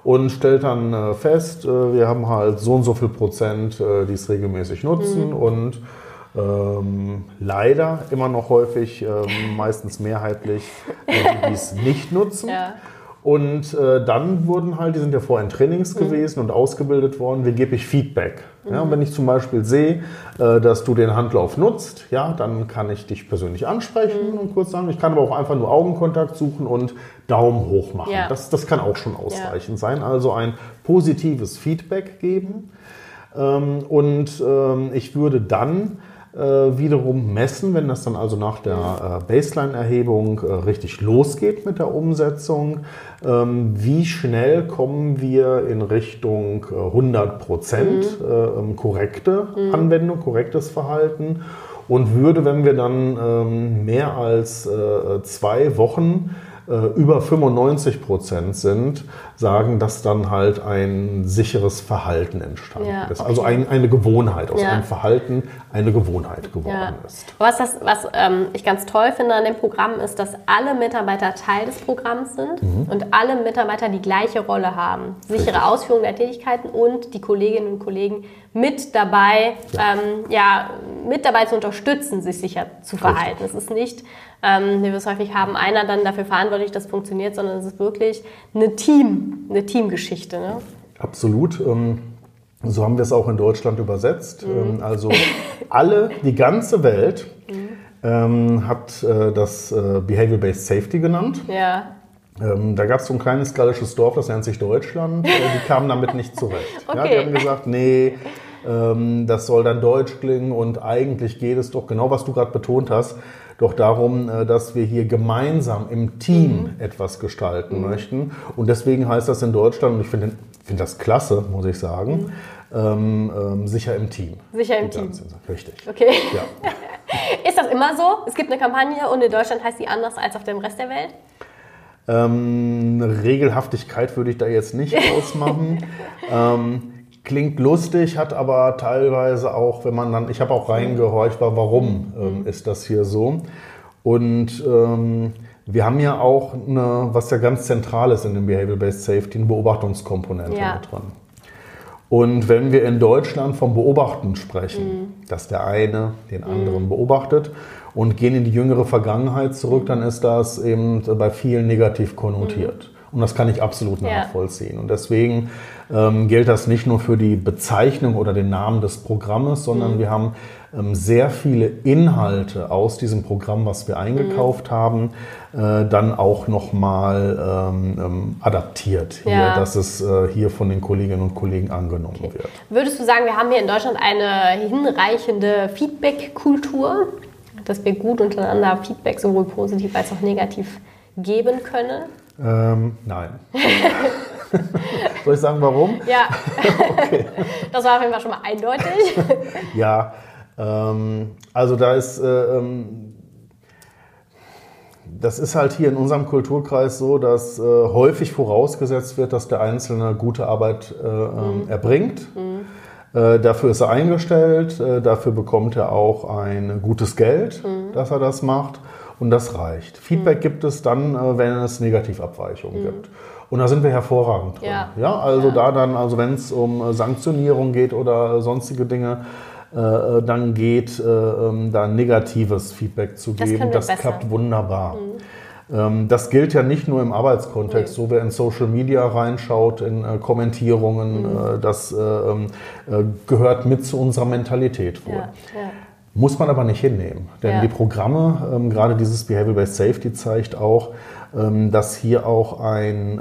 und 0.04 0.30
stellt 0.30 0.62
dann 0.62 0.92
äh, 0.92 1.14
fest, 1.14 1.64
äh, 1.64 1.94
wir 1.94 2.06
haben 2.06 2.28
halt 2.28 2.60
so 2.60 2.74
und 2.74 2.82
so 2.84 2.94
viel 2.94 3.08
Prozent, 3.08 3.78
die 3.80 4.12
es 4.12 4.28
regelmäßig 4.28 4.84
nutzen 4.84 5.28
Mhm. 5.30 5.36
und 5.36 5.82
ähm, 6.36 7.24
leider 7.40 8.00
immer 8.10 8.28
noch 8.28 8.48
häufig, 8.48 9.04
meistens 9.56 10.00
mehrheitlich, 10.00 10.64
die, 11.08 11.52
es 11.52 11.74
nicht 11.74 12.10
nutzen. 12.12 12.48
Ja. 12.48 12.74
Und 13.22 13.72
dann 13.74 14.46
wurden 14.46 14.78
halt, 14.78 14.96
die 14.96 14.98
sind 14.98 15.14
ja 15.14 15.20
vorher 15.20 15.44
in 15.44 15.50
Trainings 15.50 15.94
Mhm. 15.94 15.98
gewesen 16.00 16.40
und 16.40 16.50
ausgebildet 16.50 17.18
worden, 17.20 17.46
wie 17.46 17.52
gebe 17.52 17.74
ich 17.76 17.86
Feedback. 17.86 18.42
Ja, 18.70 18.80
und 18.80 18.90
wenn 18.90 19.02
ich 19.02 19.12
zum 19.12 19.26
Beispiel 19.26 19.64
sehe, 19.64 20.02
äh, 20.38 20.60
dass 20.60 20.84
du 20.84 20.94
den 20.94 21.14
Handlauf 21.14 21.56
nutzt, 21.56 22.06
ja, 22.10 22.32
dann 22.32 22.66
kann 22.66 22.90
ich 22.90 23.06
dich 23.06 23.28
persönlich 23.28 23.66
ansprechen 23.66 24.32
Mhm. 24.32 24.38
und 24.38 24.54
kurz 24.54 24.70
sagen, 24.70 24.88
ich 24.88 24.98
kann 24.98 25.12
aber 25.12 25.20
auch 25.22 25.36
einfach 25.36 25.54
nur 25.54 25.70
Augenkontakt 25.70 26.36
suchen 26.36 26.66
und 26.66 26.94
Daumen 27.26 27.68
hoch 27.68 27.94
machen. 27.94 28.12
Ja. 28.12 28.28
Das, 28.28 28.50
das 28.50 28.66
kann 28.66 28.80
auch 28.80 28.96
schon 28.96 29.16
ausreichend 29.16 29.78
sein. 29.78 30.02
Also 30.02 30.32
ein 30.32 30.54
positives 30.82 31.58
Feedback 31.58 32.20
geben. 32.20 32.70
Ähm, 33.36 33.80
und 33.88 34.42
ähm, 34.46 34.90
ich 34.94 35.14
würde 35.16 35.40
dann 35.40 35.98
wiederum 36.36 37.32
messen, 37.32 37.74
wenn 37.74 37.86
das 37.86 38.04
dann 38.04 38.16
also 38.16 38.36
nach 38.36 38.58
der 38.58 39.20
äh, 39.20 39.32
Baseline-Erhebung 39.32 40.40
äh, 40.40 40.52
richtig 40.52 41.00
losgeht 41.00 41.64
mit 41.64 41.78
der 41.78 41.94
Umsetzung, 41.94 42.80
ähm, 43.24 43.74
wie 43.76 44.04
schnell 44.04 44.66
kommen 44.66 45.20
wir 45.20 45.68
in 45.68 45.80
Richtung 45.82 46.66
äh, 46.72 46.74
100 46.74 47.38
Prozent 47.38 48.06
äh, 48.20 48.24
ähm, 48.24 48.76
korrekte 48.76 49.48
Anwendung, 49.72 50.20
korrektes 50.20 50.70
Verhalten? 50.70 51.42
Und 51.86 52.14
würde, 52.14 52.46
wenn 52.46 52.64
wir 52.64 52.74
dann 52.74 53.18
ähm, 53.22 53.84
mehr 53.84 54.16
als 54.16 54.66
äh, 54.66 55.22
zwei 55.22 55.76
Wochen 55.76 56.30
äh, 56.68 56.72
über 56.98 57.20
95 57.20 58.00
Prozent 58.02 58.56
sind, 58.56 59.04
sagen, 59.36 59.78
dass 59.78 60.00
dann 60.02 60.30
halt 60.30 60.60
ein 60.64 61.24
sicheres 61.24 61.80
Verhalten 61.80 62.40
entstanden 62.40 62.88
Ja, 62.88 63.04
ist. 63.04 63.20
okay. 63.20 63.28
Also 63.28 63.42
ein, 63.42 63.68
eine 63.68 63.88
Gewohnheit, 63.88 64.50
aus 64.50 64.62
Ja. 64.62 64.70
einem 64.70 64.82
Verhalten 64.84 65.42
eine 65.72 65.92
Gewohnheit 65.92 66.52
geworden 66.52 66.74
Ja. 67.02 67.06
ist. 67.06 67.26
Was, 67.38 67.58
das, 67.58 67.76
was 67.82 68.06
ähm, 68.14 68.46
ich 68.54 68.64
ganz 68.64 68.86
toll 68.86 69.12
finde 69.12 69.34
an 69.34 69.44
dem 69.44 69.56
Programm 69.56 70.00
ist, 70.00 70.18
dass 70.18 70.34
alle 70.46 70.74
Mitarbeiter 70.74 71.34
Teil 71.34 71.66
des 71.66 71.76
Programms 71.80 72.34
sind 72.34 72.62
Mhm. 72.62 72.86
und 72.90 73.06
alle 73.12 73.36
Mitarbeiter 73.42 73.88
die 73.88 74.00
gleiche 74.00 74.40
Rolle 74.40 74.74
haben. 74.76 75.16
Sichere 75.26 75.46
Richtig. 75.46 75.62
Ausführung 75.62 76.02
der 76.02 76.14
Tätigkeiten 76.16 76.68
und 76.70 77.12
die 77.12 77.20
Kolleginnen 77.20 77.72
und 77.74 77.78
Kollegen 77.80 78.24
mit 78.54 78.94
dabei, 78.94 79.54
Ja. 79.72 79.94
Ähm, 79.94 80.24
ja, 80.30 80.70
mit 81.08 81.24
dabei 81.26 81.44
zu 81.44 81.56
unterstützen, 81.56 82.22
sich 82.22 82.38
sicher 82.38 82.66
zu 82.82 82.96
verhalten. 82.96 83.42
Es 83.44 83.52
ist 83.54 83.68
nicht, 83.70 84.02
ähm, 84.42 84.78
wie 84.82 84.86
wir 84.86 84.94
es 84.94 85.06
häufig 85.06 85.34
haben, 85.34 85.56
einer 85.56 85.84
dann 85.86 86.04
dafür 86.04 86.24
verantwortlich, 86.24 86.70
dass 86.70 86.84
es 86.84 86.90
funktioniert, 86.90 87.34
sondern 87.34 87.58
es 87.58 87.66
ist 87.66 87.78
wirklich 87.78 88.22
eine 88.54 88.74
Team, 88.76 89.46
eine 89.50 89.66
Teamgeschichte. 89.66 90.38
Ne? 90.38 90.56
Absolut. 90.98 91.60
ähm, 91.60 91.98
So 92.62 92.82
haben 92.84 92.96
wir 92.96 93.02
es 93.02 93.12
auch 93.12 93.28
in 93.28 93.36
Deutschland 93.36 93.78
übersetzt. 93.78 94.46
Mhm. 94.46 94.76
Ähm, 94.78 94.82
Also 94.82 95.10
alle, 95.68 96.10
die 96.22 96.34
ganze 96.34 96.82
Welt 96.82 97.26
Mhm. 97.50 97.68
ähm, 98.02 98.68
hat 98.68 99.02
äh, 99.02 99.32
das 99.32 99.70
äh, 99.72 100.00
Behavior-Based 100.06 100.66
Safety 100.66 100.98
genannt. 101.00 101.42
Ja, 101.48 101.96
Ähm, 102.40 102.74
da 102.74 102.86
gab 102.86 102.98
es 103.00 103.06
so 103.06 103.12
ein 103.14 103.18
kleines 103.20 103.54
gallisches 103.54 103.94
Dorf, 103.94 104.14
das 104.16 104.26
nennt 104.28 104.44
sich 104.44 104.58
Deutschland. 104.58 105.24
Äh, 105.26 105.30
die 105.30 105.66
kamen 105.68 105.88
damit 105.88 106.14
nicht 106.14 106.36
zurecht. 106.36 106.66
ja, 106.88 106.94
die 106.94 106.98
Okay. 107.00 107.18
haben 107.26 107.32
gesagt, 107.34 107.66
nee, 107.68 108.14
ähm, 108.66 109.26
das 109.26 109.46
soll 109.46 109.64
dann 109.64 109.80
deutsch 109.80 110.18
klingen 110.20 110.52
und 110.52 110.82
eigentlich 110.82 111.38
geht 111.38 111.58
es 111.58 111.70
doch, 111.70 111.86
genau 111.86 112.10
was 112.10 112.24
du 112.24 112.32
gerade 112.32 112.50
betont 112.50 112.90
hast, 112.90 113.16
doch 113.58 113.74
darum, 113.74 114.28
äh, 114.28 114.46
dass 114.46 114.74
wir 114.74 114.84
hier 114.84 115.04
gemeinsam 115.04 115.86
im 115.90 116.18
Team 116.18 116.70
etwas 116.78 117.20
gestalten 117.20 117.80
möchten. 117.80 118.32
Und 118.56 118.68
deswegen 118.68 119.08
heißt 119.08 119.28
das 119.28 119.42
in 119.42 119.52
Deutschland, 119.52 119.96
und 119.96 120.00
ich 120.00 120.08
finde 120.08 120.32
finde 120.64 120.82
das 120.82 120.98
klasse, 120.98 121.44
muss 121.50 121.66
ich 121.66 121.78
sagen, 121.78 122.32
ähm, 122.74 123.30
ähm, 123.36 123.68
sicher 123.68 123.94
im 123.94 124.10
Team. 124.10 124.38
Sicher 124.52 124.78
im 124.78 124.90
Team. 124.90 125.12
Richtig. 125.48 125.74
okay. 125.88 126.08
Ja. 126.34 126.42
Ist 127.48 127.56
das 127.56 127.68
immer 127.68 127.96
so? 127.96 128.26
Es 128.26 128.34
gibt 128.34 128.50
eine 128.50 128.60
Kampagne 128.60 129.08
und 129.10 129.22
in 129.22 129.30
Deutschland 129.30 129.62
heißt 129.62 129.78
die 129.78 129.86
anders 129.86 130.16
als 130.16 130.34
auf 130.34 130.44
dem 130.44 130.58
Rest 130.58 130.78
der 130.78 130.88
Welt? 130.88 131.14
Ähm, 132.08 133.00
Regelhaftigkeit 133.22 134.16
würde 134.16 134.30
ich 134.30 134.38
da 134.38 134.46
jetzt 134.46 134.74
nicht 134.74 134.96
ausmachen. 135.18 135.86
ähm, 136.30 136.93
klingt 137.24 137.58
lustig, 137.58 138.18
hat 138.18 138.32
aber 138.32 138.76
teilweise 138.76 139.54
auch, 139.54 139.84
wenn 139.84 139.94
man 139.94 140.12
dann, 140.12 140.30
ich 140.30 140.40
habe 140.40 140.52
auch 140.52 140.68
reingehorcht, 140.68 141.40
war, 141.40 141.56
warum 141.56 142.12
ähm, 142.18 142.46
ist 142.46 142.66
das 142.66 142.86
hier 142.86 143.04
so? 143.04 143.40
Und 144.02 144.62
ähm, 144.66 145.32
wir 145.66 145.84
haben 145.86 145.98
ja 145.98 146.20
auch 146.20 146.52
eine, 146.52 147.08
was 147.12 147.30
ja 147.30 147.38
ganz 147.38 147.64
zentral 147.64 148.12
ist 148.12 148.26
in 148.26 148.34
dem 148.34 148.46
Behavior-Based 148.46 149.02
Safety, 149.02 149.38
eine 149.38 149.46
Beobachtungskomponente 149.46 150.58
Ja. 150.58 150.74
mit 150.74 150.92
drin. 150.92 151.12
Und 152.10 152.48
wenn 152.48 152.70
wir 152.70 152.84
in 152.84 153.00
Deutschland 153.00 153.56
vom 153.56 153.74
Beobachten 153.74 154.36
sprechen, 154.36 155.14
dass 155.28 155.48
der 155.48 155.66
eine 155.66 156.12
den 156.30 156.44
anderen 156.44 156.88
beobachtet 156.88 157.50
und 157.94 158.16
gehen 158.16 158.34
in 158.34 158.44
die 158.44 158.50
jüngere 158.50 158.84
Vergangenheit 158.84 159.56
zurück, 159.56 159.86
dann 159.86 160.02
ist 160.02 160.22
das 160.22 160.62
eben 160.62 161.02
bei 161.18 161.30
vielen 161.30 161.66
negativ 161.66 162.14
konnotiert. 162.14 162.90
Und 163.14 163.20
das 163.20 163.36
kann 163.36 163.48
ich 163.48 163.62
absolut 163.62 164.02
nachvollziehen. 164.02 164.78
Und 164.78 164.88
deswegen 164.88 165.50
ähm, 165.92 166.26
gilt 166.26 166.48
das 166.48 166.66
nicht 166.66 166.84
nur 166.86 166.98
für 166.98 167.16
die 167.16 167.36
Bezeichnung 167.36 168.16
oder 168.16 168.32
den 168.32 168.50
Namen 168.50 168.80
des 168.80 168.96
Programmes, 168.96 169.62
sondern 169.62 169.94
mhm. 169.94 169.98
wir 170.00 170.10
haben 170.10 170.34
ähm, 170.76 170.96
sehr 170.96 171.30
viele 171.30 171.66
Inhalte 171.66 172.72
aus 172.72 172.98
diesem 172.98 173.22
Programm, 173.22 173.66
was 173.66 173.86
wir 173.86 173.98
eingekauft 173.98 174.68
mhm. 174.68 174.74
haben, 174.74 175.10
äh, 175.52 175.88
dann 175.88 176.12
auch 176.12 176.48
nochmal 176.48 177.70
ähm, 177.72 177.98
ähm, 177.98 178.36
adaptiert, 178.40 179.20
hier, 179.22 179.32
ja. 179.32 179.54
dass 179.54 179.76
es 179.76 180.00
äh, 180.00 180.26
hier 180.32 180.50
von 180.50 180.68
den 180.68 180.80
Kolleginnen 180.80 181.22
und 181.22 181.36
Kollegen 181.36 181.70
angenommen 181.70 182.18
okay. 182.18 182.34
wird. 182.34 182.48
Würdest 182.68 182.98
du 182.98 183.04
sagen, 183.04 183.26
wir 183.26 183.36
haben 183.36 183.50
hier 183.50 183.60
in 183.60 183.68
Deutschland 183.68 183.96
eine 184.00 184.60
hinreichende 184.60 185.70
Feedback-Kultur, 185.72 187.08
dass 187.64 187.84
wir 187.84 187.94
gut 187.94 188.20
untereinander 188.20 188.78
Feedback 188.82 189.20
sowohl 189.20 189.44
positiv 189.44 189.94
als 189.94 190.10
auch 190.10 190.20
negativ 190.20 190.80
geben 191.16 191.62
können? 191.62 192.02
Ähm, 192.38 192.96
nein. 193.04 193.40
Soll 195.24 195.34
ich 195.34 195.40
sagen, 195.40 195.60
warum? 195.60 196.00
Ja. 196.06 196.28
okay. 196.90 197.26
Das 197.72 197.84
war 197.84 197.96
auf 197.96 198.00
jeden 198.00 198.12
Fall 198.12 198.20
schon 198.20 198.30
mal 198.30 198.40
eindeutig. 198.42 199.16
ja, 199.74 200.14
ähm, 200.58 201.32
also 201.52 201.76
da 201.76 201.94
ist, 201.94 202.18
äh, 202.18 202.26
ähm, 202.26 203.14
das 205.06 205.38
ist 205.38 205.54
halt 205.54 205.72
hier 205.72 205.88
in 205.88 205.96
unserem 205.96 206.26
Kulturkreis 206.26 206.98
so, 206.98 207.18
dass 207.18 207.58
äh, 207.58 207.62
häufig 207.62 208.32
vorausgesetzt 208.32 209.16
wird, 209.16 209.32
dass 209.32 209.48
der 209.48 209.60
Einzelne 209.60 210.14
gute 210.14 210.46
Arbeit 210.46 210.94
äh, 211.02 211.06
ähm, 211.06 211.62
mhm. 211.62 211.68
erbringt. 211.68 212.36
Mhm. 212.36 213.18
Äh, 213.18 213.38
dafür 213.38 213.70
ist 213.70 213.80
er 213.80 213.90
eingestellt, 213.90 214.80
äh, 214.80 215.00
dafür 215.00 215.32
bekommt 215.32 215.76
er 215.76 215.92
auch 215.92 216.28
ein 216.28 216.82
gutes 216.82 217.16
Geld, 217.16 217.62
mhm. 217.64 217.92
dass 217.92 218.10
er 218.10 218.18
das 218.18 218.42
macht. 218.42 218.80
Und 219.18 219.30
das 219.30 219.56
reicht. 219.56 219.96
Feedback 219.96 220.38
mhm. 220.38 220.42
gibt 220.42 220.64
es 220.64 220.82
dann, 220.82 221.14
äh, 221.14 221.38
wenn 221.38 221.52
es 221.58 221.80
Negativabweichungen 221.80 222.80
mhm. 222.80 222.84
gibt. 222.84 223.10
Und 223.50 223.58
da 223.60 223.68
sind 223.68 223.82
wir 223.82 223.90
hervorragend 223.90 224.60
drin. 224.60 224.70
Ja, 224.70 224.88
ja 224.96 225.18
also 225.18 225.48
ja. 225.48 225.54
da 225.54 225.72
dann, 225.72 225.96
also 225.96 226.16
wenn 226.16 226.34
es 226.34 226.50
um 226.50 226.92
Sanktionierung 226.92 227.72
geht 227.72 227.92
oder 227.92 228.40
sonstige 228.40 228.86
Dinge, 228.86 229.26
äh, 229.74 230.22
dann 230.22 230.54
geht, 230.54 231.00
äh, 231.00 231.02
ähm, 231.02 231.72
da 231.72 231.88
negatives 231.88 232.72
Feedback 232.72 233.18
zu 233.18 233.34
geben. 233.34 233.70
Das, 233.72 233.88
das 233.88 233.98
klappt 233.98 234.30
wunderbar. 234.30 234.94
Mhm. 234.94 235.76
Ähm, 235.76 236.08
das 236.08 236.30
gilt 236.30 236.54
ja 236.54 236.62
nicht 236.62 236.86
nur 236.86 237.02
im 237.02 237.12
Arbeitskontext, 237.12 237.98
nee. 237.98 238.04
so 238.04 238.10
wer 238.10 238.20
in 238.20 238.30
Social 238.30 238.68
Media 238.68 239.04
reinschaut, 239.06 239.80
in 239.80 240.04
äh, 240.04 240.18
Kommentierungen, 240.18 241.22
mhm. 241.22 241.60
das 241.60 241.92
ähm, 241.92 242.48
gehört 243.26 243.66
mit 243.66 243.84
zu 243.84 244.00
unserer 244.00 244.26
Mentalität 244.26 245.04
wohl. 245.06 245.14
Ja. 245.14 245.32
Muss 246.14 246.38
man 246.38 246.48
aber 246.48 246.62
nicht 246.62 246.80
hinnehmen, 246.80 247.28
denn 247.42 247.56
ja. 247.56 247.60
die 247.60 247.68
Programme, 247.68 248.68
gerade 248.70 248.94
dieses 248.94 249.24
Behavioral-Based 249.24 249.74
Safety 249.74 250.12
zeigt 250.12 250.54
auch, 250.54 250.90
dass 251.32 251.96
hier 251.96 252.26
auch 252.26 252.60
ein 252.60 253.20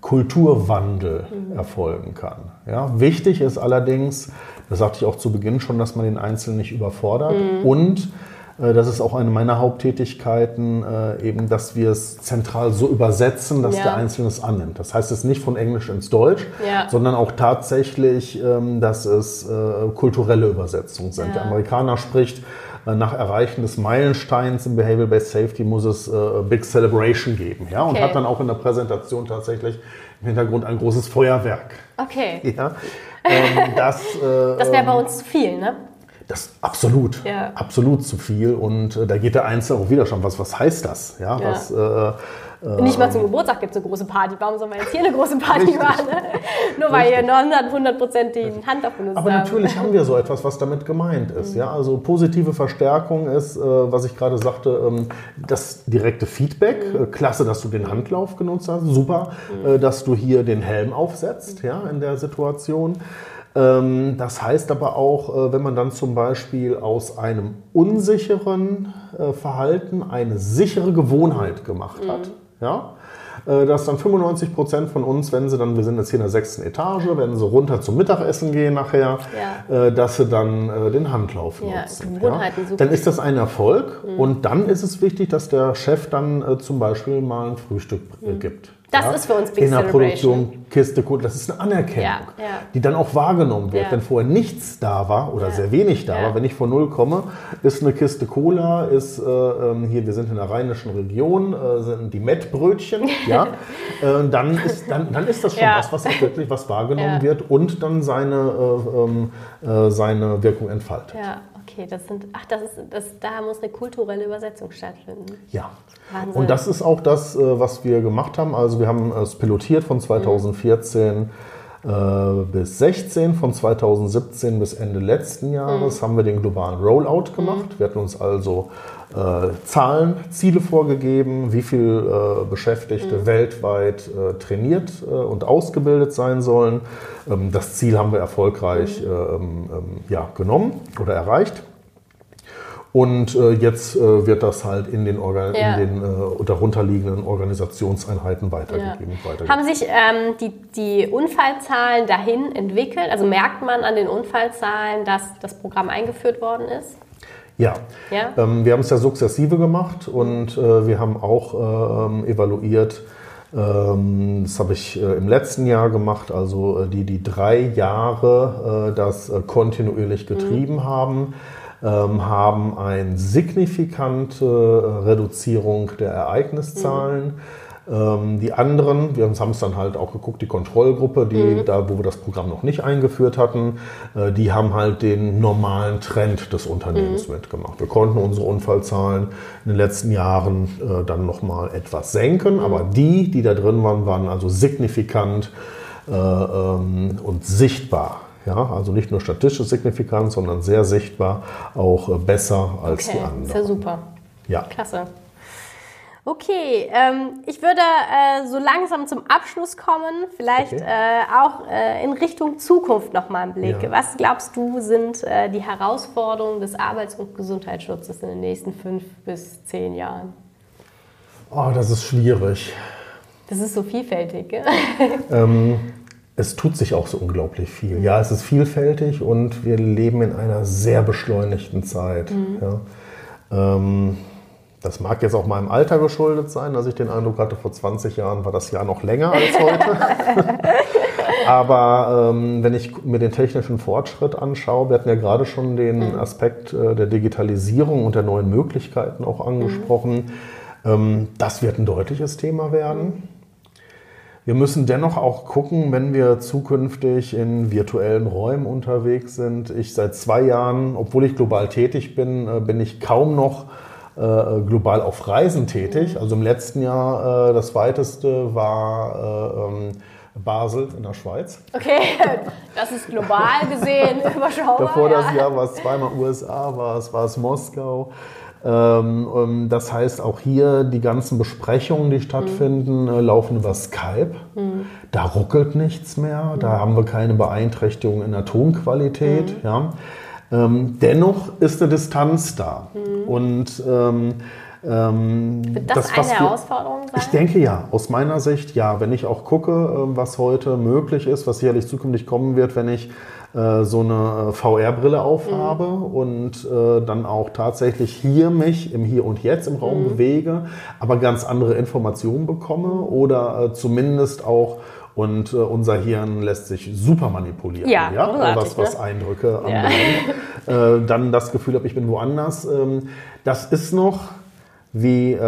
Kulturwandel 0.00 1.24
mhm. 1.30 1.56
erfolgen 1.56 2.14
kann. 2.14 2.52
Ja, 2.64 3.00
wichtig 3.00 3.40
ist 3.40 3.58
allerdings, 3.58 4.30
das 4.68 4.78
sagte 4.78 4.98
ich 5.00 5.04
auch 5.04 5.16
zu 5.16 5.32
Beginn 5.32 5.58
schon, 5.58 5.80
dass 5.80 5.96
man 5.96 6.04
den 6.04 6.16
Einzelnen 6.16 6.58
nicht 6.58 6.70
überfordert 6.70 7.34
mhm. 7.34 7.68
und 7.68 8.08
das 8.58 8.88
ist 8.88 9.00
auch 9.00 9.14
eine 9.14 9.30
meiner 9.30 9.58
Haupttätigkeiten, 9.58 10.82
äh, 10.82 11.22
eben, 11.22 11.48
dass 11.48 11.76
wir 11.76 11.90
es 11.90 12.18
zentral 12.18 12.72
so 12.72 12.88
übersetzen, 12.88 13.62
dass 13.62 13.76
ja. 13.76 13.82
der 13.82 13.96
Einzelne 13.96 14.28
es 14.28 14.42
annimmt. 14.42 14.78
Das 14.78 14.94
heißt 14.94 15.12
es 15.12 15.24
nicht 15.24 15.42
von 15.42 15.56
Englisch 15.56 15.90
ins 15.90 16.08
Deutsch, 16.08 16.46
ja. 16.66 16.88
sondern 16.88 17.14
auch 17.14 17.32
tatsächlich, 17.32 18.42
ähm, 18.42 18.80
dass 18.80 19.04
es 19.04 19.46
äh, 19.46 19.88
kulturelle 19.94 20.46
Übersetzungen 20.46 21.12
sind. 21.12 21.28
Ja. 21.28 21.34
Der 21.34 21.42
Amerikaner 21.46 21.98
spricht 21.98 22.42
nach 22.94 23.12
Erreichen 23.12 23.62
des 23.62 23.78
Meilensteins 23.78 24.64
im 24.66 24.76
Behavioral-Based 24.76 25.32
Safety 25.32 25.64
muss 25.64 25.84
es 25.84 26.06
äh, 26.06 26.12
Big 26.48 26.64
Celebration 26.64 27.36
geben. 27.36 27.66
Ja? 27.70 27.82
Und 27.82 27.96
okay. 27.96 28.02
hat 28.02 28.14
dann 28.14 28.24
auch 28.24 28.40
in 28.40 28.46
der 28.46 28.54
Präsentation 28.54 29.26
tatsächlich 29.26 29.80
im 30.20 30.28
Hintergrund 30.28 30.64
ein 30.64 30.78
großes 30.78 31.08
Feuerwerk. 31.08 31.74
Okay. 31.96 32.40
Ja? 32.56 32.76
Ähm, 33.24 33.72
das 33.76 34.14
äh, 34.14 34.56
das 34.56 34.70
wäre 34.70 34.84
bei 34.84 34.92
uns 34.92 35.18
zu 35.18 35.24
viel, 35.24 35.58
ne? 35.58 35.74
Das 36.28 36.50
absolut, 36.60 37.22
ja. 37.24 37.52
absolut 37.54 38.04
zu 38.04 38.16
viel. 38.16 38.54
Und 38.54 38.96
äh, 38.96 39.06
da 39.06 39.16
geht 39.16 39.34
der 39.36 39.44
Einzelne 39.44 39.80
auch 39.80 39.90
wieder 39.90 40.06
schon, 40.06 40.24
was, 40.24 40.38
was 40.38 40.58
heißt 40.58 40.84
das? 40.84 41.18
Ja, 41.20 41.38
ja. 41.38 41.50
Was, 41.50 41.70
äh, 41.70 42.12
nicht 42.80 42.98
mal 42.98 43.10
zum 43.12 43.22
Geburtstag 43.22 43.60
gibt 43.60 43.72
es 43.72 43.76
eine 43.76 43.86
große 43.86 44.06
Party. 44.06 44.34
Warum 44.38 44.58
soll 44.58 44.68
man 44.68 44.78
jetzt 44.78 44.90
hier 44.90 45.00
eine 45.00 45.12
große 45.12 45.38
Party 45.38 45.66
Richtig. 45.66 45.78
machen? 45.78 46.06
Nur 46.80 46.90
weil 46.90 47.12
Richtig. 47.12 47.28
ihr 47.28 47.68
100 47.70 47.98
Prozent 47.98 48.34
die 48.34 48.52
Hand 48.66 48.84
auf 48.84 48.94
benutzt 48.94 49.18
Aber 49.18 49.30
natürlich 49.30 49.78
haben 49.78 49.92
wir 49.92 50.04
so 50.04 50.16
etwas, 50.16 50.42
was 50.42 50.56
damit 50.58 50.86
gemeint 50.86 51.30
ist. 51.30 51.52
Mhm. 51.52 51.60
Ja? 51.60 51.72
Also 51.72 51.98
positive 51.98 52.54
Verstärkung 52.54 53.28
ist, 53.28 53.56
äh, 53.56 53.60
was 53.60 54.04
ich 54.04 54.16
gerade 54.16 54.38
sagte, 54.38 54.80
ähm, 54.86 55.06
das 55.46 55.84
direkte 55.84 56.26
Feedback. 56.26 56.92
Mhm. 56.92 57.04
Äh, 57.04 57.06
klasse, 57.06 57.44
dass 57.44 57.60
du 57.60 57.68
den 57.68 57.88
Handlauf 57.88 58.36
genutzt 58.36 58.68
hast. 58.68 58.84
Super, 58.86 59.32
mhm. 59.62 59.74
Äh, 59.74 59.78
dass 59.78 60.04
du 60.04 60.14
hier 60.14 60.42
den 60.42 60.62
Helm 60.62 60.92
aufsetzt 60.92 61.62
ja, 61.62 61.82
in 61.90 62.00
der 62.00 62.16
Situation. 62.16 62.96
Ähm, 63.56 64.16
das 64.18 64.42
heißt 64.42 64.70
aber 64.70 64.96
auch, 64.96 65.52
wenn 65.52 65.62
man 65.62 65.74
dann 65.74 65.90
zum 65.90 66.14
Beispiel 66.14 66.76
aus 66.76 67.18
einem 67.18 67.54
unsicheren 67.72 68.92
Verhalten 69.32 70.02
eine 70.02 70.38
sichere 70.38 70.92
Gewohnheit 70.92 71.64
gemacht 71.64 72.02
hat, 72.06 72.28
mhm 72.28 72.46
ja? 72.60 72.92
Äh, 73.46 73.66
dass 73.66 73.84
dann 73.84 73.98
95 73.98 74.54
Prozent 74.54 74.90
von 74.90 75.04
uns, 75.04 75.30
wenn 75.32 75.48
sie 75.48 75.58
dann, 75.58 75.76
wir 75.76 75.84
sind 75.84 75.98
jetzt 75.98 76.10
hier 76.10 76.18
in 76.18 76.22
der 76.22 76.30
sechsten 76.30 76.62
Etage, 76.62 77.06
wenn 77.14 77.36
sie 77.36 77.44
runter 77.44 77.80
zum 77.80 77.96
Mittagessen 77.96 78.50
gehen 78.50 78.74
nachher, 78.74 79.18
ja. 79.70 79.86
Äh, 79.86 79.92
dass 79.92 80.16
sie 80.16 80.26
dann 80.26 80.68
äh, 80.68 80.90
den 80.90 81.12
Handlauf 81.12 81.62
ja, 81.62 81.82
nutzen. 81.82 82.18
Ja? 82.20 82.40
Dann 82.76 82.88
ist 82.90 83.06
das 83.06 83.18
ein 83.18 83.36
Erfolg 83.36 84.04
mhm. 84.04 84.18
und 84.18 84.44
dann 84.44 84.68
ist 84.68 84.82
es 84.82 85.00
wichtig, 85.00 85.28
dass 85.28 85.48
der 85.48 85.74
Chef 85.74 86.08
dann 86.08 86.58
zum 86.60 86.78
Beispiel 86.78 87.20
mal 87.20 87.50
ein 87.50 87.56
Frühstück 87.56 88.02
mhm. 88.20 88.38
gibt. 88.40 88.70
Das 88.90 89.04
ja, 89.04 89.10
ist 89.12 89.26
für 89.26 89.34
uns 89.34 89.50
Big 89.50 89.64
In 89.64 89.70
der 89.72 89.80
Produktion 89.80 90.66
Kiste 90.70 91.02
Cola, 91.02 91.22
das 91.22 91.34
ist 91.34 91.50
eine 91.50 91.60
Anerkennung, 91.60 92.02
ja, 92.02 92.20
ja. 92.38 92.50
die 92.72 92.80
dann 92.80 92.94
auch 92.94 93.14
wahrgenommen 93.14 93.72
wird. 93.72 93.90
Wenn 93.90 94.00
vorher 94.00 94.28
nichts 94.28 94.78
da 94.78 95.08
war 95.08 95.34
oder 95.34 95.50
sehr 95.50 95.72
wenig 95.72 96.06
da 96.06 96.22
war, 96.22 96.34
wenn 96.34 96.44
ich 96.44 96.54
von 96.54 96.70
Null 96.70 96.90
komme, 96.90 97.24
ist 97.62 97.82
eine 97.82 97.92
Kiste 97.92 98.26
Cola, 98.26 98.84
ist 98.84 99.18
äh, 99.18 99.22
ähm, 99.22 99.88
hier, 99.88 100.06
wir 100.06 100.12
sind 100.12 100.28
in 100.28 100.36
der 100.36 100.48
rheinischen 100.48 100.92
Region, 100.92 101.52
äh, 101.52 101.82
sind 101.82 102.14
die 102.14 102.20
Mettbrötchen, 102.20 103.08
ja, 103.26 103.48
äh, 104.02 104.28
dann, 104.30 104.58
ist, 104.58 104.88
dann, 104.88 105.12
dann 105.12 105.26
ist 105.26 105.42
das 105.42 105.54
schon 105.54 105.66
was, 105.66 105.92
was 105.92 106.20
wirklich 106.20 106.48
was 106.48 106.68
wahrgenommen 106.68 107.22
wird 107.22 107.50
und 107.50 107.82
dann 107.82 108.02
seine, 108.02 108.36
äh, 108.36 109.04
ähm, 109.04 109.32
äh, 109.62 109.90
seine 109.90 110.42
Wirkung 110.42 110.68
entfaltet. 110.68 111.16
Okay, 111.76 111.86
das 111.90 112.06
sind, 112.06 112.26
ach, 112.32 112.46
das 112.46 112.62
ist, 112.62 112.72
das, 112.88 113.04
da 113.20 113.42
muss 113.42 113.62
eine 113.62 113.70
kulturelle 113.70 114.24
Übersetzung 114.24 114.70
stattfinden. 114.70 115.26
Ja. 115.52 115.72
Wahnsinn. 116.10 116.32
Und 116.40 116.48
das 116.48 116.66
ist 116.66 116.80
auch 116.80 117.00
das, 117.00 117.36
äh, 117.36 117.60
was 117.60 117.84
wir 117.84 118.00
gemacht 118.00 118.38
haben. 118.38 118.54
Also 118.54 118.80
wir 118.80 118.86
haben 118.86 119.12
es 119.12 119.34
pilotiert 119.34 119.84
von 119.84 120.00
2014 120.00 121.18
mhm. 121.18 121.28
äh, 121.84 122.44
bis 122.50 122.78
16, 122.78 123.34
von 123.34 123.52
2017 123.52 124.58
bis 124.58 124.72
Ende 124.72 125.00
letzten 125.00 125.52
Jahres 125.52 126.00
mhm. 126.00 126.04
haben 126.06 126.16
wir 126.16 126.24
den 126.24 126.40
globalen 126.40 126.80
Rollout 126.80 127.32
gemacht. 127.36 127.74
Mhm. 127.74 127.78
Wir 127.78 127.88
hatten 127.88 127.98
uns 127.98 128.18
also 128.18 128.70
äh, 129.14 129.50
Zahlen, 129.64 130.16
Ziele 130.30 130.60
vorgegeben, 130.60 131.52
wie 131.52 131.62
viele 131.62 132.00
äh, 132.00 132.44
Beschäftigte 132.48 133.18
mhm. 133.18 133.26
weltweit 133.26 134.08
äh, 134.08 134.34
trainiert 134.38 134.92
äh, 135.06 135.10
und 135.10 135.44
ausgebildet 135.44 136.12
sein 136.12 136.42
sollen. 136.42 136.80
Ähm, 137.30 137.52
das 137.52 137.74
Ziel 137.74 137.98
haben 137.98 138.12
wir 138.12 138.18
erfolgreich 138.18 139.00
mhm. 139.00 139.06
ähm, 139.06 139.70
ähm, 139.72 139.84
ja, 140.08 140.28
genommen 140.34 140.80
oder 141.00 141.14
erreicht. 141.14 141.62
Und 142.96 143.34
äh, 143.34 143.50
jetzt 143.50 143.94
äh, 143.94 144.26
wird 144.26 144.42
das 144.42 144.64
halt 144.64 144.88
in 144.88 145.04
den, 145.04 145.18
Organ 145.18 145.54
ja. 145.54 145.76
in 145.76 146.00
den 146.00 146.02
äh, 146.02 146.44
darunterliegenden 146.46 147.26
Organisationseinheiten 147.26 148.50
weitergegeben. 148.50 149.18
Ja. 149.22 149.30
weitergegeben. 149.32 149.48
Haben 149.50 149.64
sich 149.64 149.82
ähm, 149.86 150.34
die, 150.40 150.48
die 150.74 151.06
Unfallzahlen 151.06 152.06
dahin 152.06 152.56
entwickelt? 152.56 153.10
Also 153.10 153.26
merkt 153.26 153.60
man 153.60 153.84
an 153.84 153.96
den 153.96 154.08
Unfallzahlen, 154.08 155.04
dass 155.04 155.24
das 155.42 155.52
Programm 155.52 155.90
eingeführt 155.90 156.40
worden 156.40 156.68
ist? 156.68 156.96
Ja, 157.58 157.74
ja? 158.10 158.32
Ähm, 158.38 158.64
wir 158.64 158.72
haben 158.72 158.80
es 158.80 158.88
ja 158.88 158.96
sukzessive 158.96 159.58
gemacht 159.58 160.08
und 160.08 160.56
äh, 160.56 160.86
wir 160.86 160.98
haben 160.98 161.22
auch 161.22 162.06
ähm, 162.06 162.24
evaluiert, 162.24 163.02
ähm, 163.54 164.44
das 164.44 164.58
habe 164.58 164.72
ich 164.72 164.98
äh, 164.98 165.04
im 165.18 165.28
letzten 165.28 165.66
Jahr 165.66 165.90
gemacht, 165.90 166.32
also 166.32 166.84
äh, 166.84 166.88
die, 166.88 167.04
die 167.04 167.22
drei 167.22 167.58
Jahre 167.58 168.94
das 168.96 169.30
kontinuierlich 169.46 170.26
getrieben 170.26 170.76
mhm. 170.76 170.84
haben 170.84 171.34
haben 171.82 172.78
eine 172.78 173.18
signifikante 173.18 175.04
Reduzierung 175.04 175.92
der 175.98 176.10
Ereigniszahlen. 176.10 177.26
Mhm. 177.26 177.32
Ähm, 177.88 178.40
die 178.40 178.52
anderen, 178.52 179.14
wir 179.14 179.24
haben 179.24 179.50
es 179.50 179.60
dann 179.60 179.76
halt 179.76 179.96
auch 179.96 180.12
geguckt, 180.12 180.42
die 180.42 180.48
Kontrollgruppe, 180.48 181.26
die 181.26 181.36
mhm. 181.36 181.64
da, 181.64 181.88
wo 181.88 181.96
wir 181.96 182.02
das 182.02 182.16
Programm 182.16 182.48
noch 182.48 182.64
nicht 182.64 182.82
eingeführt 182.82 183.38
hatten, 183.38 183.78
äh, 184.16 184.32
die 184.32 184.52
haben 184.52 184.74
halt 184.74 185.02
den 185.02 185.40
normalen 185.40 186.00
Trend 186.00 186.52
des 186.52 186.66
Unternehmens 186.66 187.28
mhm. 187.28 187.34
mitgemacht. 187.34 187.78
Wir 187.78 187.86
konnten 187.86 188.18
unsere 188.18 188.44
Unfallzahlen 188.46 189.28
in 189.64 189.70
den 189.70 189.76
letzten 189.76 190.10
Jahren 190.10 190.64
äh, 190.80 191.04
dann 191.04 191.26
nochmal 191.26 191.70
etwas 191.74 192.10
senken, 192.10 192.54
mhm. 192.54 192.60
aber 192.60 192.82
die, 192.82 193.30
die 193.30 193.42
da 193.42 193.54
drin 193.54 193.82
waren, 193.84 194.04
waren 194.04 194.28
also 194.28 194.48
signifikant 194.48 195.52
äh, 196.08 196.12
ähm, 196.12 197.18
und 197.22 197.44
sichtbar. 197.44 198.22
Ja, 198.46 198.70
also 198.72 198.92
nicht 198.92 199.10
nur 199.10 199.20
statistisch 199.20 199.66
signifikant, 199.66 200.32
sondern 200.32 200.62
sehr 200.62 200.84
sichtbar 200.84 201.42
auch 201.74 202.08
äh, 202.08 202.18
besser 202.18 202.78
als 202.82 203.08
okay, 203.08 203.18
die 203.18 203.24
anderen. 203.24 203.42
Ist 203.44 203.54
ja 203.54 203.64
super. 203.64 203.98
Ja. 204.48 204.62
Klasse. 204.62 205.04
Okay, 206.24 206.90
ähm, 206.92 207.40
ich 207.46 207.62
würde 207.62 207.80
äh, 207.80 208.48
so 208.48 208.58
langsam 208.58 209.06
zum 209.06 209.22
Abschluss 209.28 209.76
kommen, 209.76 210.26
vielleicht 210.36 210.72
Okay. 210.72 210.82
äh, 210.84 211.22
auch 211.40 211.68
äh, 211.70 212.02
in 212.02 212.12
Richtung 212.14 212.58
Zukunft 212.58 213.12
nochmal 213.12 213.42
einen 213.44 213.54
Blick. 213.54 213.80
Ja. 213.82 213.92
Was 213.92 214.16
glaubst 214.16 214.56
du 214.56 214.80
sind 214.80 215.22
äh, 215.22 215.48
die 215.48 215.60
Herausforderungen 215.62 216.60
des 216.60 216.74
Arbeits- 216.76 217.14
und 217.14 217.36
Gesundheitsschutzes 217.36 218.22
in 218.22 218.28
den 218.28 218.40
nächsten 218.40 218.72
fünf 218.74 219.04
bis 219.24 219.64
zehn 219.66 219.94
Jahren? 219.94 220.32
Oh, 221.50 221.70
das 221.72 221.90
ist 221.90 222.02
schwierig. 222.02 222.72
Das 223.48 223.58
ist 223.60 223.74
so 223.74 223.84
vielfältig. 223.84 224.48
gell? 224.48 224.64
Ähm, 225.30 225.78
es 226.36 226.54
tut 226.54 226.76
sich 226.76 226.92
auch 226.94 227.06
so 227.06 227.16
unglaublich 227.16 227.70
viel. 227.70 228.02
Ja, 228.02 228.20
es 228.20 228.30
ist 228.30 228.42
vielfältig 228.42 229.22
und 229.22 229.64
wir 229.64 229.78
leben 229.78 230.20
in 230.20 230.34
einer 230.34 230.64
sehr 230.66 231.02
beschleunigten 231.02 231.82
Zeit. 231.82 232.30
Ja. 232.60 232.80
Ähm, 233.50 234.18
das 234.82 235.00
mag 235.00 235.22
jetzt 235.22 235.34
auch 235.34 235.46
meinem 235.46 235.70
Alter 235.70 235.98
geschuldet 235.98 236.50
sein, 236.50 236.74
dass 236.74 236.86
ich 236.86 236.94
den 236.94 237.08
Eindruck 237.08 237.38
hatte, 237.38 237.56
vor 237.56 237.72
20 237.72 238.16
Jahren 238.16 238.44
war 238.44 238.52
das 238.52 238.70
Jahr 238.70 238.84
noch 238.84 239.02
länger 239.02 239.32
als 239.32 239.58
heute. 239.58 239.98
Aber 241.46 242.30
ähm, 242.30 242.62
wenn 242.62 242.74
ich 242.74 243.02
mir 243.04 243.18
den 243.18 243.32
technischen 243.32 243.78
Fortschritt 243.78 244.36
anschaue, 244.36 244.90
wir 244.90 244.94
hatten 244.94 245.08
ja 245.08 245.14
gerade 245.14 245.46
schon 245.46 245.76
den 245.76 246.16
Aspekt 246.16 246.72
äh, 246.72 246.94
der 246.94 247.06
Digitalisierung 247.06 248.04
und 248.04 248.14
der 248.14 248.22
neuen 248.22 248.50
Möglichkeiten 248.50 249.24
auch 249.24 249.46
angesprochen, 249.46 250.32
ähm, 250.84 251.28
das 251.38 251.62
wird 251.62 251.78
ein 251.78 251.86
deutliches 251.86 252.36
Thema 252.36 252.72
werden. 252.72 253.28
Wir 254.46 254.54
müssen 254.54 254.86
dennoch 254.86 255.16
auch 255.16 255.44
gucken, 255.44 255.90
wenn 255.90 256.14
wir 256.14 256.38
zukünftig 256.38 257.36
in 257.36 257.72
virtuellen 257.72 258.28
Räumen 258.28 258.64
unterwegs 258.64 259.34
sind. 259.34 259.70
Ich 259.70 259.92
seit 259.92 260.14
zwei 260.14 260.42
Jahren, 260.42 260.94
obwohl 260.94 261.24
ich 261.24 261.34
global 261.34 261.68
tätig 261.68 262.14
bin, 262.14 262.46
äh, 262.46 262.60
bin 262.60 262.78
ich 262.78 263.00
kaum 263.00 263.34
noch 263.34 263.64
äh, 264.14 264.60
global 264.60 265.02
auf 265.02 265.26
Reisen 265.26 265.66
tätig. 265.66 266.16
Also 266.20 266.36
im 266.36 266.42
letzten 266.42 266.80
Jahr 266.80 267.50
äh, 267.50 267.54
das 267.54 267.74
weiteste 267.74 268.54
war 268.54 269.16
äh, 269.16 269.66
ähm, 269.66 269.92
Basel 270.36 270.90
in 270.96 271.02
der 271.02 271.14
Schweiz. 271.14 271.58
Okay, 271.72 271.98
das 272.76 272.92
ist 272.92 273.08
global 273.08 273.66
gesehen 273.68 274.20
überschaubar. 274.36 274.78
Davor 274.78 275.08
das 275.08 275.34
Jahr 275.34 275.56
war 275.56 275.64
es 275.64 275.74
zweimal 275.74 276.12
USA, 276.16 276.76
war 276.76 276.98
es, 276.98 277.12
war 277.12 277.24
es 277.24 277.36
Moskau. 277.36 278.12
Ähm, 278.64 279.28
ähm, 279.34 279.68
das 279.68 279.92
heißt, 279.92 280.20
auch 280.20 280.40
hier 280.40 280.84
die 280.84 281.00
ganzen 281.00 281.38
Besprechungen, 281.38 282.10
die 282.10 282.20
stattfinden, 282.20 283.08
äh, 283.08 283.20
laufen 283.20 283.58
über 283.58 283.74
Skype. 283.74 284.32
Da 285.10 285.24
ruckelt 285.24 285.74
nichts 285.74 286.16
mehr, 286.16 286.56
da 286.58 286.78
haben 286.80 286.96
wir 286.96 287.04
keine 287.04 287.34
Beeinträchtigung 287.34 288.22
in 288.22 288.32
der 288.32 288.44
Tonqualität. 288.44 289.56
Ja. 289.62 289.92
Ähm, 290.50 290.98
dennoch 291.00 291.60
ist 291.60 291.82
eine 291.82 291.90
Distanz 291.90 292.54
da. 292.56 292.88
Und 293.26 293.82
ähm, 293.86 294.34
ähm, 294.84 295.74
Wird 295.74 295.90
das, 295.90 296.16
was 296.16 296.30
eine 296.30 296.38
Herausforderung 296.38 297.00
sein? 297.08 297.20
ich 297.20 297.26
denke 297.28 297.58
ja, 297.58 297.88
aus 297.90 298.08
meiner 298.08 298.38
Sicht 298.40 298.74
ja. 298.74 299.00
Wenn 299.00 299.12
ich 299.12 299.26
auch 299.26 299.44
gucke, 299.44 300.04
was 300.16 300.38
heute 300.38 300.76
möglich 300.76 301.26
ist, 301.26 301.46
was 301.46 301.58
sicherlich 301.58 301.88
zukünftig 301.88 302.26
kommen 302.26 302.56
wird, 302.56 302.76
wenn 302.76 302.88
ich 302.88 303.10
äh, 303.56 303.84
so 303.84 304.00
eine 304.00 304.50
äh, 304.50 304.52
VR-Brille 304.52 305.22
aufhabe 305.22 305.86
und 305.86 306.64
äh, 306.64 307.00
dann 307.04 307.24
auch 307.24 307.50
tatsächlich 307.50 308.12
hier 308.12 308.50
mich 308.50 308.92
im 308.92 309.04
Hier 309.04 309.24
und 309.24 309.42
Jetzt 309.42 309.66
im 309.66 309.76
Raum 309.76 310.04
bewege, 310.04 310.66
aber 311.00 311.16
ganz 311.16 311.42
andere 311.44 311.74
Informationen 311.74 312.46
bekomme 312.46 313.00
oder 313.02 313.64
äh, 313.64 313.72
zumindest 313.72 314.44
auch 314.44 314.78
und 315.14 315.54
äh, 315.54 315.56
unser 315.56 315.96
Hirn 315.96 316.42
lässt 316.42 316.66
sich 316.68 316.90
super 316.94 317.30
manipulieren, 317.30 317.88
Ja, 317.88 318.10
großartig, 318.10 318.56
was, 318.56 318.78
was 318.78 318.94
ne? 318.94 319.00
Eindrücke 319.00 319.48
Ja. 319.48 319.58
anbelangt. 319.58 319.94
Äh, 320.66 321.06
dann 321.06 321.30
das 321.30 321.52
Gefühl 321.52 321.74
habe, 321.74 321.86
ich 321.86 321.94
bin 321.94 322.08
woanders. 322.08 322.64
Ähm, 322.64 323.10
das 323.44 323.66
ist 323.66 323.92
noch, 323.92 324.30
wie 324.92 325.32
äh, 325.32 325.38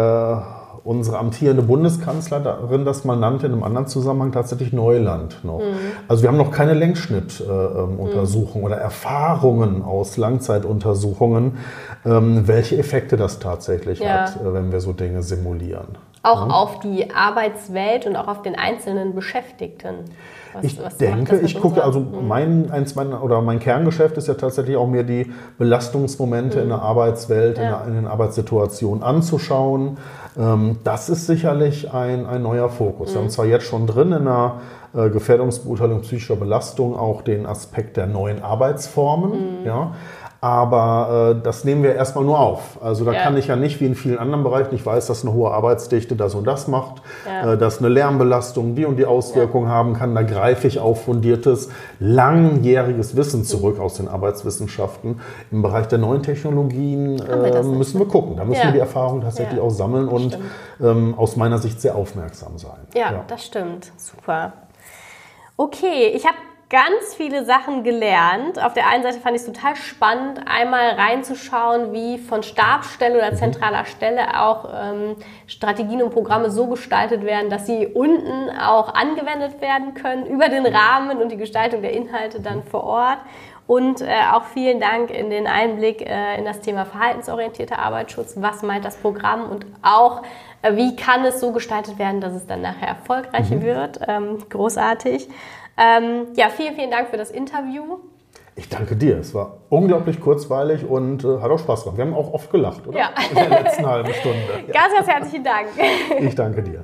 unsere 0.89 1.19
amtierende 1.19 1.61
Bundeskanzlerin 1.61 2.83
das 2.83 3.05
mal 3.05 3.15
nannte 3.15 3.45
in 3.45 3.53
einem 3.53 3.61
anderen 3.61 3.85
Zusammenhang, 3.85 4.31
tatsächlich 4.31 4.73
Neuland 4.73 5.43
noch. 5.43 5.59
Mhm. 5.59 5.75
Also 6.07 6.23
wir 6.23 6.29
haben 6.29 6.37
noch 6.37 6.49
keine 6.49 6.73
Längsschnittuntersuchungen 6.73 8.65
oder 8.65 8.77
Erfahrungen 8.77 9.83
aus 9.83 10.17
Langzeituntersuchungen, 10.17 11.59
ähm, 12.07 12.47
welche 12.47 12.79
Effekte 12.79 13.17
das 13.17 13.37
tatsächlich 13.37 13.99
Ja. 13.99 14.21
hat, 14.21 14.41
äh, 14.41 14.51
wenn 14.51 14.71
wir 14.71 14.79
so 14.81 14.91
Dinge 14.91 15.21
simulieren. 15.21 15.99
Auch 16.23 16.49
auf 16.49 16.79
die 16.79 17.13
Arbeitswelt 17.13 18.07
und 18.07 18.15
auch 18.15 18.27
auf 18.27 18.41
den 18.41 18.55
einzelnen 18.55 19.13
Beschäftigten. 19.13 20.05
Was- 20.53 20.63
Ich 20.63 20.83
was 20.83 20.97
denke, 20.97 21.37
ich 21.39 21.59
gucke, 21.59 21.83
also 21.83 21.99
mein, 21.99 22.71
eins 22.71 22.95
meiner, 22.95 23.23
oder 23.23 23.41
mein 23.41 23.59
Kerngeschäft 23.59 24.17
ist 24.17 24.27
ja 24.27 24.33
tatsächlich 24.33 24.77
auch 24.77 24.87
mir 24.87 25.03
die 25.03 25.31
Belastungsmomente 25.57 26.59
in 26.59 26.69
der 26.69 26.81
Arbeitswelt, 26.81 27.57
in, 27.57 27.63
Ja. 27.63 27.79
der, 27.79 27.87
in 27.87 27.93
den 27.95 28.07
Arbeitssituationen 28.07 29.03
anzuschauen. 29.03 29.97
Ähm, 30.37 30.77
das 30.83 31.09
ist 31.09 31.27
sicherlich 31.27 31.93
ein, 31.93 32.25
ein 32.25 32.41
neuer 32.41 32.69
Fokus. 32.69 33.13
Wir 33.13 33.21
haben 33.21 33.29
zwar 33.29 33.45
jetzt 33.45 33.65
schon 33.65 33.85
drin 33.87 34.11
in 34.11 34.25
der 34.25 34.53
äh, 34.95 35.09
Gefährdungsbeurteilung 35.09 36.01
psychischer 36.01 36.35
Belastung 36.35 36.97
auch 36.97 37.21
den 37.21 37.45
Aspekt 37.45 37.95
der 37.97 38.07
neuen 38.07 38.41
Arbeitsformen, 38.41 39.63
ja. 39.65 39.93
Aber 40.41 41.35
äh, 41.37 41.43
das 41.43 41.65
nehmen 41.65 41.83
wir 41.83 41.95
erstmal 41.95 42.23
nur 42.23 42.39
auf. 42.39 42.77
Also 42.81 43.03
da 43.03 43.11
Ja. 43.11 43.23
kann 43.23 43.35
ich 43.35 43.47
ja 43.47 43.57
nicht 43.57 43.81
wie 43.81 43.85
in 43.87 43.95
vielen 43.95 44.17
anderen 44.17 44.43
Bereichen, 44.45 44.73
ich 44.73 44.85
weiß, 44.85 45.07
dass 45.07 45.25
eine 45.25 45.33
hohe 45.33 45.51
Arbeitsdichte 45.51 46.15
das 46.15 46.33
und 46.33 46.45
das 46.45 46.69
macht, 46.69 47.01
Ja. 47.25 47.53
äh, 47.53 47.57
dass 47.57 47.79
eine 47.79 47.89
Lärmbelastung 47.89 48.73
die 48.73 48.85
und 48.85 48.95
die 48.95 49.05
Auswirkungen 49.05 49.67
haben 49.67 49.95
kann. 49.95 50.15
Da 50.15 50.21
greife 50.21 50.65
ich 50.67 50.79
auf 50.79 51.03
fundiertes, 51.03 51.69
langjähriges 51.99 53.17
Wissen 53.17 53.43
zurück 53.43 53.79
aus 53.79 53.95
den 53.95 54.07
Arbeitswissenschaften. 54.07 55.19
Im 55.51 55.61
Bereich 55.61 55.87
der 55.87 55.99
neuen 55.99 56.23
Technologien 56.23 57.19
äh, 57.19 57.61
müssen 57.63 57.99
wir 57.99 58.07
gucken. 58.07 58.37
Da 58.37 58.45
müssen 58.45 58.59
Ja. 58.61 58.65
wir 58.67 58.73
die 58.73 58.79
Erfahrung 58.79 59.19
tatsächlich 59.21 59.57
Ja. 59.57 59.63
auch 59.63 59.71
sammeln 59.71 60.07
und 60.07 60.39
ähm, 60.81 61.15
aus 61.17 61.35
meiner 61.35 61.57
Sicht 61.57 61.81
sehr 61.81 61.95
aufmerksam 61.95 62.57
sein. 62.57 62.77
Ja, 62.95 63.25
das 63.27 63.45
stimmt. 63.45 63.91
Super. 63.97 64.53
Okay, 65.57 66.13
ich 66.15 66.25
habe 66.25 66.37
ganz 66.69 67.15
viele 67.15 67.45
Sachen 67.45 67.83
gelernt. 67.83 68.63
Auf 68.63 68.73
der 68.73 68.87
einen 68.87 69.01
Seite 69.01 69.19
fand 69.19 69.35
ich 69.35 69.41
es 69.41 69.47
total 69.47 69.75
spannend, 69.75 70.41
einmal 70.45 70.91
reinzuschauen, 70.91 71.93
wie 71.93 72.19
von 72.19 72.43
Stabsstelle 72.43 73.17
oder 73.17 73.33
zentraler 73.35 73.85
Stelle 73.85 74.39
auch 74.39 74.69
ähm, 74.71 75.15
Strategien 75.47 76.03
und 76.03 76.11
Programme 76.11 76.51
so 76.51 76.67
gestaltet 76.67 77.23
werden, 77.23 77.49
dass 77.49 77.65
sie 77.65 77.87
unten 77.87 78.49
auch 78.55 78.93
angewendet 78.93 79.61
werden 79.61 79.95
können, 79.95 80.27
über 80.27 80.47
den 80.47 80.65
Rahmen 80.65 81.17
und 81.17 81.31
die 81.31 81.37
Gestaltung 81.37 81.81
der 81.81 81.93
Inhalte 81.93 82.39
dann 82.39 82.63
vor 82.63 82.83
Ort. 82.83 83.19
Und 83.65 84.01
äh, 84.01 84.07
auch 84.31 84.45
vielen 84.45 84.79
Dank 84.79 85.11
in 85.11 85.29
den 85.29 85.45
Einblick 85.45 86.01
äh, 86.01 86.37
in 86.39 86.45
das 86.45 86.59
Thema 86.59 86.85
verhaltensorientierter 86.85 87.77
Arbeitsschutz. 87.77 88.33
Was 88.37 88.63
meint 88.63 88.83
das 88.83 88.95
Programm 88.95 89.49
und 89.49 89.67
auch, 89.83 90.23
äh, 90.63 90.75
wie 90.75 90.95
kann 90.95 91.23
es 91.23 91.39
so 91.39 91.51
gestaltet 91.51 91.99
werden, 91.99 92.19
dass 92.19 92.33
es 92.33 92.47
dann 92.47 92.61
nachher 92.61 92.87
erfolgreich 92.87 93.51
wird? 93.61 93.99
Ähm, 94.07 94.39
großartig. 94.49 95.29
Ähm, 95.79 96.27
ja, 96.35 96.49
vielen, 96.49 96.75
vielen 96.75 96.91
Dank 96.91 97.09
für 97.09 97.17
das 97.17 97.31
Interview. 97.31 97.99
Ich 98.55 98.67
danke 98.67 98.97
dir. 98.97 99.17
Es 99.17 99.33
war 99.33 99.59
unglaublich 99.69 100.19
kurzweilig 100.19 100.85
und 100.85 101.23
äh, 101.23 101.39
hat 101.39 101.49
auch 101.49 101.59
Spaß 101.59 101.83
gemacht. 101.83 101.97
Wir 101.97 102.05
haben 102.05 102.13
auch 102.13 102.33
oft 102.33 102.51
gelacht, 102.51 102.85
oder? 102.85 102.97
Ja. 102.97 103.09
In 103.29 103.35
der 103.35 103.49
letzten 103.63 103.85
halben 103.85 104.13
Stunde. 104.13 104.37
Ja. 104.67 104.73
Ganz, 104.73 104.93
ganz 104.93 105.07
herzlichen 105.07 105.43
Dank. 105.43 105.67
Ich 106.19 106.35
danke 106.35 106.61
dir. 106.61 106.83